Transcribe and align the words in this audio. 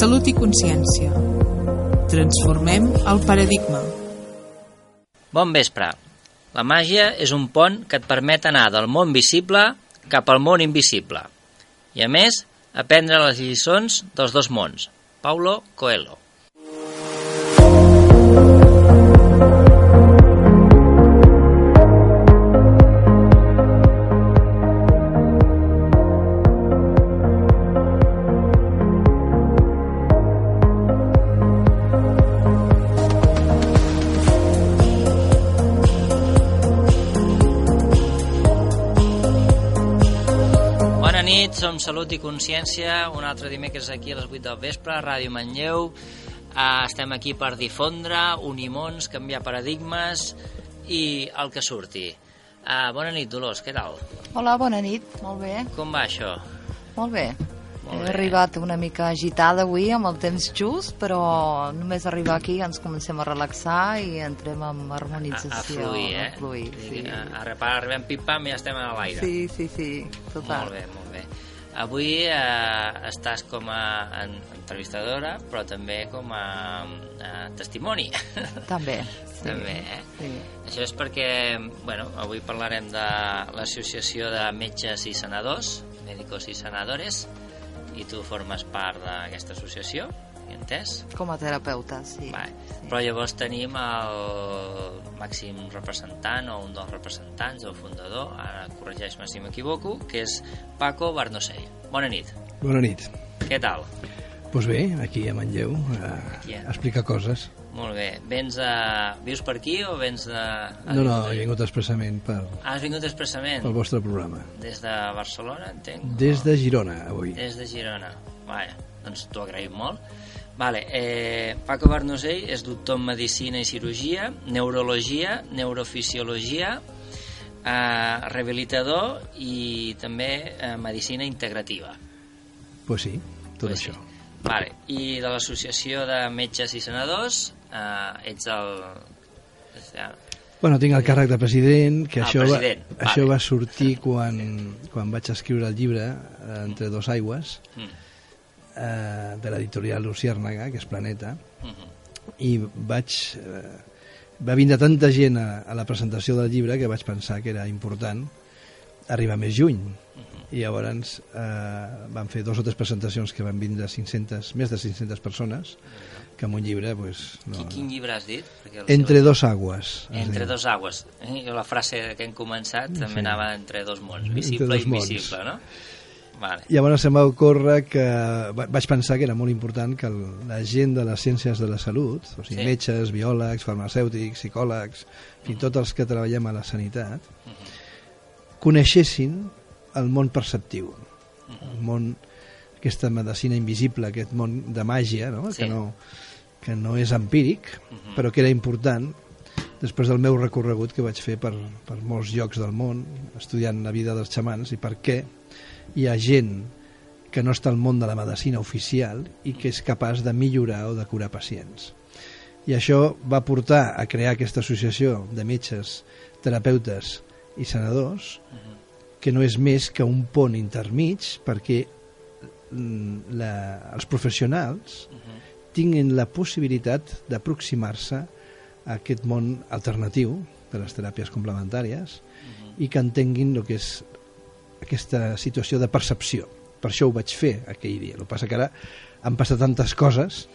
Salut 0.00 0.24
i 0.30 0.32
consciència. 0.32 1.10
Transformem 2.08 2.86
el 3.10 3.18
paradigma. 3.28 3.82
Bon 5.36 5.50
vespre. 5.52 5.90
La 6.56 6.64
màgia 6.64 7.10
és 7.20 7.34
un 7.36 7.44
pont 7.52 7.76
que 7.84 8.00
et 8.00 8.06
permet 8.08 8.48
anar 8.48 8.62
del 8.72 8.88
món 8.88 9.12
visible 9.12 9.60
cap 10.14 10.32
al 10.32 10.40
món 10.40 10.64
invisible. 10.64 11.20
I 11.92 12.06
a 12.06 12.08
més, 12.08 12.40
aprendre 12.72 13.20
les 13.26 13.42
lliçons 13.44 13.98
dels 14.16 14.32
dos 14.32 14.48
mons. 14.48 14.88
Paulo 15.20 15.58
Coelho. 15.76 16.16
Salut 41.90 42.12
i 42.14 42.20
Consciència, 42.22 43.08
un 43.18 43.24
altre 43.26 43.48
dimecres 43.50 43.88
aquí 43.90 44.12
a 44.12 44.16
les 44.20 44.28
8 44.30 44.38
del 44.44 44.58
vespre, 44.62 44.92
a 44.94 45.00
Ràdio 45.02 45.32
Manlleu. 45.34 45.88
Uh, 45.90 46.84
estem 46.84 47.10
aquí 47.16 47.32
per 47.34 47.56
difondre, 47.58 48.20
unir 48.46 48.68
mons, 48.70 49.08
canviar 49.10 49.40
paradigmes 49.42 50.22
i 50.86 51.00
el 51.42 51.50
que 51.50 51.64
surti. 51.66 52.04
Uh, 52.62 52.92
bona 52.94 53.10
nit, 53.16 53.26
Dolors, 53.32 53.58
què 53.66 53.74
tal? 53.74 53.98
Hola, 54.38 54.54
bona 54.62 54.78
nit, 54.86 55.02
molt 55.24 55.42
bé, 55.42 55.64
Com 55.74 55.90
va 55.90 56.04
això? 56.06 56.36
molt 56.94 57.10
bé. 57.10 57.26
Molt 57.82 57.96
He 57.96 58.04
bé. 58.04 58.08
arribat 58.14 58.60
una 58.62 58.76
mica 58.78 59.08
agitada 59.10 59.66
avui 59.66 59.90
amb 59.90 60.06
el 60.12 60.22
temps 60.22 60.52
just, 60.54 60.94
però 61.02 61.72
només 61.74 62.06
arribar 62.06 62.36
aquí 62.38 62.60
ens 62.62 62.78
comencem 62.78 63.18
a 63.18 63.26
relaxar 63.32 63.98
i 63.98 64.20
entrem 64.22 64.62
en 64.62 64.86
A, 64.92 64.94
harmonització. 64.94 65.58
a 65.58 65.62
fluir, 65.90 66.14
eh? 66.14 66.26
A 66.28 66.38
fluir, 66.38 66.70
sí. 66.86 67.02
A, 67.10 67.24
a, 67.34 67.42
a, 67.50 67.76
arribem 67.80 68.06
pim-pam 68.06 68.46
i 68.46 68.54
ja 68.54 68.62
estem 68.62 68.78
a 68.78 68.92
l'aire. 68.94 69.18
Sí, 69.26 69.48
sí, 69.48 69.66
sí, 69.66 70.06
total. 70.32 70.68
Molt 70.70 70.78
bé, 70.78 70.86
molt 70.94 71.16
bé. 71.18 71.26
Avui 71.78 72.24
eh, 72.26 73.08
estàs 73.08 73.44
com 73.46 73.68
a 73.70 73.82
en, 74.24 74.34
entrevistadora, 74.56 75.36
però 75.50 75.62
també 75.68 76.00
com 76.10 76.32
a, 76.34 76.46
a 77.22 77.30
testimoni. 77.58 78.08
També. 78.72 78.98
Sí. 79.26 79.44
També, 79.46 79.76
eh? 79.78 80.00
Sí. 80.18 80.32
Això 80.66 80.82
és 80.86 80.94
perquè, 80.96 81.28
bueno, 81.86 82.08
avui 82.20 82.42
parlarem 82.44 82.90
de 82.92 83.06
l'Associació 83.56 84.32
de 84.34 84.48
Metges 84.56 85.06
i 85.06 85.14
Senadors, 85.16 85.80
Médicos 86.08 86.50
i 86.50 86.56
Senadores, 86.58 87.24
i 87.96 88.04
tu 88.08 88.24
formes 88.26 88.66
part 88.74 89.00
d'aquesta 89.04 89.54
associació, 89.56 90.10
entès? 90.56 91.00
Com 91.16 91.30
a 91.32 91.38
terapeuta, 91.40 92.00
sí. 92.04 92.30
Va. 92.34 92.44
sí. 92.46 92.80
Però 92.90 93.00
llavors 93.04 93.34
tenim 93.38 93.76
el 93.78 95.00
màxim 95.20 95.58
representant 95.74 96.48
o 96.50 96.58
un 96.64 96.72
dels 96.76 96.90
representants 96.94 97.64
o 97.68 97.74
fundador, 97.76 98.32
ara 98.40 98.66
corregeix-me 98.78 99.28
si 99.30 99.40
m'equivoco, 99.44 99.98
que 100.10 100.24
és 100.26 100.40
Paco 100.80 101.12
Barnosell. 101.16 101.66
Bona 101.92 102.08
nit. 102.12 102.32
Bona 102.62 102.80
nit. 102.84 103.06
Què 103.46 103.58
tal? 103.62 103.84
Doncs 104.50 104.50
pues 104.50 104.66
bé, 104.66 104.80
aquí 104.98 105.28
a 105.30 105.32
Manlleu, 105.34 105.76
a, 106.02 106.08
Aquí, 106.40 106.56
eh? 106.56 106.62
a 106.66 106.72
explicar 106.72 107.04
coses. 107.06 107.44
Molt 107.70 107.94
bé. 107.94 108.08
Vens 108.26 108.56
a... 108.58 109.14
Vius 109.22 109.44
per 109.46 109.54
aquí 109.60 109.76
o 109.86 109.92
vens 110.00 110.24
de... 110.26 110.40
No, 110.90 111.04
no, 111.06 111.18
he 111.30 111.36
vingut 111.38 111.60
expressament 111.62 112.18
per, 112.26 112.40
Ah, 112.64 112.72
has 112.74 112.82
vingut 112.82 113.04
expressament? 113.06 113.62
pel 113.62 113.76
vostre 113.76 114.00
programa. 114.02 114.40
Des 114.58 114.82
de 114.82 114.90
Barcelona, 115.14 115.70
entenc? 115.70 116.02
Des 116.18 116.42
de 116.42 116.56
Girona, 116.58 116.96
avui. 117.12 117.30
Des 117.38 117.54
de 117.60 117.68
Girona. 117.70 118.10
Vaja, 118.48 118.74
doncs 119.06 119.28
t'ho 119.30 119.44
agraïm 119.46 119.78
molt. 119.78 120.02
Vale, 120.58 120.86
eh, 120.92 121.56
Paco 121.66 121.88
Barnosell 121.88 122.50
és 122.52 122.62
doctor 122.66 122.98
en 122.98 123.04
Medicina 123.06 123.60
i 123.60 123.64
Cirurgia, 123.64 124.26
Neurologia, 124.46 125.42
Neurofisiologia, 125.52 126.74
eh, 127.64 128.28
rehabilitador 128.28 129.22
i 129.40 129.94
també 130.00 130.30
eh, 130.58 130.76
Medicina 130.76 131.24
Integrativa. 131.24 131.94
Pues 132.86 133.02
sí, 133.02 133.14
tot 133.58 133.70
Pues 133.70 133.80
això. 133.80 133.92
sí. 133.94 134.06
Vale, 134.42 134.70
i 134.88 135.18
de 135.20 135.28
l'Associació 135.28 136.06
de 136.08 136.22
Metges 136.32 136.72
i 136.74 136.80
Senadors 136.80 137.52
eh, 137.72 138.30
ets 138.32 138.46
el... 138.48 138.84
Bueno, 140.60 140.76
tinc 140.78 140.92
el 140.92 141.04
càrrec 141.04 141.28
de 141.30 141.38
president, 141.40 142.02
que 142.08 142.20
Ah, 142.20 142.26
això, 142.26 142.42
president, 142.44 142.82
va, 142.90 143.06
això 143.06 143.22
vale. 143.24 143.30
va 143.32 143.38
sortir 143.40 143.94
quan, 144.00 144.40
quan 144.92 145.10
vaig 145.12 145.30
escriure 145.32 145.66
el 145.70 145.74
llibre 145.76 146.04
eh, 146.10 146.62
Entre 146.66 146.88
dos 146.92 147.08
aigües, 147.08 147.60
Mm. 147.76 147.88
Eh, 148.76 149.36
de 149.42 149.50
l'editorial 149.50 150.02
Luciérnaga, 150.02 150.70
que 150.70 150.78
és 150.78 150.86
Planeta, 150.86 151.36
Mhm. 151.62 151.88
i 152.38 152.58
vaig... 152.58 153.10
Eh, 153.36 153.78
va 154.40 154.54
vindre 154.56 154.78
tanta 154.80 155.10
gent 155.12 155.36
a, 155.36 155.62
a 155.68 155.74
la 155.74 155.84
presentació 155.84 156.34
del 156.36 156.50
llibre 156.50 156.78
que 156.78 156.86
vaig 156.88 157.02
pensar 157.04 157.42
que 157.42 157.50
era 157.50 157.66
important 157.68 158.26
arribar 159.08 159.36
més 159.36 159.56
lluny. 159.58 159.76
Mhm. 159.76 160.38
I 160.52 160.62
llavors 160.64 161.20
eh, 161.34 162.06
van 162.10 162.28
fer 162.28 162.42
dos 162.42 162.58
o 162.58 162.62
tres 162.64 162.74
presentacions 162.74 163.32
que 163.32 163.42
van 163.46 163.58
vindre 163.60 163.86
500, 163.86 164.54
més 164.56 164.70
de 164.70 164.78
500 164.78 165.20
persones, 165.20 165.76
que 166.36 166.46
amb 166.46 166.56
un 166.56 166.64
llibre... 166.64 166.94
Pues, 166.96 167.38
no, 167.46 167.58
Qui, 167.58 167.66
quin 167.76 167.90
llibre 167.90 168.14
has 168.16 168.26
dit? 168.26 168.44
Perquè 168.64 168.82
Entre 168.88 169.16
seu- 169.20 169.24
dos 169.28 169.44
aigües. 169.44 170.08
es 170.10 170.26
Entre 170.26 170.46
dos 170.46 170.64
aigües. 170.66 171.04
Eh? 171.20 171.44
La 171.52 171.62
frase 171.64 172.14
que 172.16 172.24
hem 172.24 172.32
començat 172.34 172.88
també 172.96 173.12
Sí. 173.20 173.26
anava 173.26 173.52
entre 173.54 173.84
dos 173.84 174.00
mons, 174.00 174.32
visible 174.34 174.78
i 174.78 174.82
invisible, 174.82 175.44
no? 175.44 175.58
Vale. 176.40 176.62
Llavors 176.72 177.04
em 177.04 177.12
va 177.14 177.26
ocórrer 177.28 177.84
que 177.84 178.02
va- 178.56 178.64
vaig 178.66 178.86
pensar 178.88 179.18
que 179.18 179.24
era 179.28 179.34
molt 179.36 179.50
important 179.52 179.92
que 180.00 180.08
la 180.48 180.62
gent 180.64 180.94
de 180.96 181.04
les 181.04 181.20
ciències 181.20 181.58
de 181.60 181.68
la 181.68 181.76
salut, 181.78 182.24
o 182.38 182.42
sigui, 182.44 182.62
Sí. 182.62 182.66
metges, 182.66 183.12
biòlegs, 183.12 183.62
farmacèutics, 183.62 184.38
psicòlegs, 184.40 185.06
fins 185.44 185.58
i 185.58 185.60
tot 185.60 185.76
els 185.76 185.92
que 185.92 186.06
treballem 186.06 186.46
a 186.46 186.52
la 186.52 186.64
sanitat, 186.64 187.20
coneixessin 188.60 189.50
el 189.96 190.08
món 190.08 190.28
perceptiu, 190.30 190.92
el 191.60 191.80
món, 191.82 192.16
aquesta 192.78 193.10
medicina 193.10 193.56
invisible, 193.56 194.06
aquest 194.08 194.32
món 194.32 194.72
de 194.72 194.84
màgia, 194.84 195.30
no? 195.30 195.50
Sí. 195.52 195.64
Que, 195.64 195.68
no, 195.68 195.92
que 196.62 196.76
no 196.76 196.96
és 196.96 197.12
empíric, 197.12 197.66
Mhm. 197.90 198.14
però 198.16 198.30
que 198.32 198.40
era 198.40 198.48
important 198.50 199.12
després 199.80 200.08
del 200.08 200.18
meu 200.18 200.36
recorregut 200.38 200.92
que 200.92 201.02
vaig 201.02 201.20
fer 201.20 201.38
per, 201.38 201.52
per 201.86 201.96
molts 202.02 202.32
llocs 202.32 202.58
del 202.58 202.72
món, 202.72 203.04
estudiant 203.36 203.82
la 203.82 203.90
vida 203.90 204.14
dels 204.14 204.30
xamans 204.30 204.72
i 204.72 204.76
per 204.76 204.96
què 205.02 205.24
hi 205.96 206.06
ha 206.08 206.16
gent 206.20 206.64
que 207.30 207.42
no 207.46 207.54
està 207.54 207.70
al 207.70 207.78
món 207.78 208.00
de 208.00 208.08
la 208.10 208.16
medicina 208.18 208.60
oficial 208.60 209.22
i 209.46 209.54
que 209.54 209.70
és 209.70 209.82
capaç 209.86 210.24
de 210.26 210.34
millorar 210.34 210.82
o 210.90 210.96
de 210.98 211.06
curar 211.06 211.30
pacients. 211.30 211.92
I 212.66 212.74
això 212.76 213.14
va 213.30 213.44
portar 213.46 213.94
a 213.96 214.04
crear 214.10 214.34
aquesta 214.34 214.60
associació 214.60 215.24
de 215.32 215.46
metges, 215.46 216.00
terapeutes 216.44 217.20
i 217.56 217.64
senadors, 217.64 218.38
que 219.20 219.32
no 219.32 219.44
és 219.44 219.56
més 219.60 219.90
que 219.92 220.04
un 220.06 220.24
pont 220.32 220.56
intermig 220.56 221.26
perquè 221.44 221.82
mm, 221.84 223.36
la, 223.36 223.52
els 223.94 224.06
professionals 224.08 225.04
tinguin 225.76 226.14
la 226.16 226.26
possibilitat 226.26 227.12
d'aproximar-se 227.30 228.20
a 228.20 228.96
aquest 228.96 229.26
món 229.28 229.52
alternatiu 229.70 230.38
de 230.72 230.80
les 230.80 230.96
teràpies 230.96 231.30
complementàries 231.30 232.20
i 232.80 232.88
que 232.88 233.02
entenguin 233.02 233.52
el 233.58 233.66
que 233.68 233.76
és 233.76 234.00
aquesta 234.82 235.36
situació 235.36 235.78
de 235.78 235.88
percepció. 235.88 236.48
Per 236.80 236.90
això 236.90 237.08
ho 237.08 237.12
vaig 237.12 237.32
fer 237.36 237.60
aquell 237.68 237.98
dia. 238.00 238.14
El 238.16 238.24
que 238.24 238.30
passa 238.30 238.48
que 238.48 238.56
ara 238.56 238.70
han 239.22 239.36
passat 239.36 239.60
tantes 239.60 239.92
coses 239.94 240.46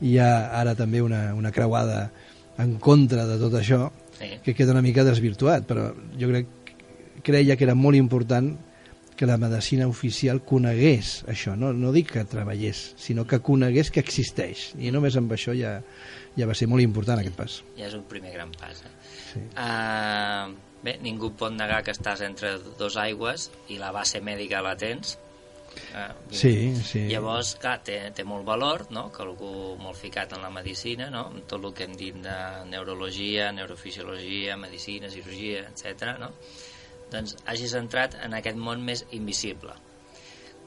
i 0.00 0.12
hi 0.14 0.18
ha 0.22 0.50
ara 0.60 0.76
també 0.78 1.00
una, 1.02 1.32
una 1.34 1.50
creuada 1.50 2.12
en 2.62 2.76
contra 2.78 3.26
de 3.26 3.38
tot 3.42 3.54
això 3.58 3.90
Sí. 4.14 4.28
que 4.44 4.52
queda 4.54 4.70
una 4.70 4.80
mica 4.82 5.02
desvirtuat, 5.02 5.64
però 5.66 5.88
jo 6.14 6.28
crec 6.30 6.46
creia 7.26 7.56
que 7.58 7.64
era 7.66 7.74
molt 7.74 7.96
important 7.98 8.52
que 9.16 9.26
la 9.26 9.36
medicina 9.38 9.86
oficial 9.86 10.42
conegués 10.42 11.22
això, 11.30 11.54
no, 11.58 11.72
no 11.72 11.92
dic 11.94 12.12
que 12.16 12.24
treballés, 12.28 12.92
sinó 12.98 13.26
que 13.30 13.40
conegués 13.44 13.92
que 13.94 14.02
existeix, 14.02 14.72
i 14.82 14.90
només 14.94 15.16
amb 15.20 15.32
això 15.36 15.54
ja, 15.54 15.76
ja 16.36 16.48
va 16.50 16.56
ser 16.58 16.68
molt 16.70 16.82
important 16.82 17.22
aquest 17.22 17.38
pas. 17.38 17.58
Ja 17.78 17.88
és 17.88 17.98
un 17.98 18.06
primer 18.10 18.34
gran 18.34 18.54
pas. 18.58 18.82
Eh? 18.82 18.94
Sí. 19.32 19.42
Uh, 19.54 20.54
bé, 20.84 20.98
ningú 21.04 21.32
pot 21.38 21.54
negar 21.54 21.82
que 21.86 21.94
estàs 21.94 22.24
entre 22.26 22.56
dos 22.78 22.98
aigües 23.00 23.50
i 23.70 23.78
la 23.82 23.92
base 23.94 24.20
mèdica 24.24 24.64
la 24.64 24.74
tens. 24.78 25.18
Uh, 25.94 26.10
Sí, 26.30 26.74
sí. 26.86 27.06
Llavors, 27.10 27.54
clar, 27.62 27.80
té, 27.86 27.96
té 28.14 28.26
molt 28.26 28.46
valor, 28.46 28.86
no?, 28.94 29.08
que 29.14 29.22
algú 29.22 29.74
molt 29.78 29.98
ficat 29.98 30.34
en 30.36 30.42
la 30.42 30.50
medicina, 30.54 31.08
no?, 31.10 31.28
amb 31.30 31.48
tot 31.50 31.62
el 31.62 31.74
que 31.74 31.86
hem 31.86 31.96
dit 31.98 32.18
de 32.22 32.36
neurologia, 32.70 33.50
neurofisiologia, 33.54 34.58
medicina, 34.58 35.10
cirurgia, 35.10 35.64
etc. 35.70 36.14
no?, 36.22 36.30
doncs 37.12 37.36
hagis 37.50 37.74
entrat 37.78 38.16
en 38.24 38.36
aquest 38.36 38.58
món 38.60 38.84
més 38.84 39.04
invisible. 39.16 39.74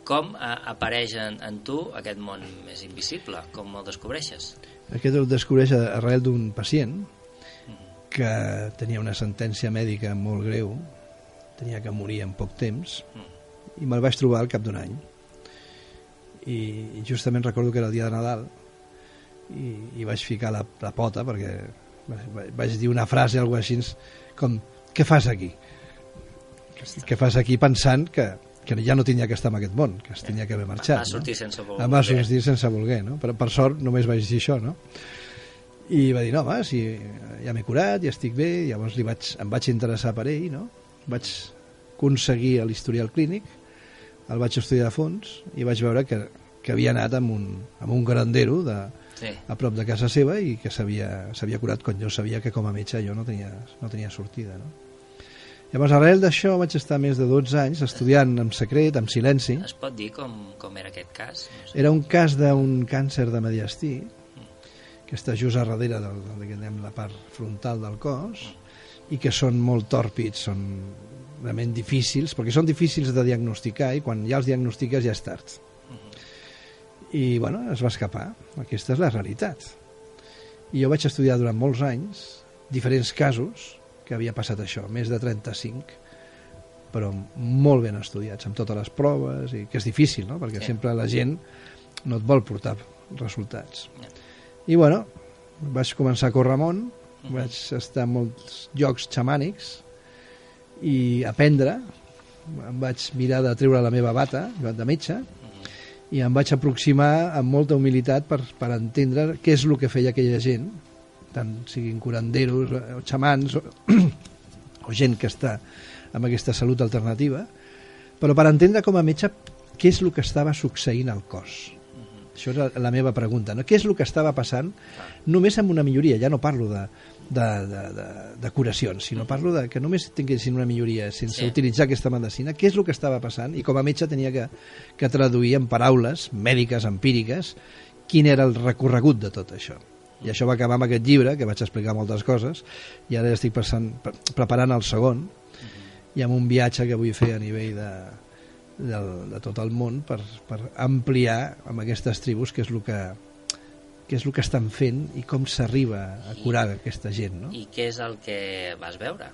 Com 0.07 0.33
eh, 0.35 0.53
apareix 0.71 1.17
en, 1.19 1.39
en 1.43 1.61
tu 1.67 1.79
aquest 1.99 2.19
món 2.23 2.43
més 2.65 2.83
invisible? 2.85 3.41
Com 3.55 3.75
el 3.75 3.87
descobreixes? 3.87 4.53
Aquest 4.95 5.17
el 5.19 5.27
descobreix 5.27 5.73
arrel 5.77 6.23
d'un 6.23 6.51
pacient 6.55 7.01
que 8.13 8.29
tenia 8.79 9.01
una 9.01 9.13
sentència 9.17 9.71
mèdica 9.73 10.13
molt 10.15 10.47
greu, 10.47 10.71
tenia 11.59 11.81
que 11.83 11.91
morir 11.91 12.21
en 12.23 12.31
poc 12.37 12.55
temps, 12.57 13.01
i 13.77 13.85
me'l 13.85 14.01
vaig 14.01 14.17
trobar 14.17 14.41
al 14.41 14.49
cap 14.51 14.63
d'un 14.65 14.79
any. 14.79 14.95
i 16.47 17.01
justament 17.03 17.43
recordo 17.43 17.73
que 17.73 17.79
era 17.81 17.87
el 17.87 17.93
dia 17.93 18.05
de 18.05 18.11
Nadal 18.11 18.45
i, 19.51 19.99
i 19.99 20.05
vaig 20.07 20.21
ficar 20.23 20.53
la, 20.55 20.61
la 20.79 20.93
pota 20.95 21.25
perquè 21.27 21.49
vaig, 22.55 22.77
dir 22.79 22.87
una 22.87 23.05
frase 23.05 23.39
algo 23.41 23.57
així 23.57 23.75
com, 24.39 24.55
què 24.95 25.03
fas 25.03 25.27
aquí? 25.27 25.51
Què 27.07 27.17
fas 27.19 27.37
aquí 27.39 27.57
pensant 27.61 28.07
que, 28.13 28.27
que 28.67 28.77
ja 28.83 28.95
no 28.95 29.03
tenia 29.07 29.27
que 29.27 29.35
estar 29.37 29.51
en 29.51 29.57
aquest 29.59 29.75
món, 29.77 29.97
que 30.03 30.13
es 30.13 30.23
tenia 30.23 30.45
que 30.47 30.57
haver 30.57 30.67
marxat. 30.69 31.03
Va 31.03 31.09
sortir 31.09 31.35
sense 31.39 31.61
voler. 31.61 31.85
Em 31.85 31.93
va 31.93 32.03
sortir 32.03 32.41
sense 32.45 32.67
voler, 32.73 32.99
no? 33.05 33.17
Però 33.21 33.35
per 33.37 33.49
sort 33.53 33.81
només 33.81 34.07
vaig 34.09 34.25
dir 34.27 34.41
això, 34.41 34.59
no? 34.61 34.75
I 35.89 36.11
va 36.11 36.21
dir, 36.25 36.33
no, 36.35 36.41
home, 36.43 36.63
si 36.67 36.81
ja 37.45 37.53
m'he 37.55 37.63
curat, 37.63 38.01
ja 38.03 38.11
estic 38.11 38.35
bé, 38.35 38.49
llavors 38.67 38.97
li 38.99 39.05
vaig, 39.07 39.29
em 39.39 39.49
vaig 39.49 39.69
interessar 39.71 40.11
per 40.17 40.27
ell, 40.27 40.49
no? 40.51 40.65
Vaig 41.07 41.29
aconseguir 41.95 42.59
l'historial 42.67 43.09
clínic, 43.15 43.47
el 44.27 44.41
vaig 44.43 44.57
estudiar 44.59 44.89
a 44.91 44.93
fons 44.93 45.39
i 45.55 45.63
vaig 45.63 45.79
veure 45.81 46.03
que, 46.05 46.19
que 46.61 46.73
havia 46.75 46.91
anat 46.91 47.15
amb 47.17 47.31
un, 47.31 47.45
amb 47.79 47.93
un 47.95 48.03
grandero 48.05 48.61
de, 48.67 48.79
Sí. 49.17 49.31
a 49.49 49.55
prop 49.57 49.73
de 49.73 49.81
casa 49.81 50.05
seva 50.13 50.35
i 50.37 50.57
que 50.61 50.69
s'havia 50.69 51.57
curat 51.57 51.81
quan 51.81 51.97
jo 51.97 52.05
sabia 52.13 52.37
que 52.37 52.51
com 52.53 52.67
a 52.69 52.73
metge 52.75 52.99
jo 53.01 53.15
no 53.17 53.23
tenia, 53.25 53.49
no 53.81 53.89
tenia 53.89 54.11
sortida. 54.13 54.59
No? 54.61 54.67
Llavors, 55.67 55.91
arrel 55.91 56.21
d'això 56.23 56.53
vaig 56.61 56.77
estar 56.79 56.95
més 57.03 57.17
de 57.19 57.25
12 57.27 57.57
anys 57.59 57.81
estudiant 57.83 58.37
en 58.39 58.53
secret, 58.55 58.95
en 58.95 59.09
silenci. 59.11 59.57
Es 59.67 59.75
pot 59.75 59.95
dir 59.97 60.13
com, 60.15 60.31
com 60.61 60.77
era 60.79 60.87
aquest 60.93 61.09
cas? 61.15 61.41
No 61.51 61.65
sé. 61.67 61.73
Era 61.81 61.91
un 61.91 61.99
cas 62.07 62.37
d'un 62.39 62.85
càncer 62.87 63.25
de 63.33 63.41
mediastí 63.43 63.91
que 65.07 65.15
està 65.15 65.35
just 65.39 65.59
a 65.59 65.65
darrere 65.67 65.99
del, 66.03 66.21
del, 66.23 66.39
diguem, 66.45 66.79
la 66.83 66.93
part 66.95 67.15
frontal 67.35 67.83
del 67.83 67.97
cos 67.99 68.45
i 69.11 69.19
que 69.19 69.31
són 69.31 69.59
molt 69.63 69.89
tòrpids, 69.91 70.45
són 70.47 70.61
realment 71.43 71.73
difícils, 71.75 72.35
perquè 72.35 72.53
són 72.55 72.67
difícils 72.67 73.11
de 73.15 73.25
diagnosticar 73.27 73.93
i 73.95 74.03
quan 74.03 74.23
ja 74.27 74.39
els 74.39 74.47
diagnostiques 74.47 75.03
ja 75.03 75.15
és 75.15 75.23
tard. 75.23 75.57
I, 77.11 77.39
bueno, 77.39 77.65
es 77.71 77.83
va 77.83 77.91
escapar. 77.91 78.29
Aquesta 78.63 78.95
és 78.95 79.03
la 79.03 79.11
realitat. 79.11 79.67
I 80.71 80.83
jo 80.83 80.91
vaig 80.91 81.07
estudiar 81.07 81.37
durant 81.39 81.59
molts 81.59 81.83
anys 81.87 82.23
diferents 82.71 83.13
casos 83.15 83.76
que 84.07 84.15
havia 84.15 84.33
passat 84.35 84.59
això, 84.63 84.85
més 84.89 85.09
de 85.11 85.19
35, 85.19 85.97
però 86.93 87.11
molt 87.35 87.83
ben 87.83 87.97
estudiats, 87.99 88.47
amb 88.47 88.55
totes 88.55 88.77
les 88.79 88.91
proves, 88.95 89.53
i 89.53 89.65
que 89.67 89.81
és 89.81 89.87
difícil, 89.87 90.27
no? 90.29 90.39
perquè 90.39 90.61
Sí. 90.61 90.71
sempre 90.71 90.93
la 90.95 91.07
gent 91.11 91.35
no 92.05 92.17
et 92.21 92.23
vol 92.23 92.43
portar 92.47 92.77
resultats. 93.19 93.89
I 94.67 94.75
bueno, 94.79 95.05
vaig 95.61 95.93
començar 95.99 96.29
a 96.29 96.35
córrer 96.35 96.55
amunt, 96.55 96.85
vaig 97.33 97.51
estar 97.75 98.05
en 98.07 98.13
molts 98.13 98.69
llocs 98.77 99.09
xamànics 99.11 99.71
i 100.81 101.23
aprendre, 101.27 101.79
em 102.69 102.79
vaig 102.79 103.09
mirar 103.19 103.41
de 103.43 103.55
treure 103.59 103.81
la 103.83 103.91
meva 103.91 104.13
bata 104.15 104.45
de 104.61 104.85
metge 104.87 105.17
i 106.15 106.21
em 106.23 106.33
vaig 106.33 106.53
aproximar 106.55 107.33
amb 107.35 107.51
molta 107.51 107.75
humilitat 107.75 108.27
per, 108.29 108.39
per 108.59 108.69
entendre 108.77 109.33
què 109.43 109.57
és 109.57 109.65
el 109.67 109.75
que 109.81 109.89
feia 109.91 110.13
aquella 110.13 110.39
gent, 110.39 110.69
tant 111.37 111.53
siguin 111.69 112.01
curanderos 112.03 112.73
o 112.97 113.01
xamans 113.05 113.57
o, 113.61 113.63
o 114.87 114.97
gent 114.97 115.17
que 115.21 115.29
està 115.29 115.57
amb 116.17 116.25
aquesta 116.25 116.55
salut 116.57 116.81
alternativa, 116.81 117.45
però 118.17 118.33
per 118.33 118.49
entendre 118.49 118.81
com 118.81 118.97
a 118.97 119.05
metge 119.05 119.29
què 119.77 119.91
és 119.93 120.01
el 120.01 120.13
que 120.15 120.23
estava 120.25 120.55
succeint 120.57 121.11
al 121.13 121.21
cos. 121.29 121.67
Això 122.37 122.51
és 122.53 122.57
la, 122.57 122.67
la 122.81 122.91
meva 122.93 123.11
pregunta. 123.17 123.55
No? 123.57 123.63
Què 123.65 123.79
és 123.79 123.85
el 123.89 123.95
que 123.97 124.05
estava 124.05 124.29
passant 124.37 124.69
només 125.25 125.57
amb 125.57 125.73
una 125.73 125.81
milloria? 125.85 126.19
Ja 126.21 126.29
no 126.29 126.37
parlo 126.41 126.67
de, 126.69 126.83
de, 127.33 127.47
de, 127.71 127.81
de, 127.97 128.05
de 128.43 128.51
curacions, 128.53 129.07
sinó 129.09 129.25
parlo 129.29 129.53
de 129.55 129.63
que 129.73 129.81
només 129.81 130.05
tinguessin 130.13 130.53
una 130.57 130.67
milloria 130.69 131.09
sense 131.11 131.41
Sí. 131.41 131.49
utilitzar 131.49 131.87
aquesta 131.87 132.13
medicina. 132.13 132.53
Què 132.53 132.69
és 132.69 132.77
el 132.77 132.85
que 132.85 132.93
estava 132.93 133.17
passant? 133.23 133.57
I 133.57 133.65
com 133.65 133.77
a 133.77 133.83
metge 133.85 134.05
tenia 134.09 134.31
que, 134.33 134.47
que 134.97 135.09
traduir 135.09 135.55
en 135.57 135.65
paraules 135.69 136.29
mèdiques, 136.33 136.85
empíriques, 136.85 137.55
quin 138.07 138.29
era 138.29 138.45
el 138.45 138.53
recorregut 138.55 139.19
de 139.25 139.33
tot 139.33 139.57
això. 139.57 139.81
I 140.25 140.31
això 140.33 140.47
va 140.49 140.55
acabar 140.57 140.79
amb 140.79 140.87
aquest 140.87 141.05
llibre, 141.05 141.35
que 141.37 141.45
vaig 141.45 141.61
explicar 141.61 141.93
moltes 141.97 142.23
coses, 142.25 142.63
i 143.09 143.19
ara 143.19 143.35
estic 143.35 143.53
passant, 143.53 143.91
pre 144.03 144.15
preparant 144.37 144.73
el 144.73 144.85
segon, 144.85 145.27
i 146.17 146.25
amb 146.25 146.33
un 146.33 146.47
viatge 146.49 146.87
que 146.89 146.97
vull 146.97 147.13
fer 147.13 147.35
a 147.35 147.41
nivell 147.41 147.77
de, 147.77 147.91
de, 148.79 149.01
de 149.33 149.41
tot 149.43 149.61
el 149.61 149.69
món 149.69 150.01
per, 150.07 150.17
per 150.49 150.59
ampliar 150.81 151.39
amb 151.69 151.85
aquestes 151.85 152.23
tribus 152.25 152.53
què 152.53 152.65
és 152.65 152.73
el 152.73 152.81
que 152.85 153.01
què 154.07 154.15
és 154.15 154.23
el 154.23 154.31
que 154.31 154.43
estan 154.43 154.69
fent 154.71 155.01
i 155.19 155.23
com 155.27 155.45
s'arriba 155.51 155.99
a 156.31 156.35
curar 156.39 156.63
aquesta 156.77 157.11
gent, 157.11 157.41
no? 157.41 157.49
I 157.51 157.65
què 157.73 157.89
és 157.91 157.99
el 158.03 158.15
que 158.23 158.37
vas 158.79 158.95
veure? 159.01 159.27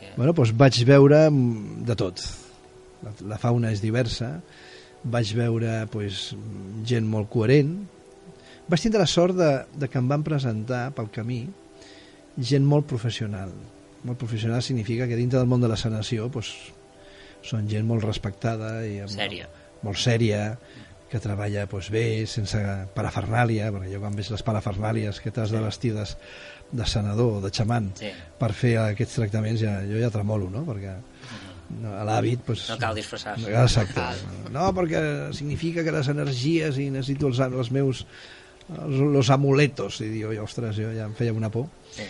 Que... 0.00 0.10
Bueno, 0.16 0.34
doncs 0.34 0.50
vaig 0.58 0.80
veure 0.88 1.20
de 1.86 1.96
tot. 1.98 2.24
La, 3.04 3.14
la 3.34 3.38
fauna 3.38 3.70
és 3.70 3.82
diversa, 3.84 4.32
vaig 5.14 5.30
veure 5.38 5.76
doncs, 5.92 6.24
gent 6.90 7.06
molt 7.06 7.30
coherent. 7.30 7.76
Vaig 8.70 8.82
tindre 8.84 9.00
la 9.02 9.08
sort 9.10 9.34
de, 9.38 9.50
de 9.82 9.88
que 9.90 9.98
em 9.98 10.08
van 10.10 10.22
presentar 10.26 10.90
pel 10.94 11.08
camí 11.14 11.40
gent 12.38 12.66
molt 12.66 12.86
professional. 12.90 13.50
Molt 14.06 14.18
professional 14.20 14.62
significa 14.62 15.08
que 15.10 15.16
dintre 15.18 15.40
del 15.40 15.48
món 15.50 15.60
de 15.64 15.68
la 15.68 15.76
sanació 15.80 16.28
doncs, 16.32 16.52
són 17.44 17.66
gent 17.68 17.86
molt 17.88 18.04
respectada 18.06 18.78
i 18.86 19.00
amb, 19.02 19.10
Sèria. 19.12 19.48
molt 19.82 19.98
sèria, 20.00 20.54
que 21.10 21.18
treballa 21.18 21.64
doncs, 21.66 21.88
bé, 21.90 22.04
sense 22.30 22.60
parafernàlia, 22.94 23.72
perquè 23.74 23.90
jo 23.94 24.00
quan 24.04 24.14
veig 24.14 24.28
les 24.30 24.44
parafernàlies 24.46 25.18
que 25.24 25.32
t'has 25.34 25.50
de 25.50 25.60
vestir 25.64 25.90
de, 25.96 26.04
de 26.70 26.86
senador 26.86 27.38
o 27.38 27.42
de 27.42 27.50
xamant 27.50 27.90
Sí. 27.98 28.12
per 28.38 28.52
fer 28.54 28.76
aquests 28.84 29.18
tractaments 29.18 29.60
ja, 29.64 29.80
jo 29.88 29.98
ja 29.98 30.12
tremolo, 30.14 30.50
no? 30.52 30.62
Perquè 30.68 30.94
no, 31.80 31.96
a 31.96 32.04
l'hàbit... 32.06 32.44
Pues, 32.46 32.68
No 32.70 32.78
cal 32.78 32.94
disfressar-se. 32.98 33.50
Exacte. 33.50 34.04
No, 34.54 34.68
perquè 34.76 35.02
significa 35.34 35.82
que 35.86 35.92
les 35.96 36.08
energies 36.12 36.78
i 36.78 36.88
necessito 36.94 37.26
els, 37.32 37.40
els 37.42 37.70
meus 37.74 38.04
els, 38.78 38.98
los 39.14 39.30
amuletos, 39.30 40.00
i 40.04 40.10
diu, 40.12 40.32
ostres, 40.42 40.76
jo 40.78 40.90
ja 40.96 41.06
em 41.08 41.14
feia 41.18 41.36
una 41.36 41.50
por. 41.52 41.68
Sí. 41.94 42.06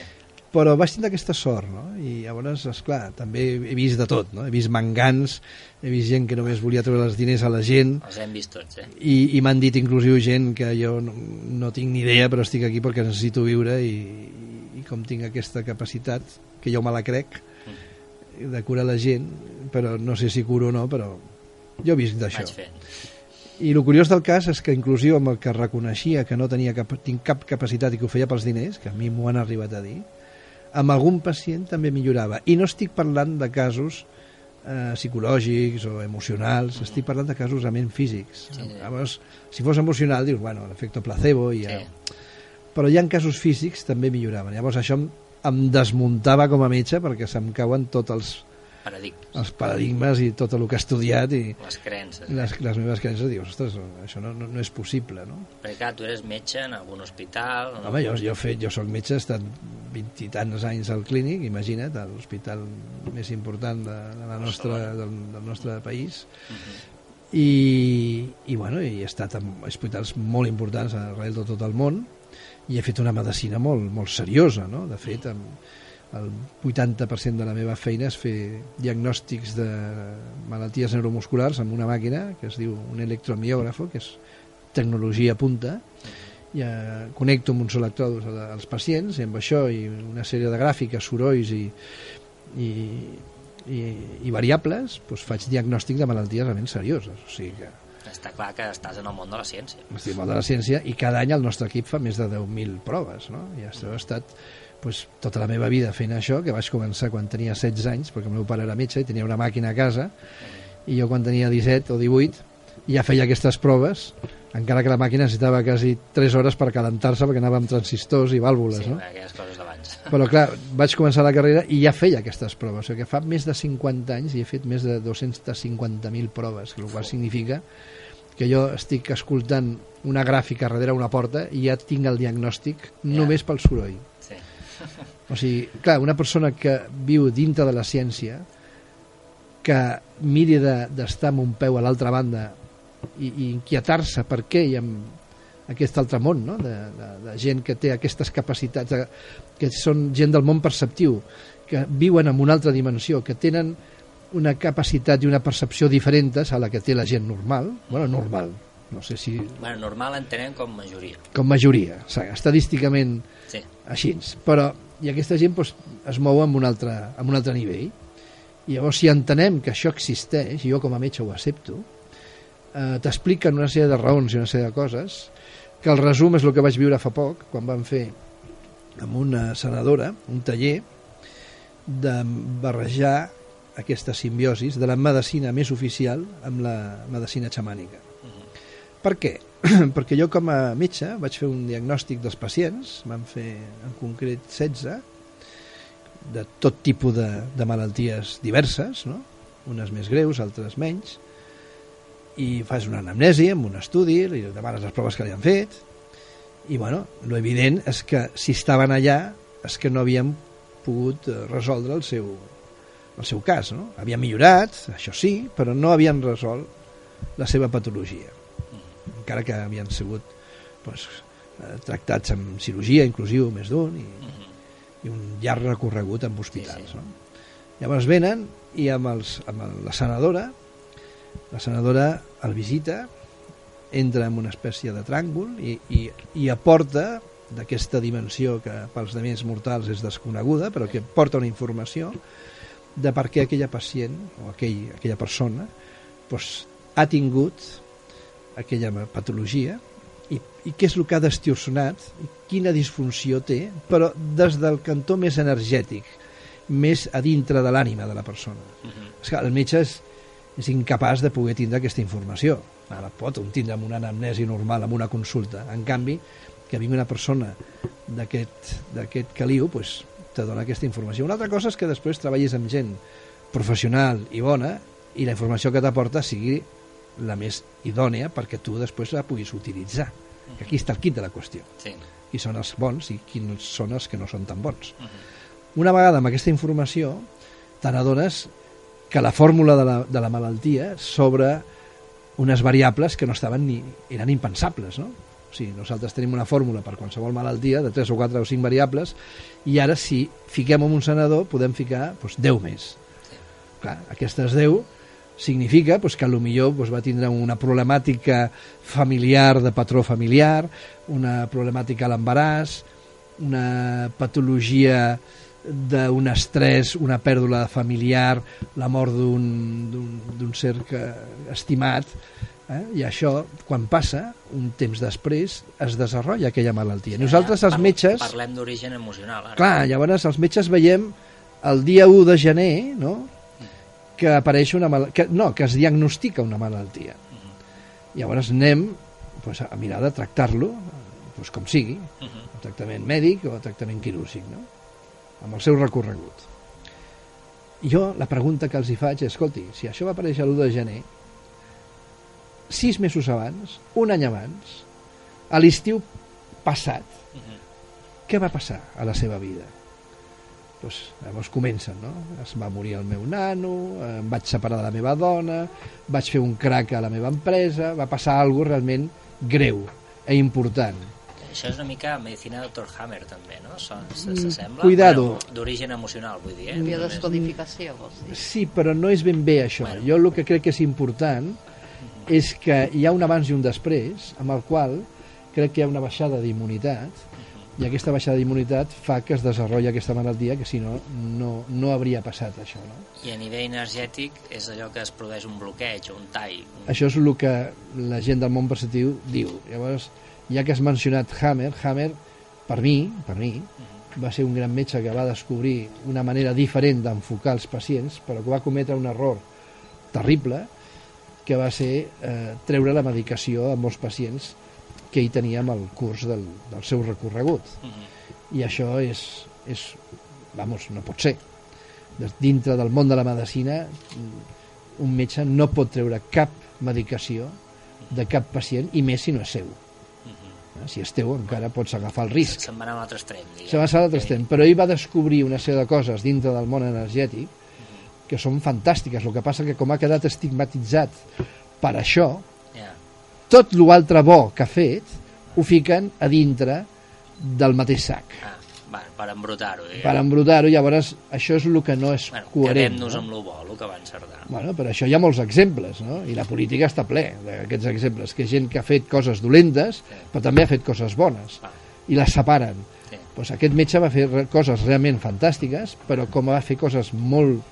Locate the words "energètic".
255.42-256.06, 393.70-394.36, 436.86-437.59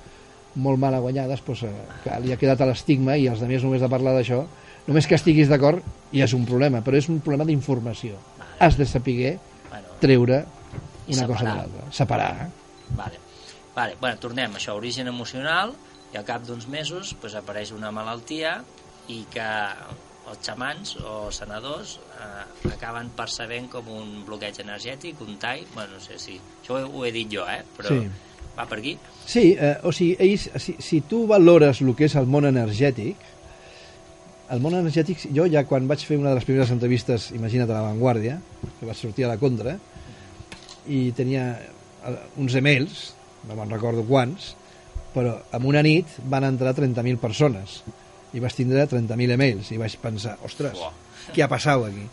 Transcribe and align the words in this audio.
molt 0.55 0.79
mal 0.79 0.95
guanyades, 1.01 1.41
pues, 1.41 1.63
eh, 1.63 1.71
que 2.03 2.19
li 2.23 2.33
ha 2.33 2.37
quedat 2.37 2.61
a 2.61 2.65
l'estigma 2.65 3.17
i 3.17 3.27
els 3.27 3.41
altres 3.41 3.63
només 3.63 3.81
de 3.81 3.89
parlar 3.89 4.13
d'això, 4.17 4.43
només 4.87 5.07
que 5.07 5.15
estiguis 5.15 5.47
d'acord 5.49 5.83
ja 6.11 6.25
és 6.25 6.33
un 6.33 6.45
problema, 6.45 6.81
però 6.81 6.97
és 6.97 7.09
un 7.09 7.19
problema 7.21 7.45
d'informació. 7.45 8.17
Vale. 8.37 8.51
Has 8.59 8.77
de 8.77 8.85
saber 8.85 9.37
Bueno, 9.69 9.87
treure 9.99 10.45
una 11.07 11.27
cosa 11.27 11.43
de 11.45 11.55
l'altra. 11.55 11.91
Separar. 11.91 12.31
eh? 12.47 12.49
Vale. 12.95 13.19
Vale. 13.75 13.95
Bueno, 14.01 14.17
tornem, 14.17 14.55
això, 14.55 14.73
origen 14.75 15.07
emocional, 15.07 15.73
i 16.13 16.17
al 16.17 16.25
cap 16.25 16.41
d'uns 16.45 16.67
mesos 16.67 17.13
pues, 17.21 17.35
apareix 17.35 17.71
una 17.71 17.91
malaltia 17.91 18.63
i 19.07 19.25
que 19.29 19.45
els 20.29 20.39
xamans 20.45 20.95
o 21.05 21.31
senadors 21.31 21.99
eh, 22.19 22.69
acaben 22.73 23.09
percebent 23.17 23.69
com 23.69 23.87
un 23.93 24.23
bloqueig 24.25 24.59
energètic, 24.61 25.21
un 25.21 25.37
tall, 25.41 25.63
bueno, 25.73 25.93
no 25.93 25.99
sé 25.99 26.17
si... 26.21 26.39
Això 26.63 26.73
ho 26.75 26.79
he, 26.79 26.83
ho 26.83 27.05
he 27.05 27.11
dit 27.11 27.29
jo, 27.31 27.45
eh? 27.49 27.63
Però 27.77 27.89
Sí. 27.89 28.09
Va 28.59 28.67
per 28.67 28.79
aquí? 28.81 28.95
Sí, 29.25 29.53
eh, 29.55 29.75
o 29.83 29.93
sigui, 29.95 30.15
ells, 30.19 30.49
si, 30.59 30.75
si 30.83 31.01
tu 31.07 31.25
valores 31.29 31.81
el 31.85 31.93
que 31.95 32.09
és 32.09 32.15
el 32.19 32.27
món 32.29 32.47
energètic, 32.49 33.27
el 34.49 34.63
món 34.63 34.75
energètic, 34.75 35.27
jo 35.35 35.45
ja 35.51 35.63
quan 35.69 35.87
vaig 35.89 36.03
fer 36.05 36.17
una 36.19 36.33
de 36.33 36.39
les 36.39 36.47
primeres 36.47 36.71
entrevistes, 36.73 37.29
imagina't 37.37 37.69
a 37.69 37.75
La 37.77 37.85
Vanguardia, 37.87 38.39
que 38.79 38.87
vaig 38.89 38.97
sortir 38.97 39.27
a 39.27 39.31
la 39.31 39.39
contra, 39.41 39.77
i 40.89 41.09
tenia 41.15 41.51
eh, 41.55 42.15
uns 42.41 42.57
emails, 42.59 43.09
no 43.47 43.55
me'n 43.55 43.71
recordo 43.71 44.03
quants, 44.07 44.53
però 45.13 45.37
en 45.55 45.65
una 45.65 45.83
nit 45.85 46.19
van 46.29 46.45
entrar 46.45 46.75
30.000 46.77 47.17
persones 47.21 47.79
i 48.33 48.41
vaig 48.41 48.53
tindre 48.53 48.85
30.000 48.89 49.35
emails 49.37 49.71
i 49.73 49.79
vaig 49.81 49.95
pensar, 50.01 50.35
ostres, 50.45 50.77
Uah. 50.77 50.91
què 51.33 51.45
ha 51.45 51.49
passat 51.49 51.87
aquí? 51.87 52.05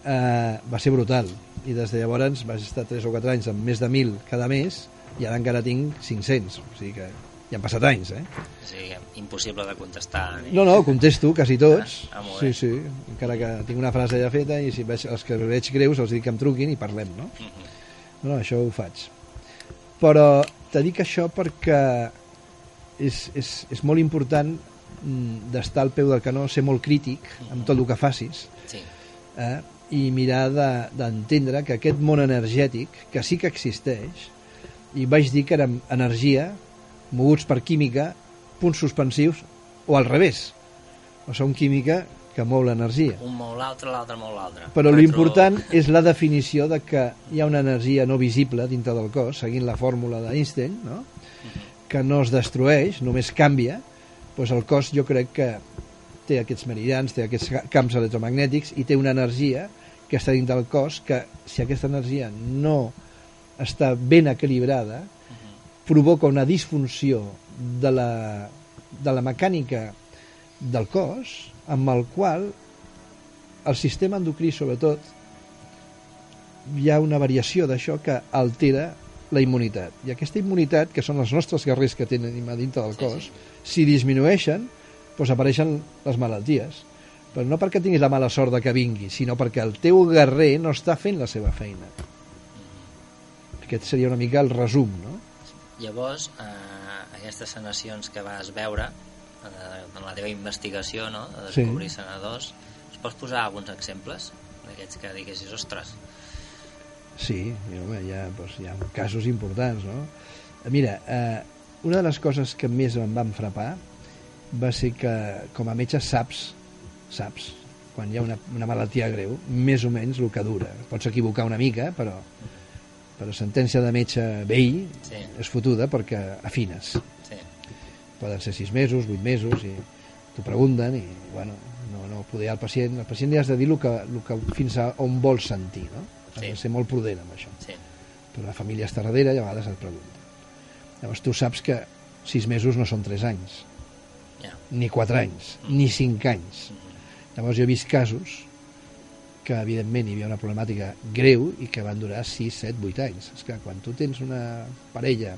Uh, 0.00 0.56
va 0.72 0.78
ser 0.80 0.92
brutal 0.94 1.28
i 1.68 1.74
des 1.76 1.92
de 1.92 2.00
llavors 2.00 2.44
vaig 2.48 2.62
estar 2.64 2.86
3 2.88 3.04
o 3.04 3.12
4 3.12 3.32
anys 3.34 3.50
amb 3.52 3.64
més 3.64 3.80
de 3.80 3.88
1.000 3.88 4.14
cada 4.30 4.46
mes 4.48 4.86
i 5.18 5.26
ara 5.26 5.36
encara 5.40 5.62
tinc 5.62 5.96
500 6.00 6.60
o 6.60 6.64
sigui 6.78 6.92
que 7.00 7.08
ja 7.50 7.58
han 7.58 7.64
passat 7.64 7.82
anys 7.88 8.12
eh? 8.14 8.20
O 8.22 8.66
sigui, 8.68 8.94
impossible 9.18 9.64
de 9.66 9.74
contestar. 9.74 10.40
Ni... 10.44 10.52
no, 10.54 10.64
no, 10.64 10.76
contesto 10.86 11.32
quasi 11.34 11.56
tots 11.58 12.04
Ah, 12.12 12.20
ah, 12.22 12.36
sí, 12.38 12.52
sí, 12.54 12.70
encara 13.10 13.36
que 13.40 13.50
tinc 13.66 13.78
una 13.82 13.90
frase 13.92 14.20
ja 14.22 14.30
feta 14.30 14.60
i 14.62 14.70
si 14.72 14.84
veig, 14.86 15.06
els 15.10 15.24
que 15.26 15.36
veig 15.36 15.72
greus 15.74 15.98
els 15.98 16.10
dic 16.14 16.22
que 16.24 16.30
em 16.30 16.38
truquin 16.38 16.70
i 16.70 16.78
parlem 16.80 17.10
no? 17.18 17.26
Mhm. 17.40 17.68
no, 18.22 18.30
no 18.34 18.38
això 18.38 18.60
ho 18.62 18.70
faig 18.70 19.08
però 20.00 20.44
te 20.72 20.80
dic 20.86 21.00
això 21.02 21.26
perquè 21.34 21.80
és, 23.00 23.30
és, 23.34 23.48
és 23.72 23.82
molt 23.84 23.98
important 24.00 24.52
mm, 25.02 25.50
d'estar 25.52 25.82
al 25.86 25.90
peu 25.96 26.08
del 26.12 26.22
canó, 26.24 26.46
ser 26.48 26.62
molt 26.64 26.82
crític 26.84 27.26
amb 27.50 27.64
tot 27.66 27.76
el 27.78 27.86
que 27.88 27.96
facis 27.98 28.46
Sí, 28.70 28.80
eh? 29.40 29.58
i 29.90 30.04
mirar 30.14 30.44
de- 30.54 30.88
d'entendre 30.94 31.58
de, 31.58 31.64
que 31.66 31.78
aquest 31.80 31.98
món 31.98 32.20
energètic, 32.22 32.88
que 33.10 33.24
sí 33.26 33.36
que 33.42 33.48
existeix, 33.50 34.28
i 34.94 35.06
vaig 35.06 35.30
dir 35.32 35.44
que 35.46 35.54
era 35.54 35.68
energia, 35.90 36.50
moguts 37.12 37.44
per 37.46 37.60
química, 37.62 38.12
punts 38.60 38.78
suspensius, 38.78 39.42
o 39.86 39.96
al 39.98 40.04
revés. 40.06 40.52
O 41.28 41.34
són 41.34 41.54
química 41.54 42.04
que 42.34 42.44
mou 42.46 42.62
l'energia. 42.62 43.16
un 43.26 43.34
mou 43.36 43.56
l'altre, 43.58 43.90
l'altre 43.90 44.16
mou 44.16 44.34
l'altre. 44.34 44.68
Però 44.74 44.90
Retro- 44.90 45.00
l'important 45.00 45.58
és 45.74 45.88
la 45.88 46.02
definició 46.02 46.68
de 46.70 46.78
que 46.80 47.10
hi 47.32 47.40
ha 47.40 47.46
una 47.46 47.60
energia 47.60 48.06
no 48.06 48.16
visible 48.18 48.66
dintre 48.68 48.94
del 48.94 49.10
cos, 49.10 49.38
seguint 49.42 49.66
la 49.66 49.76
fórmula 49.76 50.20
d'Einstein, 50.22 50.78
no? 50.84 51.04
que 51.88 52.02
no 52.06 52.22
es 52.22 52.30
destrueix, 52.30 53.00
només 53.02 53.32
canvia, 53.34 53.80
doncs 54.36 54.52
el 54.54 54.62
cos 54.64 54.92
jo 54.94 55.02
crec 55.04 55.32
que 55.34 55.48
té 56.28 56.38
aquests 56.38 56.66
meridians, 56.70 57.12
té 57.12 57.24
aquests 57.26 57.48
ca- 57.50 57.64
camps 57.68 57.96
electromagnètics 57.98 58.72
i 58.78 58.84
té 58.86 58.94
una 58.96 59.10
energia 59.10 59.68
que 60.08 60.16
està 60.18 60.30
dins 60.32 60.46
del 60.46 60.64
cos 60.70 61.00
que 61.06 61.24
si 61.46 61.62
aquesta 61.62 61.88
energia 61.90 62.30
no 62.30 62.92
està 63.60 63.94
ben 63.94 64.30
equilibrada 64.30 65.02
provoca 65.88 66.28
una 66.30 66.44
disfunció 66.46 67.22
de 67.82 67.90
la, 67.90 68.48
de 69.02 69.12
la 69.12 69.22
mecànica 69.26 69.90
del 70.60 70.86
cos 70.92 71.50
amb 71.70 71.88
el 71.90 72.04
qual 72.14 72.46
el 73.70 73.76
sistema 73.76 74.20
endocrí 74.20 74.52
sobretot 74.54 75.02
hi 76.76 76.90
ha 76.90 77.00
una 77.02 77.18
variació 77.18 77.66
d'això 77.66 77.98
que 78.04 78.20
altera 78.36 78.90
la 79.30 79.42
immunitat. 79.42 79.94
I 80.06 80.12
aquesta 80.14 80.40
immunitat, 80.40 80.90
que 80.94 81.02
són 81.06 81.20
els 81.22 81.32
nostres 81.34 81.64
guerrers 81.66 81.94
que 81.96 82.06
tenen 82.06 82.48
a 82.50 82.56
dintre 82.58 82.82
del 82.82 82.96
Sí, 82.96 83.00
cos 83.00 83.24
sí. 83.24 83.32
si 83.64 83.84
disminueixen 83.88 84.68
doncs 85.16 85.30
apareixen 85.34 85.76
les 86.04 86.18
malalties. 86.18 86.84
Però 87.34 87.46
no 87.46 87.58
perquè 87.60 87.82
tinguis 87.82 88.02
la 88.02 88.10
mala 88.10 88.28
sort 88.28 88.52
de 88.52 88.60
que 88.60 88.74
vingui 88.74 89.10
sinó 89.10 89.36
perquè 89.38 89.62
el 89.62 89.76
teu 89.78 90.02
guerrer 90.10 90.58
no 90.58 90.72
està 90.74 90.96
fent 90.98 91.20
la 91.20 91.28
seva 91.30 91.52
feina 91.54 91.86
aquest 93.70 93.86
seria 93.86 94.10
una 94.10 94.18
mica 94.18 94.42
el 94.42 94.50
resum 94.50 94.90
no? 95.04 95.16
Llavors, 95.80 96.28
eh, 96.42 97.16
aquestes 97.22 97.54
sanacions 97.56 98.10
que 98.12 98.20
vas 98.26 98.50
veure 98.52 98.90
eh, 98.90 99.80
en 99.86 100.02
la 100.04 100.12
teva 100.18 100.28
investigació 100.28 101.08
no? 101.14 101.22
de 101.32 101.46
descobrir 101.46 101.88
sí. 101.88 102.02
senadors, 102.02 102.50
ens 102.90 102.98
pots 103.00 103.16
posar 103.22 103.46
alguns 103.46 103.70
exemples 103.72 104.32
d'aquests 104.66 105.00
que 105.00 105.14
diguessis, 105.16 105.54
ostres, 105.56 105.94
Sí, 107.20 107.52
home, 107.68 108.00
hi, 108.00 108.12
ha, 108.16 108.28
doncs, 108.32 108.56
hi 108.62 108.68
ha 108.70 108.74
casos 108.96 109.26
importants, 109.28 109.84
no? 109.84 110.06
Mira, 110.72 110.94
eh, 111.06 111.40
una 111.84 111.98
de 112.00 112.06
les 112.06 112.18
coses 112.20 112.54
que 112.56 112.68
més 112.68 112.96
em 113.00 113.12
van 113.16 113.32
frapar 113.36 113.74
va 114.60 114.70
ser 114.72 114.94
que, 114.96 115.12
com 115.56 115.68
a 115.68 115.76
metge, 115.76 116.00
saps, 116.04 116.50
saps, 117.12 117.50
quan 117.94 118.10
hi 118.10 118.18
ha 118.18 118.24
una, 118.24 118.38
una 118.56 118.68
malaltia 118.70 119.10
greu, 119.12 119.36
més 119.68 119.84
o 119.84 119.92
menys 119.92 120.20
el 120.20 120.32
que 120.32 120.44
dura. 120.46 120.70
Pots 120.88 121.10
equivocar 121.10 121.44
una 121.48 121.60
mica, 121.60 121.90
però, 121.96 122.16
però 123.20 123.32
sentència 123.36 123.82
de 123.84 123.92
metge 123.92 124.22
vell 124.48 124.86
Sí. 125.04 125.20
és 125.38 125.48
fotuda 125.52 125.86
perquè 125.92 126.38
afines. 126.42 126.94
sí, 127.28 127.36
Poden 128.20 128.40
ser 128.40 128.52
sis 128.56 128.72
mesos, 128.72 129.06
vuit 129.08 129.20
mesos, 129.22 129.62
i 129.64 129.74
t'ho 130.36 130.42
pregunten, 130.44 130.96
i, 130.96 131.04
bueno, 131.34 131.52
no, 131.92 132.06
no 132.08 132.22
poder 132.30 132.48
al 132.50 132.58
pacient... 132.58 132.98
Al 133.00 133.06
pacient 133.08 133.30
li 133.32 133.38
has 133.40 133.48
de 133.48 133.56
dir 133.60 133.68
el 133.70 133.78
que, 133.80 133.92
el 134.02 134.20
que 134.26 134.36
fins 134.56 134.76
a 134.80 134.90
on 135.04 135.20
vols 135.22 135.46
sentir, 135.52 135.84
no? 135.92 136.02
Has 136.34 136.40
Sí. 136.40 136.46
de 136.50 136.56
ser 136.56 136.70
molt 136.70 136.88
prudent 136.88 137.18
amb 137.20 137.32
això 137.34 137.48
sí, 137.64 137.72
però 138.34 138.46
la 138.46 138.52
família 138.54 138.86
està 138.86 139.02
darrere 139.02 139.34
i 139.34 139.38
a 139.38 139.42
vegades 139.42 139.66
et 139.66 139.78
pregunta. 139.80 140.20
Llavors 141.02 141.20
tu 141.24 141.32
saps 141.34 141.60
que 141.64 141.80
sis 142.24 142.46
mesos 142.46 142.76
no 142.76 142.84
són 142.86 143.02
tres 143.02 143.24
anys, 143.24 143.64
ja. 144.42 144.52
ni 144.70 144.88
quatre 144.88 145.18
anys, 145.24 145.58
ni 145.68 145.88
cinc 145.88 146.24
anys. 146.26 146.70
Llavors 147.36 147.56
jo 147.56 147.64
he 147.64 147.66
vist 147.66 147.88
casos 147.88 148.44
que 149.50 149.58
evidentment 149.58 150.06
hi 150.06 150.12
havia 150.14 150.28
una 150.30 150.38
problemàtica 150.38 150.92
greu 151.16 151.48
i 151.58 151.66
que 151.74 151.82
van 151.82 151.98
durar 151.98 152.22
6, 152.22 152.60
7, 152.70 152.78
8 152.86 153.02
anys. 153.08 153.32
És 153.34 153.42
que 153.48 153.56
quan 153.64 153.80
tu 153.82 153.90
tens 153.98 154.20
una 154.22 154.62
parella 154.94 155.34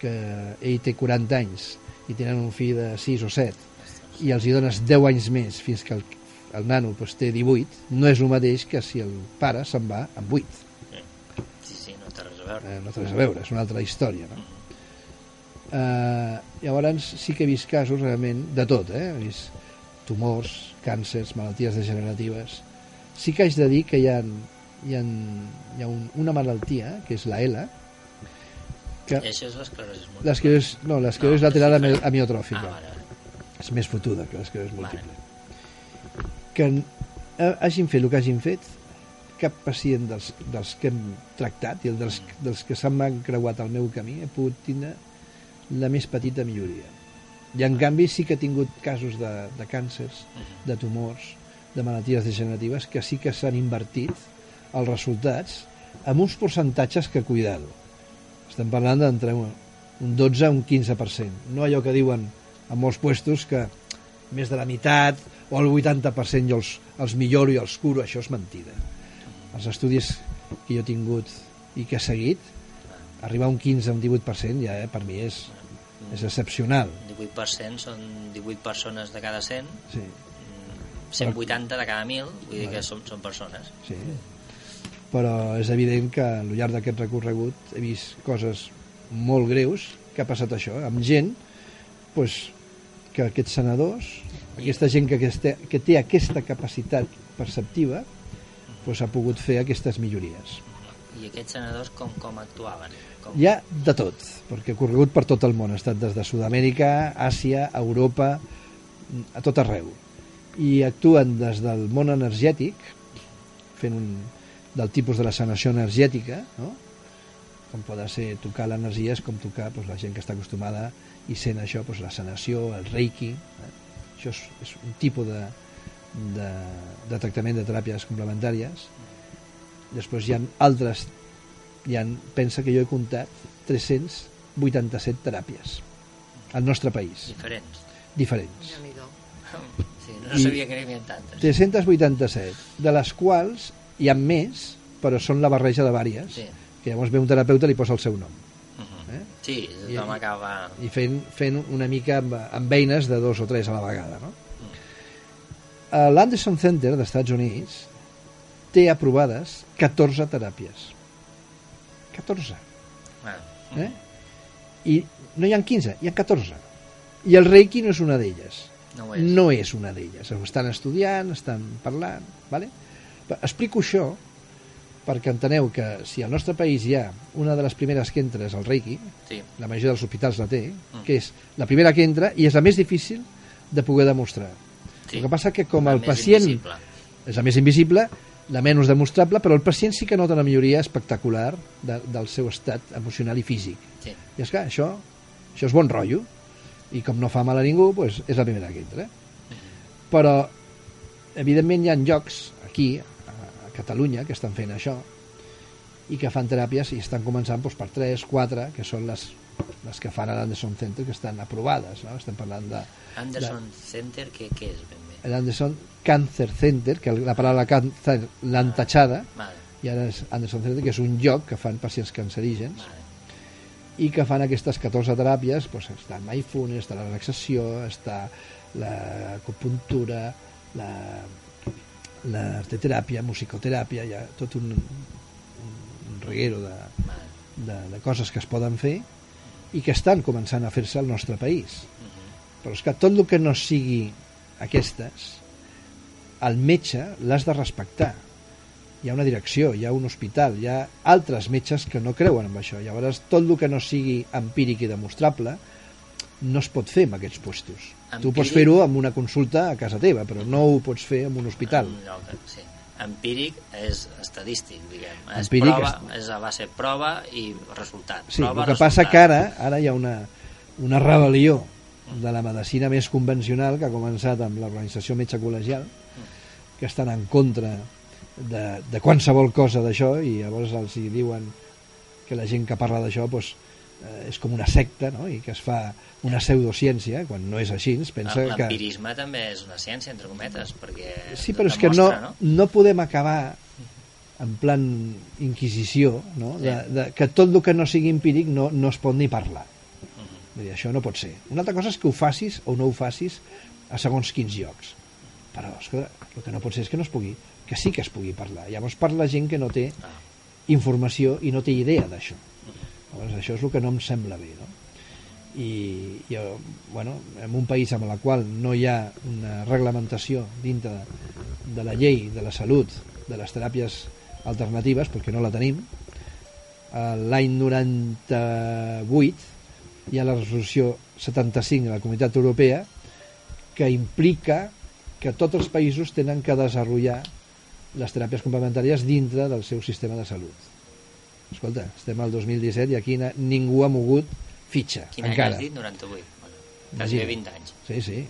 que 0.00 0.12
ell 0.60 0.78
té 0.84 0.92
40 0.96 1.38
anys 1.40 1.70
i 2.12 2.16
tenen 2.18 2.36
un 2.44 2.52
fill 2.52 2.76
de 2.76 2.90
6 3.00 3.24
o 3.24 3.30
7 3.32 3.68
i 4.26 4.30
els 4.36 4.44
hi 4.44 4.52
dones 4.52 4.82
10 4.84 5.06
anys 5.08 5.30
més 5.32 5.60
fins 5.64 5.84
que 5.86 5.94
el, 5.96 6.02
el 6.58 6.66
nano 6.68 6.92
pues, 6.98 7.14
té 7.16 7.30
18, 7.32 7.88
no 7.96 8.08
és 8.10 8.20
el 8.20 8.28
mateix 8.32 8.66
que 8.68 8.80
si 8.84 9.00
el 9.00 9.12
pare 9.40 9.64
se'n 9.68 9.88
va 9.88 10.02
amb 10.20 10.32
8 10.40 10.66
Sí, 11.64 11.76
sí, 11.78 11.94
no 12.00 12.12
té 12.12 12.24
res 12.26 12.40
a 12.44 12.48
veure. 12.48 12.74
eh, 12.74 12.80
no 12.84 12.92
té 12.92 13.04
res 13.04 13.12
a 13.12 13.20
veure, 13.20 13.44
és 13.44 13.52
una 13.54 13.60
altra 13.64 13.80
història 13.84 14.28
no? 14.32 14.40
eh, 15.72 16.36
llavors 16.64 17.12
sí 17.24 17.32
que 17.36 17.44
he 17.44 17.50
vist 17.54 17.68
casos 17.70 18.00
realment 18.02 18.42
de 18.56 18.66
tot 18.68 18.90
eh? 18.92 19.06
he 19.14 19.20
vist 19.22 19.52
tumors, 20.08 20.74
càncers, 20.84 21.36
malalties 21.38 21.76
degeneratives 21.78 22.60
sí 23.20 23.34
que 23.36 23.44
haig 23.44 23.54
de 23.58 23.68
dir 23.68 23.82
que 23.88 23.98
hi 24.00 24.06
ha, 24.08 24.18
hi 24.88 24.94
ha, 24.96 25.02
hi 25.04 25.82
ha 25.84 25.88
un, 25.90 26.06
una 26.22 26.32
malaltia 26.36 26.96
que 27.06 27.14
és 27.18 27.26
la 27.28 27.42
L 27.44 27.66
que 29.10 29.18
I 29.18 29.30
això 29.32 29.48
és 29.50 29.56
l'esclerosi 29.58 30.06
múltiple. 30.14 30.88
no, 30.88 31.00
l'esclerosi 31.02 31.42
No, 31.42 31.48
lateral 31.48 31.74
ami- 31.80 32.00
amiotròfica 32.10 32.60
Ah, 32.62 32.74
vale, 32.76 32.92
vale. 32.94 33.06
és 33.60 33.72
més 33.76 33.88
fotuda 33.90 34.24
que 34.30 34.38
l'esclerosi 34.38 34.74
múltiple. 34.78 35.16
Que 36.54 36.66
eh, 37.38 37.54
hagin 37.60 37.88
fet 37.88 38.02
el 38.04 38.10
que 38.10 38.16
hagin 38.20 38.40
fet, 38.40 38.60
cap 39.40 39.52
pacient 39.64 40.06
dels, 40.10 40.30
dels 40.52 40.74
que 40.80 40.88
hem 40.92 41.00
tractat 41.38 41.84
i 41.86 41.88
el 41.92 41.98
dels, 41.98 42.20
dels 42.44 42.62
que 42.68 42.76
s'han 42.76 43.20
creuat 43.26 43.60
al 43.64 43.70
meu 43.72 43.88
camí 43.94 44.18
he 44.22 44.28
pogut 44.28 44.54
tindre 44.66 44.94
la 45.80 45.88
més 45.88 46.06
petita 46.06 46.44
milloria. 46.44 46.84
I 47.58 47.64
en 47.66 47.76
canvi 47.80 48.06
sí 48.06 48.24
que 48.24 48.34
he 48.34 48.40
tingut 48.40 48.68
casos 48.84 49.16
de, 49.18 49.30
de 49.58 49.66
càncers, 49.66 50.24
de 50.66 50.76
tumors, 50.76 51.32
de 51.74 51.82
malalties 51.86 52.26
degeneratives 52.26 52.86
que 52.90 53.02
sí 53.02 53.18
que 53.22 53.32
s'han 53.36 53.58
invertit 53.58 54.14
els 54.74 54.88
resultats 54.88 55.64
amb 56.08 56.22
uns 56.24 56.36
percentatges 56.40 57.08
que, 57.10 57.22
cuidado, 57.26 57.68
estem 58.50 58.70
parlant 58.72 59.02
d'entre 59.02 59.34
un, 59.36 59.50
un 60.00 60.16
12 60.16 60.46
a 60.46 60.50
un 60.50 60.62
15%. 60.66 61.52
No 61.54 61.66
allò 61.66 61.82
que 61.84 61.94
diuen 61.94 62.26
en 62.70 62.78
molts 62.78 62.98
puestos 63.02 63.46
que 63.50 63.66
més 64.34 64.50
de 64.50 64.58
la 64.58 64.66
meitat 64.66 65.18
o 65.50 65.58
el 65.58 65.68
80% 65.70 66.50
jo 66.50 66.60
els, 66.60 66.76
els 67.02 67.16
milloro 67.18 67.52
i 67.52 67.58
els 67.60 67.76
curo, 67.82 68.02
això 68.02 68.22
és 68.22 68.30
mentida. 68.30 68.74
Els 69.56 69.66
estudis 69.70 70.14
que 70.66 70.76
jo 70.76 70.82
he 70.82 70.86
tingut 70.86 71.30
i 71.78 71.86
que 71.86 71.98
he 71.98 72.02
seguit, 72.02 72.42
arribar 73.26 73.48
a 73.48 73.52
un 73.54 73.58
15 73.58 73.90
a 73.90 73.94
un 73.94 74.02
18% 74.02 74.64
ja 74.64 74.78
eh, 74.80 74.88
per 74.90 75.02
mi 75.04 75.20
és, 75.26 75.42
és 76.14 76.24
excepcional. 76.26 76.90
18% 77.10 77.82
són 77.82 78.02
18 78.34 78.62
persones 78.64 79.12
de 79.14 79.22
cada 79.22 79.42
100, 79.44 79.68
Sí, 79.92 80.04
180 81.10 81.78
de 81.80 81.86
cada 81.86 82.04
1.000, 82.06 82.34
vull 82.48 82.58
dir 82.58 82.68
que 82.72 82.82
són, 82.86 83.02
són 83.08 83.22
persones. 83.24 83.72
sí. 83.88 83.98
Però 85.10 85.56
és 85.58 85.66
evident 85.74 86.06
que 86.14 86.22
al 86.22 86.52
llarg 86.54 86.76
d'aquest 86.76 87.00
recorregut 87.02 87.72
he 87.74 87.80
vist 87.82 88.20
coses 88.22 88.68
molt 89.10 89.48
greus 89.50 89.88
que 90.14 90.22
ha 90.22 90.28
passat 90.28 90.52
això, 90.54 90.76
amb 90.86 91.02
gent 91.02 91.32
pues, 92.14 92.36
que 93.14 93.26
aquests 93.26 93.56
senadors, 93.58 94.06
aquesta 94.56 94.88
gent 94.92 95.08
que, 95.10 95.18
aquesta, 95.18 95.56
que 95.70 95.80
té 95.82 95.98
aquesta 95.98 96.42
capacitat 96.46 97.10
perceptiva, 97.38 98.04
pues, 98.84 99.02
ha 99.02 99.10
pogut 99.10 99.40
fer 99.42 99.60
aquestes 99.60 99.98
millories. 100.02 100.58
I 101.18 101.26
aquests 101.26 101.56
senadors 101.58 101.90
com, 101.98 102.12
com 102.22 102.38
actuaven? 102.38 102.94
Com... 103.24 103.34
Hi 103.38 103.48
ha 103.50 103.56
de 103.88 103.94
tot, 103.98 104.22
perquè 104.50 104.76
ha 104.76 104.78
corregut 104.78 105.10
per 105.14 105.26
tot 105.28 105.42
el 105.48 105.56
món, 105.58 105.74
ha 105.74 105.80
estat 105.80 105.98
des 106.00 106.14
de 106.14 106.24
Sud-amèrica, 106.26 106.90
Àsia, 107.18 107.66
Europa, 107.82 108.36
a 109.34 109.42
tot 109.42 109.58
arreu. 109.58 109.90
I 110.58 110.82
actuen 110.82 111.36
des 111.38 111.60
del 111.62 111.86
món 111.92 112.10
energètic, 112.10 112.74
fent 113.80 113.96
un, 113.96 114.06
del 114.74 114.90
tipus 114.90 115.18
de 115.18 115.26
la 115.26 115.32
sanació 115.32 115.72
energètica, 115.74 116.42
no? 116.58 116.72
com 117.70 117.82
pot 117.86 118.00
ser 118.10 118.32
tocar 118.42 118.66
l'energia 118.66 119.14
és 119.14 119.22
com 119.22 119.36
tocar 119.38 119.68
doncs, 119.70 119.88
la 119.88 119.98
gent 120.00 120.14
que 120.14 120.22
està 120.22 120.34
acostumada 120.34 120.88
i 121.30 121.36
sent 121.38 121.60
això, 121.62 121.84
doncs, 121.86 122.00
la 122.02 122.10
sanació, 122.10 122.70
el 122.74 122.88
reiki, 122.90 123.30
eh? 123.30 123.70
això 124.16 124.32
és, 124.34 124.42
és 124.66 124.74
un 124.82 124.96
tipus 125.02 125.28
de, 125.28 125.44
de, 126.34 126.48
de 127.12 127.20
tractament 127.22 127.60
de 127.60 127.64
teràpies 127.68 128.06
complementàries. 128.10 128.88
Després 129.94 130.26
hi 130.26 130.34
ha 130.36 130.40
altres, 130.66 131.06
hi 131.86 131.96
ha, 131.98 132.04
pensa 132.34 132.66
que 132.66 132.74
jo 132.74 132.82
he 132.84 132.90
comptat 132.90 133.30
387 133.70 135.22
teràpies 135.26 135.78
al 136.58 136.66
nostre 136.66 136.90
país, 136.90 137.30
Diferents. 137.30 137.86
diferents. 138.18 138.74
Déu-n'hi-do. 138.74 139.06
Sí, 140.06 140.12
no 140.26 140.36
I- 140.38 140.42
sabia 140.42 140.66
que 140.66 140.74
n'hi 140.76 140.82
havia 140.86 141.00
tantes. 141.06 141.40
387, 141.40 142.54
de 142.78 142.92
les 142.92 143.12
quals 143.14 143.72
hi 143.98 144.08
ha 144.08 144.14
més, 144.14 144.76
però 145.02 145.18
són 145.20 145.40
la 145.42 145.48
barreja 145.52 145.84
de 145.84 145.90
vàries, 145.94 146.30
Sí. 146.34 146.46
que 146.84 146.90
llavors 146.90 147.10
ve 147.12 147.18
un 147.18 147.26
terapeuta 147.28 147.66
i 147.66 147.68
li 147.68 147.74
posa 147.78 147.92
el 147.92 147.98
seu 147.98 148.16
nom. 148.16 148.30
Uh 148.78 148.82
-huh. 148.82 149.14
Eh? 149.14 149.20
Sí, 149.42 149.68
I- 149.88 149.94
tothom 149.96 150.10
acaba... 150.10 150.70
i 150.82 150.88
fent, 150.88 151.22
fent 151.34 151.64
una 151.70 151.86
mica 151.88 152.18
amb, 152.18 152.34
amb 152.52 152.72
eines 152.72 153.06
de 153.08 153.16
dos 153.20 153.40
o 153.40 153.46
tres 153.46 153.68
a 153.68 153.72
la 153.72 153.80
vegada. 153.86 154.18
No? 154.20 154.32
A 155.90 156.08
L'Anderson 156.10 156.56
Center 156.58 156.96
d'Estats 156.96 157.30
Units 157.30 157.86
té 158.72 158.88
aprovades 158.88 159.64
14 159.76 160.26
teràpies. 160.30 160.92
14. 162.14 162.54
Ah, 163.24 163.36
Eh? 163.76 163.90
I 164.84 165.04
no 165.36 165.46
hi 165.46 165.52
ha 165.52 165.62
15, 165.62 165.96
hi 166.00 166.08
ha 166.08 166.14
14. 166.14 166.54
I 167.26 167.36
el 167.36 167.44
Reiki 167.44 167.82
no 167.82 167.90
és 167.90 168.00
una 168.00 168.16
d'elles. 168.18 168.62
No 168.98 169.14
és. 169.14 169.22
No 169.22 169.50
és 169.52 169.74
una 169.74 169.92
d'elles. 169.92 170.30
Ho 170.32 170.42
estan 170.44 170.66
estudiant, 170.70 171.30
estan 171.32 171.62
parlant... 171.82 172.24
Vale? 172.50 172.68
Explico 173.40 173.78
això 173.84 174.08
perquè 175.06 175.30
enteneu 175.32 175.70
que 175.72 175.84
si 176.06 176.22
al 176.22 176.30
nostre 176.30 176.52
país 176.54 176.84
hi 176.86 176.94
ha 176.98 177.06
una 177.40 177.54
de 177.56 177.62
les 177.64 177.74
primeres 177.74 178.10
que 178.12 178.20
entra 178.20 178.44
és 178.46 178.54
el 178.54 178.64
Reiki, 178.66 178.98
Sí. 179.28 179.40
la 179.58 179.66
majoria 179.66 179.90
dels 179.94 180.02
hospitals 180.04 180.38
la 180.38 180.46
té, 180.46 180.72
que 181.06 181.16
és 181.16 181.30
la 181.56 181.66
primera 181.66 181.92
que 181.96 182.04
entra 182.04 182.32
i 182.36 182.46
és 182.46 182.54
la 182.54 182.60
més 182.60 182.76
difícil 182.76 183.22
de 183.70 183.82
poder 183.86 184.06
demostrar. 184.06 184.50
Sí. 185.08 185.16
El 185.18 185.22
que 185.24 185.28
passa 185.32 185.50
que 185.52 185.64
com 185.64 185.84
La 185.88 185.92
el 185.96 186.02
pacient 186.04 186.42
invisible. 186.44 186.74
és 187.26 187.36
la 187.36 187.42
més 187.42 187.56
invisible, 187.56 188.08
la 188.50 188.62
menys 188.62 188.88
demostrable, 188.90 189.40
però 189.40 189.54
el 189.54 189.62
pacient 189.62 189.94
sí 189.94 190.06
que 190.06 190.16
nota 190.18 190.34
una 190.34 190.42
milloria 190.46 190.80
espectacular 190.80 191.54
de, 191.82 192.00
del 192.10 192.28
seu 192.28 192.48
estat 192.50 192.92
emocional 192.98 193.38
i 193.38 193.42
físic. 193.46 193.78
Sí. 194.04 194.10
I 194.10 194.42
és 194.42 194.50
clar, 194.50 194.66
això, 194.66 194.92
això 195.54 195.66
és 195.66 195.72
bon 195.74 195.88
rotllo, 195.88 196.22
i 196.92 197.02
com 197.06 197.20
no 197.20 197.30
fa 197.30 197.44
mal 197.46 197.60
a 197.60 197.64
ningú, 197.66 197.90
doncs 197.96 198.22
és 198.26 198.38
la 198.38 198.46
primera 198.46 198.70
que 198.72 198.82
entra. 198.82 199.06
Però, 200.10 200.34
evidentment, 201.38 201.84
hi 201.84 201.92
ha 201.92 201.98
llocs 201.98 202.40
aquí, 202.66 202.92
a, 203.00 203.34
Catalunya, 203.76 204.24
que 204.26 204.34
estan 204.34 204.54
fent 204.56 204.74
això, 204.74 204.96
i 206.10 206.18
que 206.18 206.30
fan 206.34 206.48
teràpies 206.50 206.90
i 206.96 206.98
estan 206.98 207.22
començant 207.26 207.62
doncs, 207.62 207.78
per 207.78 207.88
3, 207.94 208.24
4, 208.26 208.66
que 208.74 208.86
són 208.86 209.06
les, 209.06 209.28
les 209.86 210.02
que 210.02 210.10
fan 210.10 210.32
a 210.32 210.40
l'Anderson 210.40 210.74
Center, 210.80 211.06
que 211.06 211.14
estan 211.14 211.38
aprovades. 211.42 212.02
No? 212.06 212.16
Estem 212.18 212.38
parlant 212.38 212.66
de, 212.72 212.82
Anderson 213.20 213.70
Center, 213.76 214.26
què, 214.34 214.50
què 214.56 214.72
és 214.74 214.82
ben 214.90 215.06
bé? 215.08 215.30
l'Anderson 215.30 215.76
Cancer 216.04 216.48
Center, 216.56 216.98
que 217.02 217.12
la 217.14 217.36
paraula 217.38 217.66
càncer 217.68 218.20
l'han 218.50 218.72
tatxada, 218.76 219.22
Vale, 219.36 219.58
i 219.84 219.90
ara 219.92 220.06
és 220.10 220.22
Anderson 220.30 220.64
Center, 220.64 220.82
que 220.84 220.92
és 220.92 221.00
un 221.02 221.18
lloc 221.22 221.46
que 221.50 221.58
fan 221.60 221.78
pacients 221.82 222.12
cancerígens, 222.16 222.82
vale. 222.84 222.99
I 224.00 224.08
que 224.14 224.24
fan 224.24 224.44
aquestes 224.44 224.78
14 224.80 225.16
teràpies, 225.18 225.68
doncs 225.72 225.90
està 225.92 226.16
el 226.16 226.24
mindfulness, 226.24 226.86
està 226.86 226.96
la 226.96 227.06
relaxació, 227.08 227.66
està 227.84 228.22
l'acupuntura, 228.80 230.22
la, 230.78 230.90
l'arteteràpia, 232.32 233.24
musicoteràpia, 233.26 234.06
hi 234.06 234.14
ha 234.16 234.22
tot 234.38 234.56
un, 234.60 234.72
un, 234.72 235.74
un 236.12 236.20
reguero 236.24 236.62
de, 236.64 236.76
de, 237.66 237.78
de 237.94 238.00
coses 238.04 238.32
que 238.32 238.40
es 238.42 238.48
poden 238.48 238.78
fer 238.80 238.98
i 239.76 239.82
que 239.84 239.94
estan 239.94 240.24
començant 240.26 240.64
a 240.64 240.72
fer-se 240.74 241.00
al 241.00 241.08
nostre 241.08 241.36
país. 241.40 241.82
Però 242.62 242.74
és 242.76 242.82
que 242.84 242.96
tot 242.96 243.12
el 243.14 243.26
que 243.28 243.40
no 243.40 243.54
sigui 243.56 244.02
aquestes, 244.60 245.30
el 246.44 246.56
metge 246.56 247.04
l'has 247.24 247.46
de 247.48 247.56
respectar. 247.56 248.12
Hi 249.02 249.08
ha 249.08 249.14
una 249.14 249.24
direcció, 249.24 249.72
hi 249.74 249.86
ha 249.88 249.92
un 249.96 250.04
hospital, 250.04 250.58
hi 250.60 250.66
ha 250.68 250.82
altres 251.08 251.48
metges 251.48 251.86
que 251.88 252.00
no 252.04 252.12
creuen 252.12 252.50
en 252.50 252.56
això. 252.60 252.80
Llavors, 252.84 253.22
tot 253.30 253.40
el 253.46 253.54
que 253.56 253.68
no 253.68 253.80
sigui 253.80 254.18
empíric 254.36 254.82
i 254.84 254.90
demostrable 254.90 255.54
no 256.42 256.58
es 256.60 256.68
pot 256.72 256.88
fer 256.88 257.06
en 257.08 257.14
aquests 257.16 257.38
puestos. 257.44 257.86
Tu 258.10 258.16
Empíric? 258.16 258.34
pots 258.36 258.50
fer-ho 258.52 258.78
amb 258.84 258.96
una 259.00 259.12
consulta 259.12 259.70
a 259.70 259.76
casa 259.80 259.98
teva, 260.00 260.24
però 260.28 260.44
no 260.44 260.62
ho 260.66 260.80
pots 260.84 261.04
fer 261.08 261.22
en 261.28 261.36
un 261.40 261.46
hospital. 261.48 261.88
Lloc, 262.04 262.28
sí. 262.48 262.60
Empíric 263.00 263.56
és 263.80 264.02
estadístic, 264.20 264.80
diguem. 264.90 265.16
És, 265.32 265.46
Empíric 265.46 265.72
prova, 265.74 266.00
és- 266.12 266.18
és 266.24 266.28
a 266.28 266.38
base 266.38 266.66
prova 266.76 267.22
i 267.32 267.54
resultat. 267.76 268.24
Sí, 268.28 268.42
prova, 268.42 268.64
el 268.64 268.72
que 268.74 268.78
passa 268.78 269.02
resultat. 269.04 269.10
que 269.10 269.18
ara, 269.18 269.54
ara 269.58 269.80
hi 269.80 269.86
ha 269.88 269.94
una, 269.94 270.18
una 270.78 271.00
rebel·lió 271.00 271.62
de 272.20 272.32
la 272.32 272.42
medicina 272.42 272.90
més 272.90 273.08
convencional 273.08 273.78
que 273.78 273.86
ha 273.86 273.90
començat 273.94 274.40
amb 274.44 274.58
l'organització 274.58 275.14
metge 275.16 275.38
col·legial 275.40 275.84
que 276.78 276.86
estan 276.86 277.08
en 277.08 277.24
contra 277.26 277.78
de, 278.48 278.64
de 278.90 279.00
qualsevol 279.04 279.52
cosa 279.52 279.82
d'això 279.84 280.14
i 280.22 280.40
llavors 280.40 280.72
els 280.78 280.96
hi 280.96 281.08
diuen 281.12 281.48
que 282.28 282.38
la 282.38 282.46
gent 282.46 282.66
que 282.68 282.78
parla 282.80 283.00
d'això 283.02 283.26
doncs, 283.28 283.54
eh, 284.04 284.28
és 284.30 284.38
com 284.40 284.54
una 284.56 284.68
secta 284.70 285.10
no? 285.14 285.26
i 285.28 285.40
que 285.44 285.52
es 285.52 285.60
fa 285.60 285.92
una 286.26 286.38
pseudociència 286.40 287.24
quan 287.28 287.46
no 287.50 287.60
és 287.60 287.72
així, 287.72 287.96
pensa 288.14 288.44
que... 288.44 288.66
L'empirisme 288.66 289.14
també 289.16 289.46
és 289.54 289.64
una 289.66 289.78
ciència, 289.80 290.12
entre 290.12 290.28
cometes, 290.28 290.74
perquè 290.80 291.36
Sí, 291.36 291.54
però 291.56 291.70
és 291.72 291.78
que 291.80 291.90
no, 291.92 292.10
demostra, 292.12 292.32
no 292.40 292.68
podem 292.72 293.00
acabar 293.00 293.40
en 294.40 294.54
plan 294.60 294.84
inquisició, 295.44 296.22
no? 296.40 296.54
de, 296.58 296.72
Sí. 296.72 296.94
de, 296.96 297.04
que 297.16 297.28
tot 297.28 297.52
el 297.52 297.60
que 297.62 297.74
no 297.76 297.86
sigui 297.88 298.08
empíric 298.12 298.48
no, 298.48 298.70
no 298.72 298.88
es 298.88 298.98
pot 299.00 299.16
ni 299.16 299.28
parlar. 299.28 299.66
Vull 300.54 300.64
dir, 300.64 300.72
això 300.74 300.92
no 300.92 301.02
pot 301.04 301.18
ser. 301.20 301.34
Una 301.52 301.62
altra 301.62 301.74
cosa 301.76 301.92
és 301.92 301.98
que 302.00 302.08
ho 302.08 302.12
facis 302.16 302.60
o 302.64 302.74
no 302.76 302.88
ho 302.88 302.94
facis 302.96 303.38
a 303.90 303.98
segons 304.00 304.32
quins 304.32 304.56
llocs. 304.56 304.94
Però 305.54 305.70
escolta, 305.80 306.08
el 306.36 306.44
que 306.46 306.54
no 306.54 306.60
pot 306.62 306.74
ser 306.74 306.86
és 306.86 306.90
que 306.90 306.98
no 306.98 307.04
es 307.06 307.12
pugui, 307.12 307.34
que 307.70 307.76
sí 307.76 307.92
que 307.94 308.00
es 308.02 308.10
pugui 308.10 308.32
parlar. 308.34 308.66
Llavors 308.66 308.98
parla 308.98 309.30
gent 309.30 309.46
que 309.46 309.54
no 309.62 309.70
té 309.70 309.94
informació 310.74 311.38
i 311.46 311.54
no 311.54 311.62
té 311.62 311.70
idea 311.78 312.02
d'això. 312.10 312.34
Llavors 313.12 313.36
això 313.38 313.54
és 313.54 313.62
el 313.62 313.70
que 313.70 313.78
no 313.78 313.94
em 313.94 314.02
sembla 314.02 314.34
bé, 314.40 314.50
no? 314.58 314.66
I, 315.54 316.18
eh, 316.34 316.58
bueno, 316.90 317.14
en 317.38 317.54
un 317.54 317.70
país 317.70 317.94
amb 317.94 318.10
la 318.10 318.18
qual 318.18 318.42
no 318.42 318.74
hi 318.74 318.90
ha 318.90 319.14
una 319.30 319.62
reglamentació 319.70 320.50
dintre 320.64 320.90
de, 320.90 321.06
de 321.78 321.86
la 321.86 321.94
llei 321.94 322.26
de 322.34 322.42
la 322.42 322.50
salut 322.50 322.90
de 323.30 323.38
les 323.38 323.54
teràpies 323.54 324.10
alternatives, 324.50 325.06
perquè 325.14 325.30
no 325.30 325.38
la 325.38 325.54
tenim, 325.54 325.78
eh, 326.90 327.22
l'any 327.22 327.54
98 327.54 330.10
hi 330.10 330.18
ha 330.18 330.26
la 330.26 330.34
resolució 330.34 330.98
75 331.22 331.86
de 331.86 331.94
la 331.94 332.02
Comunitat 332.02 332.34
Europea 332.34 332.82
que 333.78 333.86
implica 333.94 334.74
que 335.22 335.30
tots 335.38 335.54
els 335.54 335.70
països 335.70 336.10
tenen 336.16 336.42
que 336.42 336.56
desenvolupar 336.58 337.22
les 337.98 338.12
teràpies 338.14 338.42
complementàries 338.44 339.02
dintre 339.06 339.48
del 339.50 339.64
seu 339.66 339.80
sistema 339.82 340.14
de 340.18 340.24
salut. 340.28 340.68
Escolta, 341.50 341.88
estem 341.96 342.20
al 342.22 342.30
2017 342.30 342.92
i 342.92 342.96
aquí 342.98 343.16
ningú 343.42 343.82
ha 343.84 343.88
mogut 343.90 344.28
fitxa, 344.70 345.08
Quin 345.14 345.24
any 345.26 345.32
encara. 345.32 345.56
has 345.56 345.62
dit? 345.64 345.72
98. 345.74 346.24
Bueno, 346.40 346.56
quasi 346.96 347.18
20 347.26 347.50
anys. 347.56 347.72
Sí, 347.88 348.00
sí. 348.02 348.20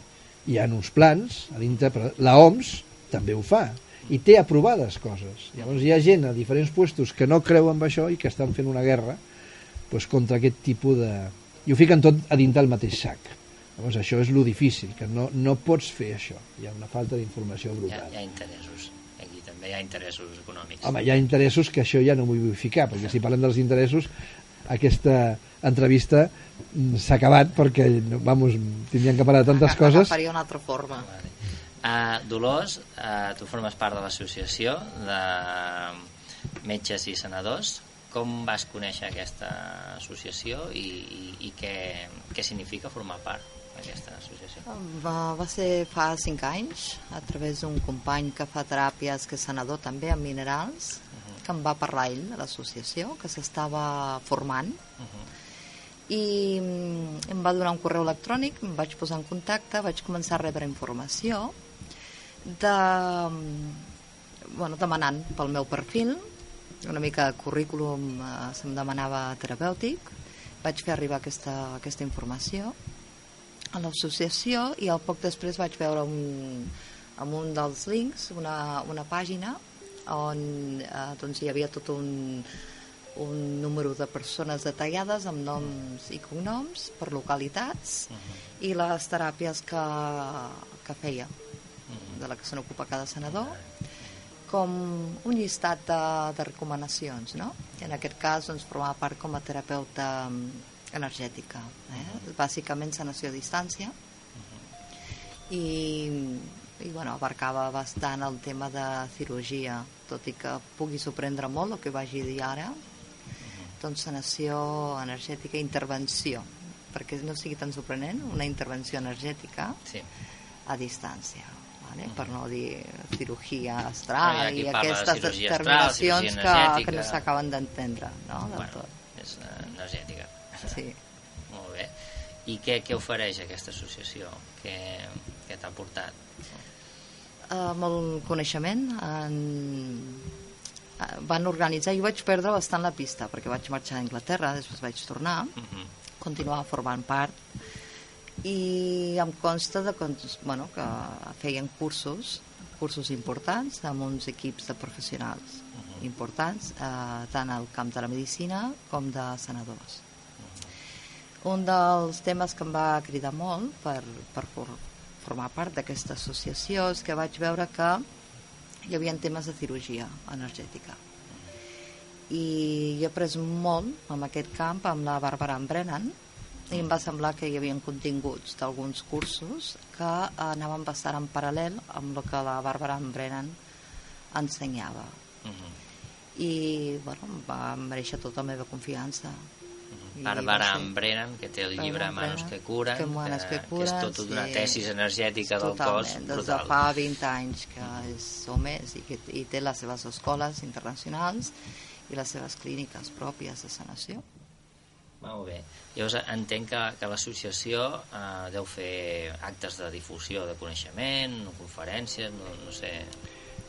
Hi 0.49 0.57
ha 0.59 0.65
uns 0.73 0.89
plans 0.91 1.47
a 1.55 1.59
dintre, 1.61 1.91
però 1.93 2.09
la 2.25 2.39
OMS 2.41 2.79
també 3.13 3.35
ho 3.37 3.43
fa 3.45 3.67
i 4.09 4.19
té 4.25 4.39
aprovades 4.41 4.97
coses. 4.99 5.51
Llavors 5.59 5.83
hi 5.85 5.93
ha 5.93 6.01
gent 6.01 6.25
a 6.25 6.33
diferents 6.33 6.71
puestos 6.73 7.13
que 7.13 7.27
no 7.29 7.43
creu 7.45 7.69
en 7.71 7.79
això 7.85 8.09
i 8.11 8.17
que 8.17 8.29
estan 8.33 8.55
fent 8.57 8.67
una 8.71 8.81
guerra 8.83 9.19
doncs, 9.91 10.07
contra 10.09 10.39
aquest 10.41 10.63
tipus 10.65 10.97
de... 10.99 11.11
I 11.69 11.75
ho 11.75 11.77
fiquen 11.77 12.01
tot 12.01 12.17
a 12.33 12.37
dintre 12.41 12.63
del 12.63 12.71
mateix 12.73 12.97
sac. 13.03 13.19
Llavors 13.77 13.97
això 14.01 14.19
és 14.25 14.31
lo 14.33 14.43
difícil, 14.45 14.95
que 14.97 15.07
no, 15.07 15.29
no 15.35 15.57
pots 15.61 15.91
fer 15.93 16.15
això. 16.17 16.41
Hi 16.63 16.67
ha 16.67 16.73
una 16.73 16.89
falta 16.89 17.17
d'informació 17.21 17.75
Hi 17.75 17.77
ha, 17.77 17.81
brutal. 17.81 18.09
hi 18.13 18.17
ha 18.17 18.25
interessos. 18.25 18.89
Aquí 19.41 19.49
també 19.49 19.71
hi 19.71 19.73
ha 19.73 19.81
interessos 19.81 20.41
econòmics. 20.43 20.85
Home, 20.85 21.01
hi 21.01 21.11
ha 21.11 21.17
interessos 21.17 21.71
que 21.73 21.81
això 21.81 22.01
ja 22.05 22.17
no 22.17 22.27
m'ho 22.29 22.37
vull 22.37 22.57
ficar, 22.59 22.89
perquè 22.91 23.09
si 23.09 23.21
parlem 23.25 23.41
dels 23.41 23.57
interessos, 23.63 24.09
aquesta 24.69 25.15
entrevista 25.65 26.27
mm, 26.29 26.99
s'ha 27.01 27.17
acabat 27.17 27.55
perquè, 27.57 27.87
vamos, 28.27 28.59
tindríem 28.93 29.17
que 29.17 29.25
parlar 29.25 29.45
de 29.45 29.53
tantes 29.53 29.77
coses. 29.81 30.05
Agafaria 30.05 30.33
una 30.33 30.43
altra 30.45 30.61
forma. 30.61 31.01
Uh, 31.81 32.19
Dolors, 32.29 32.81
uh, 32.99 33.33
tu 33.39 33.49
formes 33.49 33.77
part 33.81 33.97
de 33.97 34.03
l'associació 34.05 34.77
de 35.07 35.23
metges 36.69 37.09
i 37.09 37.17
senadors. 37.17 37.79
Com 38.13 38.43
vas 38.45 38.67
conèixer 38.69 39.09
aquesta 39.09 39.49
associació 39.95 40.67
i, 40.77 40.85
i, 40.85 41.25
i 41.49 41.55
què, 41.57 41.75
què 42.35 42.45
significa 42.45 42.93
formar 42.93 43.21
part 43.25 43.60
d'aquesta 43.77 44.17
associació? 44.19 44.63
Va, 45.05 45.35
va 45.39 45.47
ser 45.49 45.87
fa 45.91 46.11
cinc 46.21 46.45
anys, 46.47 46.95
a 47.17 47.21
través 47.27 47.65
d'un 47.65 47.79
company 47.87 48.33
que 48.37 48.47
fa 48.51 48.65
teràpies, 48.69 49.27
que 49.27 49.39
és 49.39 49.47
senador 49.51 49.81
també 49.83 50.13
amb 50.13 50.27
minerals, 50.27 50.99
que 51.45 51.53
em 51.55 51.63
va 51.65 51.75
parlar 51.79 52.09
ell 52.13 52.25
de 52.31 52.39
l'associació, 52.39 53.17
que 53.21 53.31
s'estava 53.33 53.83
formant, 54.29 54.73
i 56.11 56.59
mm, 56.59 57.31
em 57.31 57.43
va 57.45 57.55
donar 57.55 57.73
un 57.77 57.81
correu 57.83 58.03
electrònic, 58.03 58.59
em 58.67 58.75
vaig 58.79 58.97
posar 58.99 59.21
en 59.21 59.27
contacte, 59.29 59.83
vaig 59.85 60.03
començar 60.07 60.37
a 60.37 60.43
rebre 60.43 60.67
informació 60.67 61.53
de, 62.45 62.75
mm, 63.31 64.57
bueno, 64.59 64.77
demanant 64.81 65.23
pel 65.39 65.53
meu 65.55 65.69
perfil, 65.71 66.17
una 66.89 67.01
mica 67.01 67.29
de 67.29 67.37
currículum 67.39 68.09
eh, 68.19 68.31
se'm 68.57 68.75
demanava 68.75 69.37
terapèutic, 69.39 70.11
vaig 70.65 70.83
fer 70.85 70.95
arribar 70.95 71.21
aquesta, 71.21 71.77
aquesta 71.77 72.05
informació 72.05 72.73
a 73.73 73.81
l'associació 73.83 74.71
i 74.83 74.91
al 74.91 75.03
poc 75.05 75.21
després 75.23 75.59
vaig 75.61 75.77
veure 75.79 76.03
un, 76.07 76.67
amb 77.23 77.37
un 77.39 77.53
dels 77.55 77.87
links 77.91 78.31
una, 78.37 78.83
una 78.91 79.05
pàgina 79.07 79.55
on 80.11 80.41
eh, 80.83 81.13
doncs 81.21 81.43
hi 81.43 81.51
havia 81.53 81.69
tot 81.71 81.93
un, 81.95 82.43
un 83.23 83.37
número 83.63 83.95
de 83.95 84.09
persones 84.11 84.65
detallades 84.67 85.27
amb 85.31 85.45
noms 85.47 86.11
i 86.15 86.19
cognoms 86.25 86.89
per 86.99 87.13
localitats 87.15 88.09
i 88.67 88.73
les 88.75 89.09
teràpies 89.13 89.63
que, 89.69 89.85
que 90.87 90.99
feia 91.05 91.29
de 92.21 92.29
la 92.29 92.37
que 92.37 92.45
se 92.45 92.57
n'ocupa 92.57 92.89
cada 92.91 93.07
senador 93.07 93.49
com 94.51 94.73
un 95.25 95.35
llistat 95.39 95.85
de, 95.87 96.01
de 96.35 96.45
recomanacions, 96.49 97.37
no? 97.39 97.53
I 97.79 97.87
en 97.87 97.95
aquest 97.95 98.17
cas, 98.19 98.49
doncs, 98.51 98.67
formava 98.67 98.99
part 98.99 99.19
com 99.21 99.37
a 99.39 99.41
terapeuta 99.47 100.09
energètica, 100.97 101.61
eh? 101.95 102.33
bàsicament 102.37 102.93
sanació 102.95 103.31
a 103.31 103.35
distància, 103.35 103.91
i, 105.51 105.61
i 106.81 106.91
bueno, 106.95 107.15
abarcava 107.15 107.69
bastant 107.75 108.23
el 108.23 108.39
tema 108.43 108.71
de 108.71 108.87
cirurgia, 109.17 109.81
tot 110.09 110.27
i 110.31 110.35
que 110.39 110.57
pugui 110.79 110.99
sorprendre 110.99 111.51
molt 111.51 111.77
el 111.77 111.83
que 111.83 111.95
vagi 111.95 112.23
dir 112.27 112.41
ara, 112.47 112.69
doncs 113.81 114.07
sanació 114.07 114.61
energètica, 115.01 115.59
intervenció, 115.59 116.43
perquè 116.95 117.21
no 117.25 117.37
sigui 117.39 117.57
tan 117.57 117.73
sorprenent, 117.73 118.23
una 118.33 118.45
intervenció 118.45 118.99
energètica 118.99 119.73
Sí. 119.85 120.03
a 120.67 120.77
distància 120.77 121.47
vale? 121.91 122.09
per 122.15 122.29
no 122.29 122.47
dir 122.49 122.83
cirurgia 123.17 123.79
astral 123.89 124.53
qui 124.53 124.61
i 124.61 124.65
de 124.67 124.75
aquestes 124.75 125.09
astral, 125.09 125.39
determinacions 125.39 126.35
cirurgia 126.37 126.75
que, 126.77 126.85
que 126.85 126.97
no 126.97 127.03
s'acaben 127.03 127.51
d'entendre 127.51 128.11
no? 128.29 128.41
del 128.51 128.57
Bueno, 128.57 128.73
tot 128.75 129.10
és 129.23 129.37
eh, 129.41 129.55
energètica. 129.75 130.27
sí. 130.67 130.91
Molt 131.55 131.73
bé. 131.75 131.89
I 132.51 132.57
què, 132.63 132.79
què 132.87 132.97
ofereix 132.97 133.41
aquesta 133.43 133.73
associació? 133.75 134.31
Què, 134.63 134.75
què 135.49 135.59
t'ha 135.61 135.71
portat? 135.75 136.17
Uh, 137.51 137.73
molt 137.75 138.23
coneixement 138.29 138.85
en... 139.03 139.33
eh, 141.03 141.17
van 141.27 141.49
organitzar, 141.51 141.97
jo 141.99 142.05
vaig 142.07 142.23
perdre 142.27 142.53
bastant 142.55 142.85
la 142.87 142.93
pista 142.95 143.27
perquè 143.33 143.51
vaig 143.51 143.67
marxar 143.75 143.97
a 143.99 144.03
Anglaterra, 144.05 144.53
després 144.55 144.83
vaig 144.85 145.03
tornar 145.09 145.41
Uh 145.49 145.65
-huh. 145.73 145.87
continuava 146.23 146.63
formant 146.63 147.03
part 147.03 147.35
i 148.45 149.19
em 149.19 149.33
consta 149.43 149.83
de, 149.83 149.93
que, 149.93 150.07
bueno, 150.45 150.69
que 150.75 150.87
feien 151.43 151.69
cursos 151.79 152.41
cursos 152.79 153.11
importants 153.11 153.85
amb 153.85 154.03
uns 154.03 154.29
equips 154.29 154.69
de 154.69 154.75
professionals 154.75 155.59
importants 156.03 156.73
eh, 156.77 157.27
tant 157.33 157.51
al 157.51 157.69
camp 157.73 157.93
de 157.95 158.01
la 158.01 158.09
medicina 158.09 158.69
com 158.91 159.11
de 159.11 159.27
senadors 159.39 160.01
un 161.45 161.65
dels 161.65 162.21
temes 162.21 162.53
que 162.53 162.67
em 162.67 162.73
va 162.75 163.01
cridar 163.01 163.33
molt 163.33 163.73
per, 163.81 164.03
per 164.35 164.45
for, 164.53 164.69
formar 165.25 165.49
part 165.55 165.73
d'aquesta 165.73 166.13
associació 166.13 166.91
és 166.93 167.01
que 167.05 167.17
vaig 167.17 167.39
veure 167.41 167.65
que 167.73 167.91
hi 168.89 168.97
havia 168.97 169.15
temes 169.17 169.49
de 169.49 169.55
cirurgia 169.57 170.09
energètica. 170.33 170.97
I 172.31 173.01
he 173.01 173.07
après 173.09 173.37
molt 173.41 174.13
en 174.13 174.23
aquest 174.29 174.53
camp 174.57 174.85
amb 174.87 175.05
la 175.09 175.17
Bàrbara 175.23 175.57
Brennan 175.65 176.11
i 176.71 176.79
em 176.79 176.89
va 176.89 177.01
semblar 177.03 177.33
que 177.35 177.49
hi 177.49 177.57
havia 177.59 177.75
continguts 177.83 178.55
d'alguns 178.61 179.03
cursos 179.11 179.75
que 179.97 180.13
anaven 180.45 180.85
bastant 180.87 181.19
en 181.19 181.27
paral·lel 181.33 181.81
amb 181.89 182.21
el 182.21 182.29
que 182.29 182.45
la 182.47 182.61
Bàrbara 182.63 183.01
Brennan 183.01 183.49
ensenyava. 184.37 185.09
Uh 185.45 185.51
-huh. 185.51 185.90
I 186.39 186.99
bueno, 187.05 187.43
va 187.49 187.75
mereixer 187.77 188.19
tota 188.21 188.41
la 188.43 188.53
meva 188.55 188.65
confiança 188.65 189.33
Bàrbara 190.21 190.73
va 190.75 190.79
ser- 190.79 190.93
Brennan, 190.95 191.37
que 191.41 191.49
té 191.49 191.63
el 191.63 191.71
Bàrbara 191.77 191.85
llibre 191.87 192.11
Manos 192.11 192.43
Brennan, 192.43 192.49
que 192.51 192.59
curen, 192.67 192.97
que 192.99 193.07
Manos 193.07 193.45
que 193.45 193.59
que 193.61 193.67
curen, 193.69 193.87
és 193.89 194.01
tota 194.01 194.23
una 194.33 194.47
sí. 194.47 194.53
tesis 194.53 194.89
energètica 194.89 195.59
del 195.59 195.71
cos 195.71 195.79
Totalment, 195.79 196.27
des 196.27 196.27
de 196.29 196.35
brutal. 196.35 196.67
fa 196.67 196.93
20 196.93 197.23
anys 197.27 197.67
que 197.75 197.87
és 198.15 198.27
o 198.49 198.57
més 198.57 198.97
i 198.97 199.01
que 199.09 199.19
i 199.33 199.45
té 199.45 199.61
les 199.61 199.79
seves 199.79 200.05
escoles 200.07 200.63
internacionals 200.63 201.53
i 202.11 202.17
les 202.17 202.29
seves 202.29 202.57
clíniques 202.57 203.11
pròpies 203.19 203.63
de 203.63 203.69
sanació. 203.71 204.23
Molt 205.23 205.47
bé. 205.47 205.63
Llavors 205.97 206.17
entenc 206.33 206.69
que, 206.71 206.83
que 206.99 207.07
l'associació 207.07 208.03
eh, 208.13 208.51
deu 208.53 208.65
fer 208.65 209.33
actes 209.43 209.77
de 209.79 209.91
difusió 209.91 210.47
de 210.47 210.55
coneixement, 210.55 211.47
conferències, 211.59 212.31
no, 212.33 212.55
no 212.65 212.73
sé... 212.73 212.93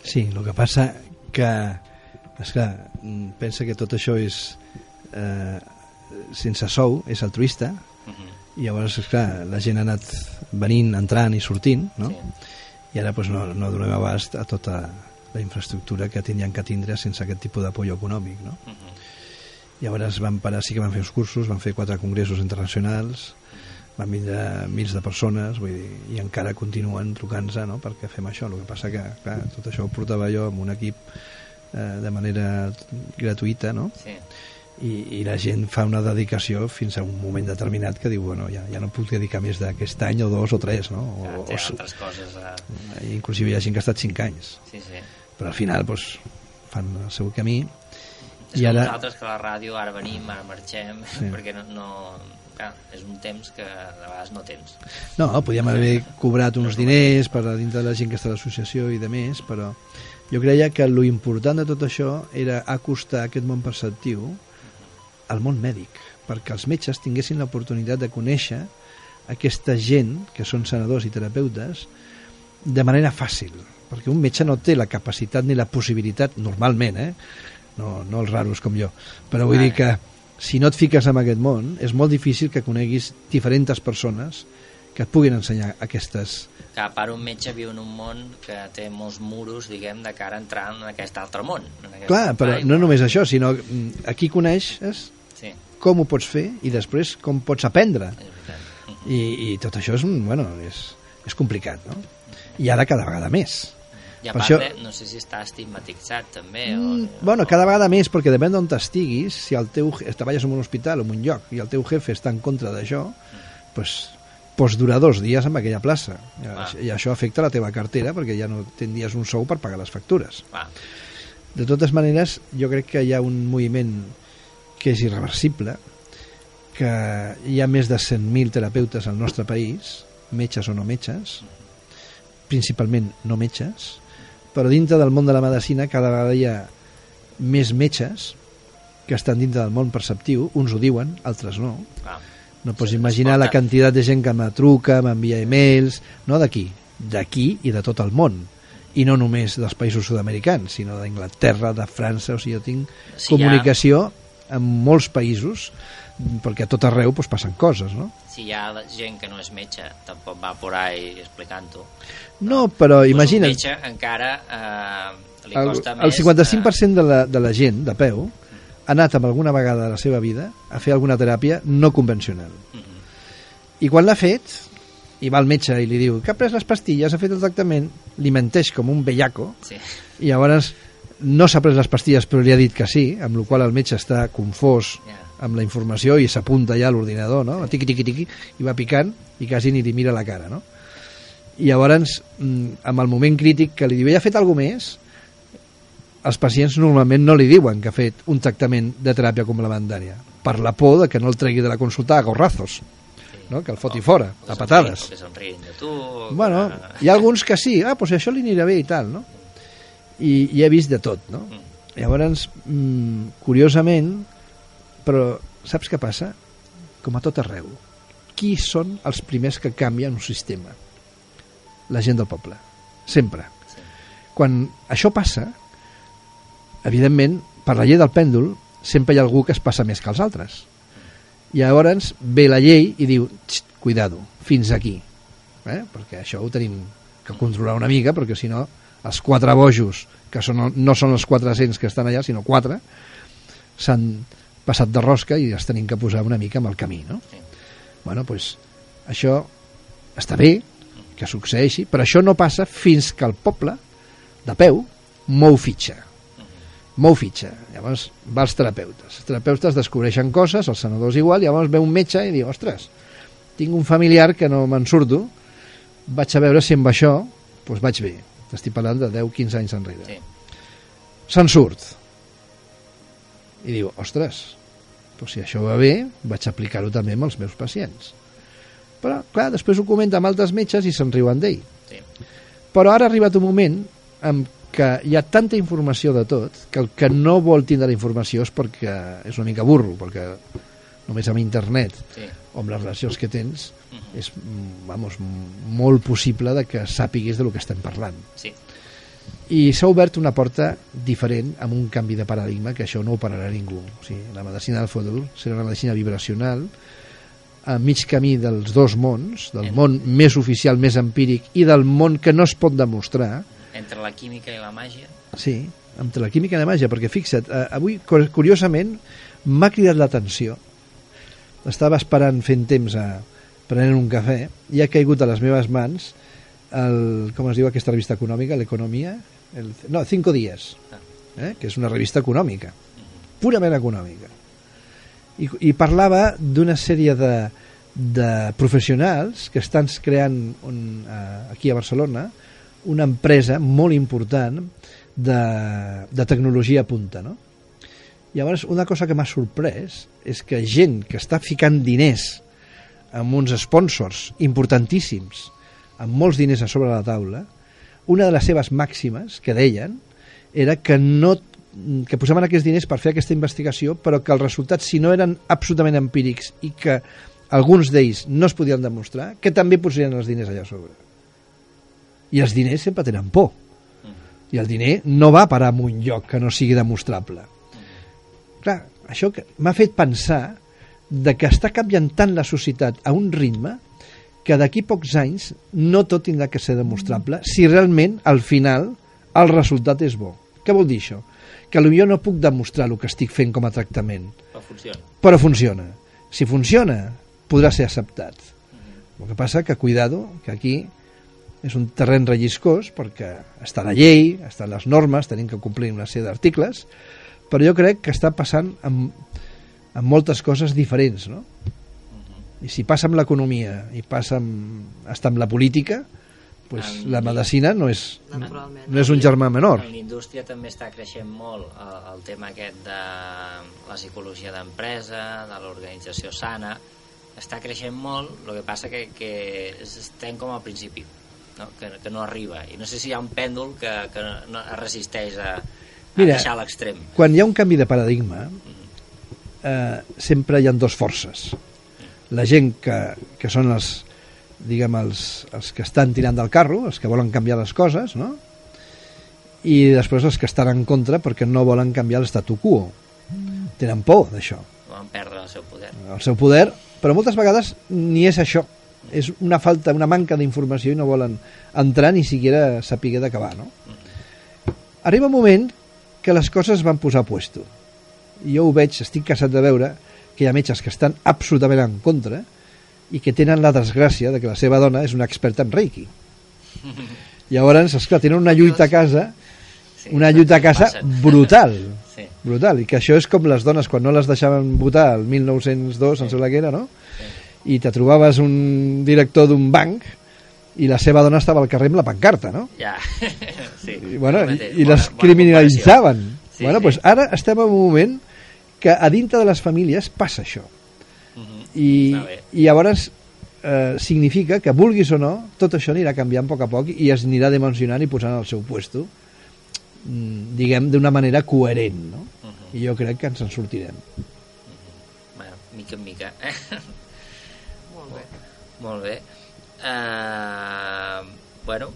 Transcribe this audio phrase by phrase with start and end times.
[0.03, 0.85] Sí, el que passa
[1.31, 1.49] que
[2.41, 4.57] esclar, mm, pensa que tot això és
[5.13, 5.59] eh,
[6.33, 8.57] sense sou, és altruista Uh -huh.
[8.57, 10.01] i llavors, esclar, la gent ha anat
[10.51, 12.07] venint, entrant i sortint no?
[12.09, 12.15] Sí.
[12.93, 14.89] i ara pues, no, no donem abast a tota
[15.33, 18.57] la infraestructura que tindrien que tindre sense aquest tipus d'apoyo econòmic no?
[18.65, 18.91] Uh -huh.
[19.81, 23.33] Llavors van parar, sí que van fer uns cursos, van fer quatre congressos internacionals,
[23.97, 27.79] van vindre mils de persones, vull dir, i encara continuen trucant-nos no?
[27.81, 28.45] perquè fem això.
[28.45, 30.95] El que passa que, clar, tot això ho portava jo amb un equip
[31.73, 32.47] eh, de manera
[33.17, 33.89] gratuïta, no?
[34.03, 34.15] Sí.
[34.81, 38.47] I, i la gent fa una dedicació fins a un moment determinat que diu, bueno,
[38.49, 41.03] ja, ja no puc dedicar més d'aquest any o dos o tres, no?
[41.19, 42.33] O, Ja, o, té altres coses...
[42.39, 43.11] Eh...
[43.13, 45.03] inclusive hi ha gent que ha estat cinc anys, Sí, sí.
[45.37, 46.15] però al final doncs,
[46.71, 47.59] fan el seu camí
[48.53, 51.29] És I ara- nosaltres que a la ràdio ara venim, ara marxem, Sí.
[51.35, 51.89] perquè no, no...
[52.57, 54.73] Clar, és un temps que de vegades no tens.
[55.17, 58.33] No, podíem haver cobrat uns diners per a dintre de la gent que està a
[58.33, 59.69] l'associació i de més, però
[60.31, 64.29] jo creia que lo important de tot això era acostar aquest món perceptiu
[65.31, 68.61] al món mèdic, perquè els metges tinguessin l'oportunitat de conèixer
[69.31, 71.85] aquesta gent, que són senadors i terapeutes,
[72.63, 73.53] de manera fàcil,
[73.89, 77.11] perquè un metge no té la capacitat ni la possibilitat, normalment, eh?
[77.77, 78.91] no, no els raros com jo,
[79.31, 79.91] però vull dir que
[80.41, 84.45] si no et fiques en aquest món, és molt difícil que coneguis diferents persones
[84.95, 86.47] que et puguin ensenyar aquestes...
[86.71, 90.13] Que a part un metge viu en un món que té molts muros, diguem, de
[90.15, 91.65] cara a entrar en aquest altre món.
[91.83, 95.51] En aquest Clar, però no només això, sinó mm, aquí coneixes Sí,
[95.83, 98.11] com ho pots fer i després com pots aprendre.
[99.09, 99.19] I,
[99.51, 100.79] i tot això és, un- bueno, és,
[101.27, 101.97] és complicat, no?
[102.61, 103.73] I ara cada vegada més.
[104.21, 106.67] I a Per part, això- no sé si està estigmatitzat també.
[106.75, 110.53] Mm, o, bueno, cada vegada més, perquè depèn d'on t'estiguis, si el teu, treballes en
[110.53, 113.07] un hospital o en un lloc i el teu jefe està en contra d'això,
[113.73, 114.11] pues,
[114.61, 116.19] pots durar dos dies en aquella plaça.
[116.45, 116.67] Ah.
[116.77, 119.89] I això afecta la teva cartera perquè ja no tindries un sou per pagar les
[119.89, 120.43] factures.
[120.51, 120.67] Clar,
[121.51, 123.89] De totes maneres, jo crec que hi ha un moviment
[124.79, 125.73] que és irreversible,
[126.77, 126.91] que
[127.43, 131.41] hi ha més de 100.000 terapeutes al nostre país, metges o no metges,
[132.47, 133.97] principalment no metges,
[134.55, 136.57] però dintre del món de la medicina cada vegada hi ha
[137.41, 138.31] més metges
[139.09, 141.79] que estan dintre del món perceptiu, uns ho diuen, altres no.
[142.05, 142.21] clar.
[142.63, 146.67] No pots Sí, imaginar la quantitat de gent que me truca, m'envia e-mails, no d'aquí,
[146.99, 148.43] d'aquí i de tot el món.
[148.93, 153.31] I no només dels països sud-americans, sinó d'Anglaterra, de França, o sigui, jo tinc Sí,
[153.33, 154.11] comunicació
[154.51, 155.69] en molts països,
[156.43, 158.09] perquè a tot arreu doncs, passen coses, no?
[158.29, 161.85] Si hi ha gent que no és metge, tampoc va por ahí explicant-ho.
[162.41, 166.19] No, però Pues imagina't, Un metge encara eh, li el, costa el més...
[166.19, 168.40] 55% de la, de la gent de peu ha
[168.87, 172.51] anat amb alguna vegada de la seva vida a fer alguna teràpia no convencional.
[172.73, 173.01] Eh, mhm,
[173.81, 174.41] I quan l'ha fet,
[175.21, 177.41] i va al metge i li diu que ha pres les pastilles, ha fet el
[177.41, 179.77] tractament, li menteix com un bellaco, sí.
[180.19, 180.73] i llavors
[181.21, 183.73] no s'ha pres les pastilles però li ha dit que sí, amb la qual el
[183.75, 185.19] metge està confós Ja.
[185.45, 187.59] amb la informació i s'apunta ja a l'ordinador, no?
[187.67, 188.27] tiqui, tiqui, tiqui,
[188.59, 190.61] i va picant i quasi ni li mira la cara, no?
[191.57, 194.97] I llavors, mm, amb el moment crític que li diu, ja ha fet alguna més?
[196.23, 200.59] Els pacients normalment no li diuen que ha fet un tractament de teràpia complementària, per
[200.61, 202.81] la por de que no el tregui de la consulta a gorrazos,
[203.49, 203.63] no?
[203.63, 205.07] que el foti fora, O que a patades.
[205.09, 205.89] que somriguin de tu...
[205.89, 206.69] o que- Bueno,
[207.01, 209.23] hi ha alguns que sí, ah, doncs això li anirà bé i tal, no?
[210.19, 211.47] I, i he vist de tot, no?
[211.95, 214.11] Llavors, mm, curiosament,
[215.03, 216.29] però saps què passa?
[217.01, 217.65] Com a tot arreu.
[218.37, 220.69] Qui són els primers que canvien un sistema?
[221.89, 222.55] La gent del poble.
[223.09, 223.43] Sempre.
[223.73, 223.81] Sí.
[224.37, 225.49] Quan això passa,
[226.85, 230.09] evidentment, per la llei del pèndol, sempre hi ha algú que es passa més que
[230.09, 230.63] els altres.
[231.53, 235.01] I llavors ve la llei i diu, "Xt, cuidado, fins aquí.
[235.65, 235.83] Eh?
[235.93, 236.79] Perquè això ho tenim
[237.25, 238.67] que controlar una mica, perquè si no,
[239.03, 242.79] els quatre bojos, que són, no són els 400 que estan allà, sinó quatre,
[243.77, 244.25] s'han
[244.65, 247.21] passat de rosca i els tenim que posar una mica amb el camí, no?
[247.29, 247.37] Sí.
[248.03, 248.55] Bueno, doncs
[249.09, 249.41] això
[250.17, 250.61] està bé
[251.17, 253.75] que succeeixi, però això no passa fins que el poble,
[254.45, 254.81] de peu,
[255.27, 256.10] mou fitxa.
[256.97, 257.53] Mou fitxa.
[257.71, 259.21] Llavors va als terapeutes.
[259.21, 262.89] Els terapeutes descobreixen coses, els senadors igual, i llavors ve un metge i diu, ostres,
[263.57, 265.21] tinc un familiar que no me'n surto,
[266.11, 267.13] vaig a veure si amb això
[267.67, 268.15] doncs vaig bé.
[268.51, 270.07] Estic parlant de 10-15 anys enrere.
[270.09, 270.17] Sí.
[271.31, 271.85] Se'n surt.
[273.63, 274.41] I diu, ostres,
[275.19, 275.93] doncs si això va bé,
[276.27, 278.11] vaig aplicar-ho també amb els meus pacients.
[279.01, 281.61] Però, clar, després ho comenta amb altres metges i se'n riuen d'ell.
[281.87, 282.01] Sí.
[282.75, 283.79] Però ara ha arribat un moment
[284.27, 287.95] en què hi ha tanta informació de tot que el que no vol tindre la
[287.95, 288.95] informació és perquè
[289.27, 290.27] és una mica burro, perquè
[291.07, 292.27] només amb internet Sí.
[292.53, 293.71] o amb les relacions que tens
[294.15, 298.15] és mm, vamos, molt possible de que sàpiguis de lo que estem parlant.
[298.35, 298.51] Sí.
[299.51, 300.71] I s'ha obert una porta
[301.05, 303.77] diferent amb un canvi de paradigma que això no ho pararà ningú.
[303.79, 306.63] O sigui, la medicina del futur serà una medicina vibracional
[307.65, 309.75] a mig camí dels dos mons, del Em.
[309.75, 313.43] món més oficial, més empíric i del món que no es pot demostrar,
[313.77, 315.07] Entre la química i la màgia...
[315.37, 315.61] sí,
[315.99, 318.93] entre la química i la màgia, perquè fixa't, eh, avui, cu- curiosament,
[319.45, 320.55] m'ha cridat l'atenció.
[321.67, 323.05] Estava esperant fent temps a
[323.69, 324.39] prenent un cafè
[324.75, 326.09] i ha caigut a les meves mans
[326.75, 329.13] el, com es diu aquesta revista econòmica, l'Economia?
[329.55, 330.71] El, no, Cinco Días,
[331.37, 331.53] eh?
[331.59, 332.71] que és una revista econòmica,
[333.43, 334.29] purament econòmica.
[335.43, 337.33] I, i parlava d'una sèrie de,
[337.95, 338.29] de
[338.59, 340.37] professionals que estan creant
[340.67, 342.29] un, eh, aquí a Barcelona
[342.85, 344.61] una empresa molt important
[345.15, 345.41] de,
[346.09, 347.37] de tecnologia punta, no?
[348.33, 352.39] Llavors, una cosa que m'ha sorprès és que gent que està ficant diners
[353.11, 355.49] amb uns sponsors importantíssims,
[355.99, 357.43] amb molts diners a sobre la taula,
[358.07, 359.99] una de les seves màximes que deien
[360.53, 361.35] era que no
[362.07, 365.37] que posaven aquests diners per fer aquesta investigació, però que els resultats, si no eren
[365.51, 366.97] absolutament empírics i que
[367.51, 370.91] alguns d'ells no es podien demostrar, que també posarien els diners allà a sobre.
[372.31, 373.51] I els diners sempre tenen por.
[374.51, 377.43] I el diner no va parar en un lloc que no sigui demostrable.
[378.63, 380.57] Clar, això m'ha fet pensar
[381.09, 383.77] de que està canviant tant la societat a un ritme
[384.43, 388.93] que d'aquí pocs anys no tot tindrà que ser demostrable si realment al final
[389.37, 390.33] el resultat és bo.
[390.65, 391.19] Què vol dir això?
[391.71, 394.99] Que potser no puc demostrar el que estic fent com a tractament, Però funciona.
[395.21, 395.85] però funciona.
[396.31, 397.13] Si funciona,
[397.47, 398.35] podrà ser acceptat.
[399.19, 400.87] El que passa que, cuidado, que aquí
[401.61, 403.31] és un terreny relliscós perquè
[403.61, 406.85] està la llei, estan les normes, tenim que complir una sèrie d'articles,
[407.51, 409.11] però jo crec que està passant amb,
[409.93, 411.43] amb moltes coses diferents, no?
[412.61, 416.03] I si passa amb l'economia i passa amb, està amb la política,
[416.71, 419.83] pues Amb- la medicina no és, no és un germà menor.
[419.83, 422.99] En la indústria també està creixent molt el, el tema aquest de
[423.89, 426.77] la psicologia d'empresa, de l'organització sana,
[427.37, 429.33] està creixent molt, el que passa que, que
[429.83, 431.03] estem com al principi,
[431.61, 431.69] no?
[431.79, 432.65] Que, que no arriba.
[432.67, 436.17] I no sé si hi ha un pèndol que, que no es resisteix a, a
[436.17, 436.99] Mira, deixar l'extrem.
[437.15, 438.47] Quan hi ha un canvi de paradigma,
[439.63, 441.51] eh, sempre hi ha dues forces.
[442.31, 442.97] La gent que,
[443.39, 443.91] que són els,
[444.59, 448.33] diguem, els, els que estan tirant del carro, els que volen canviar les coses, no?
[449.61, 452.87] i després els que estan en contra perquè no volen canviar l'estatu quo.
[453.77, 454.57] Tenen por d'això,
[454.89, 455.91] Van perdre el seu poder.
[456.13, 458.65] el seu poder, però moltes vegades ni és això.
[459.11, 461.37] És una falta, una manca d'informació i no volen
[461.77, 463.67] entrar ni siquiera saber d'acabar, no?
[465.03, 465.69] Arriba un moment
[466.21, 467.65] que les coses van posar a puesto.
[468.45, 469.93] I jo ho veig, estic cansat de veure
[470.35, 472.43] que hi ha metges que estan absolutament en contra
[473.11, 476.05] i que tenen la desgràcia de que la seva dona és una experta en Reiki.
[477.51, 479.31] Llavors, esclar, tenen una lluita a casa,
[480.01, 480.91] Sí, una lluita a casa
[481.21, 481.75] brutal.
[482.11, 482.25] Sí.
[482.43, 486.25] Brutal, i que això és com les dones quan no les deixaven votar el 1902,
[486.25, 486.89] em sembla que era, no?
[487.65, 490.03] I te trobaves un director d'un banc
[490.81, 492.69] i la seva dona estava al carrer amb la pancarta, no?
[492.79, 492.95] Ja,
[493.83, 493.97] sí.
[494.15, 496.21] I, bueno, i, i les Bona- bona criminalitzaven.
[496.21, 496.65] comparació.
[496.65, 496.83] bueno, sí.
[496.83, 498.19] pues ara estem en un moment
[498.79, 500.63] que a dintre de les famílies passa això.
[501.35, 501.59] Mhm.
[501.75, 502.39] I, Està bé.
[502.53, 503.11] i llavors
[503.63, 507.11] eh, significa que vulguis o no, tot això anirà canviant a poc a poc i
[507.13, 509.05] es anirà dimensionant i posant al seu puesto
[510.05, 512.25] mm, diguem, d'una manera coherent, no?
[512.41, 512.73] Mhm.
[512.73, 513.95] I jo crec que ens en sortirem.
[515.37, 516.33] Bueno, mica en mica.
[516.41, 516.55] Eh?
[518.81, 519.19] Molt bé.
[519.81, 521.25] Uh,
[521.65, 521.89] bueno,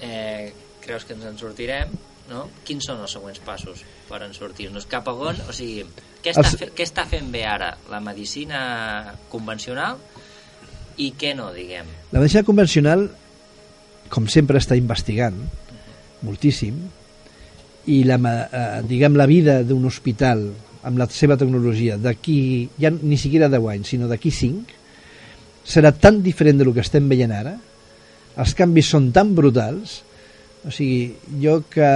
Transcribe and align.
eh, 0.00 0.52
creus 0.84 1.04
que 1.04 1.14
ens 1.16 1.24
en 1.28 1.38
sortirem? 1.40 1.92
No? 2.30 2.46
Quins 2.66 2.86
són 2.88 3.00
els 3.02 3.12
següents 3.16 3.40
passos 3.44 3.82
per 4.08 4.22
en 4.24 4.34
sortir-nos? 4.36 4.86
Cap 4.90 5.08
a 5.08 5.14
on? 5.14 5.40
O 5.48 5.54
sigui, 5.56 5.84
què 6.22 6.34
està, 6.34 6.50
fe, 6.58 6.70
què 6.76 6.86
està 6.86 7.06
fent 7.08 7.30
bé 7.32 7.44
ara 7.48 7.72
la 7.90 8.00
medicina 8.04 9.14
convencional 9.32 9.98
i 11.00 11.12
què 11.18 11.32
no, 11.36 11.50
diguem? 11.54 11.88
La 12.12 12.20
medicina 12.20 12.44
convencional, 12.46 13.06
com 14.12 14.28
sempre, 14.30 14.60
està 14.60 14.78
investigant 14.78 15.38
moltíssim 16.22 16.76
i 17.90 18.02
la, 18.06 18.18
eh, 18.22 18.82
diguem 18.86 19.16
la 19.18 19.26
vida 19.26 19.62
d'un 19.66 19.88
hospital 19.88 20.44
amb 20.86 20.98
la 20.98 21.08
seva 21.10 21.36
tecnologia 21.38 21.96
d'aquí, 21.98 22.68
ja 22.78 22.90
ni 22.92 23.18
siquiera 23.18 23.48
10 23.50 23.68
anys, 23.74 23.90
sinó 23.94 24.08
d'aquí 24.10 24.30
5, 24.34 24.81
serà 25.64 25.92
tan 25.94 26.22
diferent 26.22 26.58
del 26.58 26.72
que 26.74 26.82
estem 26.82 27.08
veient 27.10 27.32
ara, 27.32 27.56
els 28.40 28.54
canvis 28.58 28.88
són 28.94 29.10
tan 29.12 29.34
brutals, 29.36 30.00
o 30.66 30.70
sigui, 30.72 31.14
jo 31.42 31.60
que, 31.70 31.88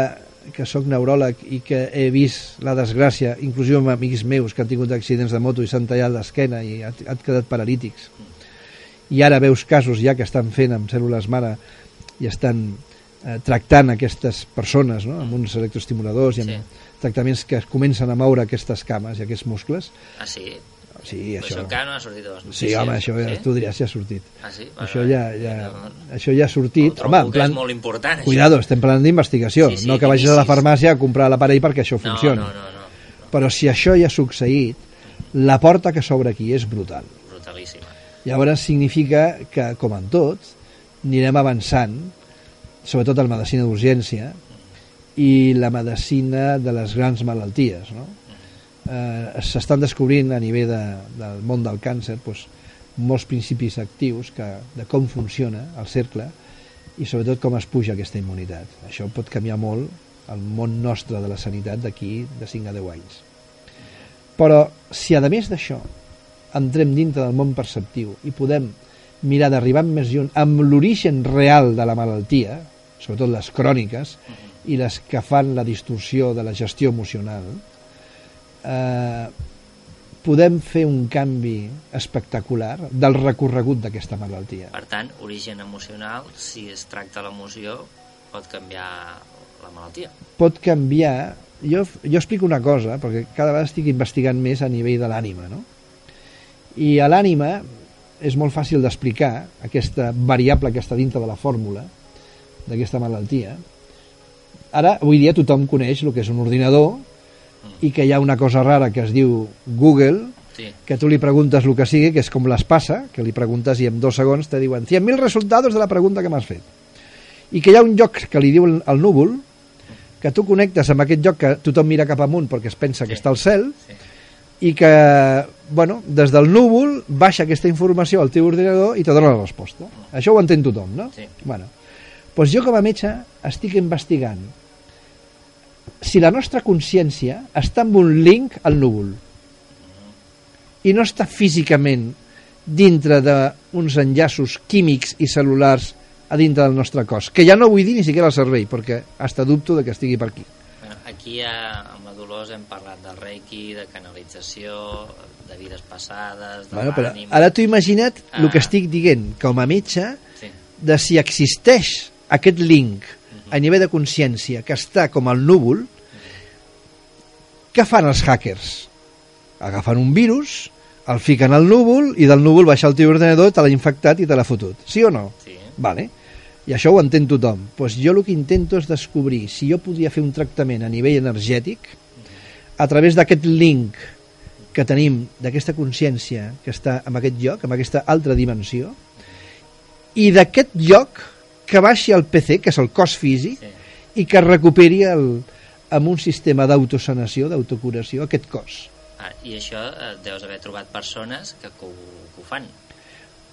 que 0.55 0.67
sóc 0.67 0.87
neuròleg 0.91 1.41
i 1.55 1.61
que 1.67 1.87
he 1.95 2.09
vist 2.15 2.61
la 2.63 2.75
desgràcia, 2.79 3.37
inclusive 3.43 3.79
amb 3.81 3.93
amics 3.95 4.25
meus 4.25 4.55
que 4.55 4.63
han 4.63 4.69
tingut 4.71 4.93
accidents 4.95 5.33
de 5.35 5.41
moto 5.43 5.63
i 5.65 5.71
s'han 5.71 5.87
tallat 5.91 6.13
l'esquena 6.15 6.63
i 6.63 6.83
han, 6.87 6.95
han 7.07 7.23
quedat 7.25 7.49
paralítics, 7.51 8.11
i 9.11 9.23
ara 9.23 9.39
veus 9.43 9.65
casos 9.65 10.01
ja 10.03 10.15
que 10.19 10.27
estan 10.27 10.51
fent 10.55 10.73
amb 10.75 10.91
cèl·lules 10.91 11.29
mare 11.31 11.55
i 12.21 12.27
estan 12.27 12.65
eh, 13.25 13.39
tractant 13.47 13.93
aquestes 13.95 14.45
persones 14.55 15.07
no? 15.07 15.21
amb 15.23 15.35
uns 15.39 15.55
electroestimuladors 15.59 16.39
i 16.39 16.47
amb 16.47 16.51
Sí. 16.57 16.83
tractaments 17.01 17.45
que 17.45 17.61
comencen 17.71 18.11
a 18.11 18.17
moure 18.17 18.43
aquestes 18.47 18.83
cames 18.89 19.19
i 19.21 19.23
aquests 19.27 19.47
muscles 19.47 19.91
Ah, 20.19 20.27
sí? 20.27 20.57
Sí, 21.07 21.19
Però 21.37 21.41
això, 21.45 21.55
això 21.55 21.63
encara 21.65 21.85
no 21.87 21.93
ha 21.97 22.01
sortit 22.03 22.27
a 22.27 22.35
les 22.35 22.43
sí, 22.43 22.49
notícies. 22.49 22.77
home, 22.83 22.97
això 22.99 23.15
sí? 23.17 23.39
tu 23.45 23.55
diries 23.55 23.79
ja 23.81 23.85
ha 23.87 23.89
sortit 23.93 24.23
Ah, 24.43 24.51
sí? 24.53 24.67
això 24.85 25.05
ja, 25.09 25.23
ja, 25.41 25.55
No, 25.73 25.91
això 26.19 26.35
ja 26.37 26.45
ha 26.49 26.53
sortit 26.53 27.01
home, 27.07 27.21
en 27.29 27.31
plan, 27.33 27.51
és 27.51 27.57
molt 27.57 27.71
important, 27.75 28.19
això. 28.21 28.25
cuidado, 28.29 28.59
estem 28.61 28.81
parlant 28.83 29.03
d'investigació 29.07 29.71
Sí, 29.71 29.77
sí, 29.85 29.87
no 29.89 29.99
que 30.03 30.07
vagis 30.11 30.31
a 30.31 30.37
la 30.41 30.45
farmàcia 30.49 30.93
a 30.97 30.99
comprar 30.99 31.31
l'aparell 31.31 31.63
perquè 31.65 31.85
això 31.87 31.97
No, 32.01 32.05
funcioni 32.11 32.43
no, 32.43 32.49
no, 32.51 32.71
no. 32.75 33.31
però 33.33 33.51
si 33.51 33.69
això 33.71 33.95
ja 33.99 34.11
ha 34.11 34.11
succeït 34.11 34.77
la 35.35 35.59
porta 35.61 35.93
que 35.93 36.03
s'obre 36.03 36.31
aquí 36.35 36.53
és 36.55 36.67
brutal 36.69 37.05
Brutalíssima. 37.31 37.87
Llavors 38.27 38.61
significa 38.67 39.37
que, 39.51 39.75
com 39.79 39.93
en 39.95 40.09
tot, 40.11 40.39
anirem 41.07 41.37
avançant, 41.39 41.93
sobretot 42.83 43.21
en 43.23 43.29
medicina 43.31 43.63
d'urgència 43.63 44.33
i 45.17 45.55
la 45.55 45.71
medicina 45.71 46.57
de 46.59 46.73
les 46.75 46.95
grans 46.99 47.23
malalties. 47.25 47.93
No? 47.95 48.07
Eh, 48.87 49.43
S'estan 49.43 49.83
descobrint 49.83 50.31
a 50.33 50.41
nivell 50.43 50.71
de, 50.71 50.83
del 51.19 51.43
món 51.47 51.65
del 51.67 51.81
càncer 51.83 52.19
doncs, 52.25 52.47
molts 52.97 53.27
principis 53.29 53.77
actius 53.83 54.31
que, 54.33 54.47
de 54.77 54.87
com 54.89 55.09
funciona 55.11 55.67
el 55.81 55.89
cercle 55.91 56.31
i 56.97 57.05
sobretot 57.05 57.43
com 57.43 57.57
es 57.59 57.67
puja 57.69 57.93
aquesta 57.93 58.21
immunitat. 58.21 58.79
Això 58.89 59.09
pot 59.13 59.29
canviar 59.33 59.59
molt 59.61 60.31
el 60.33 60.41
món 60.41 60.81
nostre 60.83 61.21
de 61.21 61.29
la 61.29 61.37
sanitat 61.39 61.83
d'aquí 61.83 62.25
de 62.41 62.49
5 62.49 62.71
a 62.71 62.75
10 62.75 62.89
anys. 62.95 63.21
Però 64.37 64.65
si 64.91 65.17
a 65.17 65.21
més 65.29 65.51
d'això 65.51 65.79
entrem 66.57 66.95
dintre 66.97 67.23
del 67.23 67.37
món 67.37 67.53
perceptiu 67.57 68.15
i 68.25 68.33
podem 68.33 68.71
mirar 69.27 69.51
d'arribar 69.53 69.85
més 69.85 70.11
lluny 70.13 70.31
amb 70.39 70.63
l'origen 70.65 71.23
real 71.25 71.75
de 71.77 71.85
la 71.89 71.97
malaltia, 71.99 72.61
sobretot 73.01 73.33
les 73.33 73.51
cròniques 73.53 74.17
i 74.73 74.79
les 74.81 75.01
que 75.09 75.23
fan 75.23 75.55
la 75.57 75.65
distorsió 75.65 76.33
de 76.35 76.45
la 76.47 76.55
gestió 76.57 76.91
emocional, 76.95 77.45
eh, 78.67 79.27
podem 80.27 80.59
fer 80.59 80.83
un 80.89 81.07
canvi 81.13 81.69
espectacular 81.95 82.91
del 82.91 83.15
recorregut 83.15 83.85
d'aquesta 83.85 84.19
malaltia. 84.19 84.73
Per 84.75 84.85
tant, 84.91 85.13
origen 85.23 85.63
emocional, 85.63 86.27
si 86.35 86.67
es 86.73 86.85
tracta 86.91 87.23
l'emoció, 87.23 87.79
pot 88.33 88.49
canviar 88.51 88.91
la 89.63 89.73
malaltia. 89.73 90.11
Pot 90.39 90.59
canviar... 90.63 91.37
Jo, 91.63 91.87
jo 92.03 92.19
explico 92.19 92.45
una 92.45 92.61
cosa, 92.61 92.99
perquè 93.01 93.23
cada 93.33 93.55
vegada 93.55 93.71
estic 93.71 93.87
investigant 93.89 94.37
més 94.43 94.61
a 94.61 94.69
nivell 94.69 94.99
de 95.01 95.09
l'ànima, 95.09 95.47
no? 95.49 95.63
I 96.77 96.99
a 97.01 97.07
l'ànima 97.09 97.55
és 98.21 98.37
molt 98.37 98.53
fàcil 98.53 98.83
d'explicar 98.85 99.47
aquesta 99.65 100.11
variable 100.13 100.73
que 100.73 100.83
està 100.83 100.99
dintre 100.99 101.23
de 101.23 101.29
la 101.31 101.39
fórmula 101.41 101.87
d'aquesta 102.67 103.01
malaltia. 103.01 103.55
Ara, 104.77 104.99
avui 104.99 105.23
dia, 105.23 105.33
tothom 105.37 105.65
coneix 105.71 106.03
el 106.05 106.13
que 106.13 106.25
és 106.27 106.33
un 106.33 106.43
ordinador 106.45 106.99
i 107.83 107.91
que 107.93 108.05
hi 108.07 108.13
ha 108.13 108.21
una 108.21 108.37
cosa 108.37 108.63
rara 108.63 108.91
que 108.91 109.01
es 109.05 109.13
diu 109.13 109.47
Google 109.67 110.29
Sí. 110.57 110.71
que 110.87 110.97
tu 110.97 111.09
li 111.09 111.19
preguntes 111.19 111.65
el 111.67 111.75
que 111.77 111.85
sigui, 111.85 112.13
que 112.15 112.21
és 112.21 112.31
com 112.33 112.47
les 112.49 112.63
passa, 112.65 113.05
que 113.13 113.23
li 113.23 113.33
preguntes 113.37 113.79
i 113.81 113.87
en 113.91 114.01
dos 114.01 114.17
segons 114.17 114.49
te 114.49 114.57
diuen 114.59 114.87
100.000 114.87 115.19
resultats 115.21 115.69
de 115.75 115.79
la 115.79 115.87
pregunta 115.87 116.23
que 116.25 116.31
m'has 116.33 116.47
fet. 116.47 116.63
I 117.53 117.61
que 117.61 117.71
hi 117.71 117.77
ha 117.77 117.83
un 117.83 117.93
lloc 117.95 118.17
que 118.31 118.41
li 118.41 118.51
diu 118.55 118.65
el, 118.65 119.01
núvol, 119.03 119.35
que 120.19 120.33
tu 120.33 120.47
connectes 120.49 120.89
amb 120.91 121.05
aquest 121.05 121.21
lloc 121.23 121.37
que 121.37 121.51
tothom 121.61 121.87
mira 121.87 122.07
cap 122.09 122.21
amunt 122.25 122.49
perquè 122.49 122.73
es 122.73 122.75
pensa 122.75 123.05
que 123.07 123.15
Sí. 123.15 123.21
està 123.21 123.29
al 123.29 123.37
cel, 123.37 123.67
Sí. 123.87 123.93
i 124.69 124.73
que, 124.73 125.45
bueno, 125.71 126.03
des 126.07 126.33
del 126.33 126.51
núvol 126.51 127.05
baixa 127.07 127.43
aquesta 127.45 127.69
informació 127.69 128.23
al 128.23 128.31
teu 128.31 128.47
ordinador 128.47 128.97
i 128.97 129.05
te 129.05 129.13
dona 129.13 129.35
la 129.37 129.43
resposta. 129.43 129.85
Això 130.15 130.33
ho 130.33 130.41
entén 130.41 130.63
tothom, 130.63 130.97
no? 130.97 131.11
Sí. 131.15 131.29
Bueno, 131.45 131.67
doncs 132.35 132.51
jo 132.51 132.65
com 132.65 132.75
a 132.75 132.81
metge 132.81 133.13
estic 133.45 133.75
investigant 133.75 134.41
si 136.03 136.21
la 136.21 136.31
nostra 136.31 136.61
consciència 136.63 137.41
està 137.57 137.83
amb 137.87 137.97
un 137.97 138.13
link 138.25 138.59
al 138.65 138.77
núvol 138.81 139.15
i 140.87 140.93
no 140.95 141.03
està 141.03 141.27
físicament 141.27 142.13
dintre 142.67 143.21
d'uns 143.23 143.97
enllaços 144.03 144.59
químics 144.71 145.15
i 145.23 145.29
cel·lulars 145.31 145.93
a 146.29 146.37
dintre 146.39 146.65
del 146.67 146.75
nostre 146.75 147.05
cos, 147.07 147.31
que 147.31 147.45
ja 147.47 147.55
no 147.55 147.69
vull 147.71 147.85
dir 147.87 147.95
ni 147.95 148.05
siquiera 148.07 148.27
el 148.31 148.35
cervell, 148.35 148.67
perquè 148.67 149.01
hasta 149.23 149.45
dubto 149.47 149.77
de 149.77 149.85
que 149.87 149.93
estigui 149.95 150.17
per 150.19 150.29
aquí. 150.33 150.43
Bueno, 150.81 150.97
aquí 151.07 151.39
ja, 151.39 151.53
amb 151.95 152.09
la 152.09 152.15
Dolors 152.19 152.51
hem 152.55 152.65
parlat 152.67 152.99
del 153.05 153.17
reiki, 153.23 153.75
de 153.79 153.87
canalització, 153.93 155.07
de 155.47 155.59
vides 155.59 155.83
passades, 155.87 156.67
de 156.71 156.75
Bueno, 156.75 156.95
però 156.97 157.13
ara 157.31 157.51
t'ho 157.55 157.63
imagina't 157.63 158.19
Ah. 158.33 158.43
el 158.43 158.51
que 158.51 158.59
estic 158.59 158.91
dient 158.91 159.37
com 159.41 159.59
a 159.59 159.67
metge 159.67 160.17
Sí. 160.41 160.51
de 160.83 160.99
si 160.99 161.19
existeix 161.19 162.11
aquest 162.29 162.59
link 162.59 163.05
a 163.51 163.61
nivell 163.63 163.85
de 163.85 163.91
consciència 163.93 164.63
que 164.67 164.75
està 164.75 165.09
com 165.13 165.29
al 165.31 165.43
núvol, 165.47 165.85
què 167.77 167.85
fan 167.87 168.09
els 168.09 168.23
hackers? 168.25 168.71
Agafen 169.61 170.01
un 170.01 170.13
virus, 170.17 170.71
el 171.13 171.21
fiquen 171.23 171.55
al 171.55 171.69
núvol 171.69 172.15
i 172.19 172.27
del 172.29 172.43
núvol 172.43 172.67
baixa 172.69 172.89
el 172.91 172.97
teu 172.99 173.13
ordenador, 173.13 173.53
te 173.53 173.63
l'ha 173.63 173.73
infectat 173.73 174.21
i 174.21 174.27
te 174.27 174.37
l'ha 174.37 174.47
fotut. 174.49 174.81
Sí 174.89 175.05
o 175.05 175.11
no? 175.13 175.29
Sí. 175.45 175.55
Vale. 175.77 176.09
I 176.67 176.75
això 176.75 176.91
ho 176.91 176.99
entén 176.99 177.29
tothom. 177.31 177.69
Pues 177.79 177.95
jo 178.01 178.17
el 178.17 178.25
que 178.27 178.35
intento 178.35 178.81
és 178.81 178.89
descobrir 178.91 179.45
si 179.53 179.71
jo 179.71 179.79
podria 179.79 180.11
fer 180.11 180.25
un 180.25 180.33
tractament 180.35 180.83
a 180.83 180.91
nivell 180.91 181.21
energètic 181.21 181.93
a 182.77 182.87
través 182.91 183.15
d'aquest 183.15 183.47
link 183.47 183.95
que 184.75 184.85
tenim 184.85 185.23
d'aquesta 185.41 185.73
consciència 185.77 186.51
que 186.65 186.75
està 186.75 186.99
en 187.07 187.17
aquest 187.17 187.39
lloc, 187.41 187.63
en 187.65 187.73
aquesta 187.73 188.03
altra 188.05 188.35
dimensió, 188.37 188.91
i 190.17 190.33
d'aquest 190.35 190.75
lloc 190.81 191.23
que 191.67 191.83
baixi 191.83 192.15
al 192.15 192.25
PC, 192.31 192.61
que 192.63 192.71
és 192.71 192.79
el 192.79 192.91
cos 192.95 193.17
físic, 193.19 193.61
Sí. 193.61 193.73
i 194.23 194.25
que 194.25 194.41
recuperi 194.41 195.03
el, 195.05 195.43
amb 195.91 196.09
un 196.09 196.19
sistema 196.19 196.67
d'autosanació, 196.67 197.51
d'autocuració, 197.53 198.25
aquest 198.25 198.47
cos. 198.49 198.79
Ah, 199.19 199.33
I 199.45 199.57
això 199.59 199.81
eh, 199.91 200.15
deus 200.25 200.43
haver 200.45 200.59
trobat 200.61 200.89
persones 200.93 201.55
que, 201.61 201.69
que, 201.69 201.87
ho, 201.87 201.93
que 202.35 202.43
ho 202.43 202.45
fan. 202.45 202.65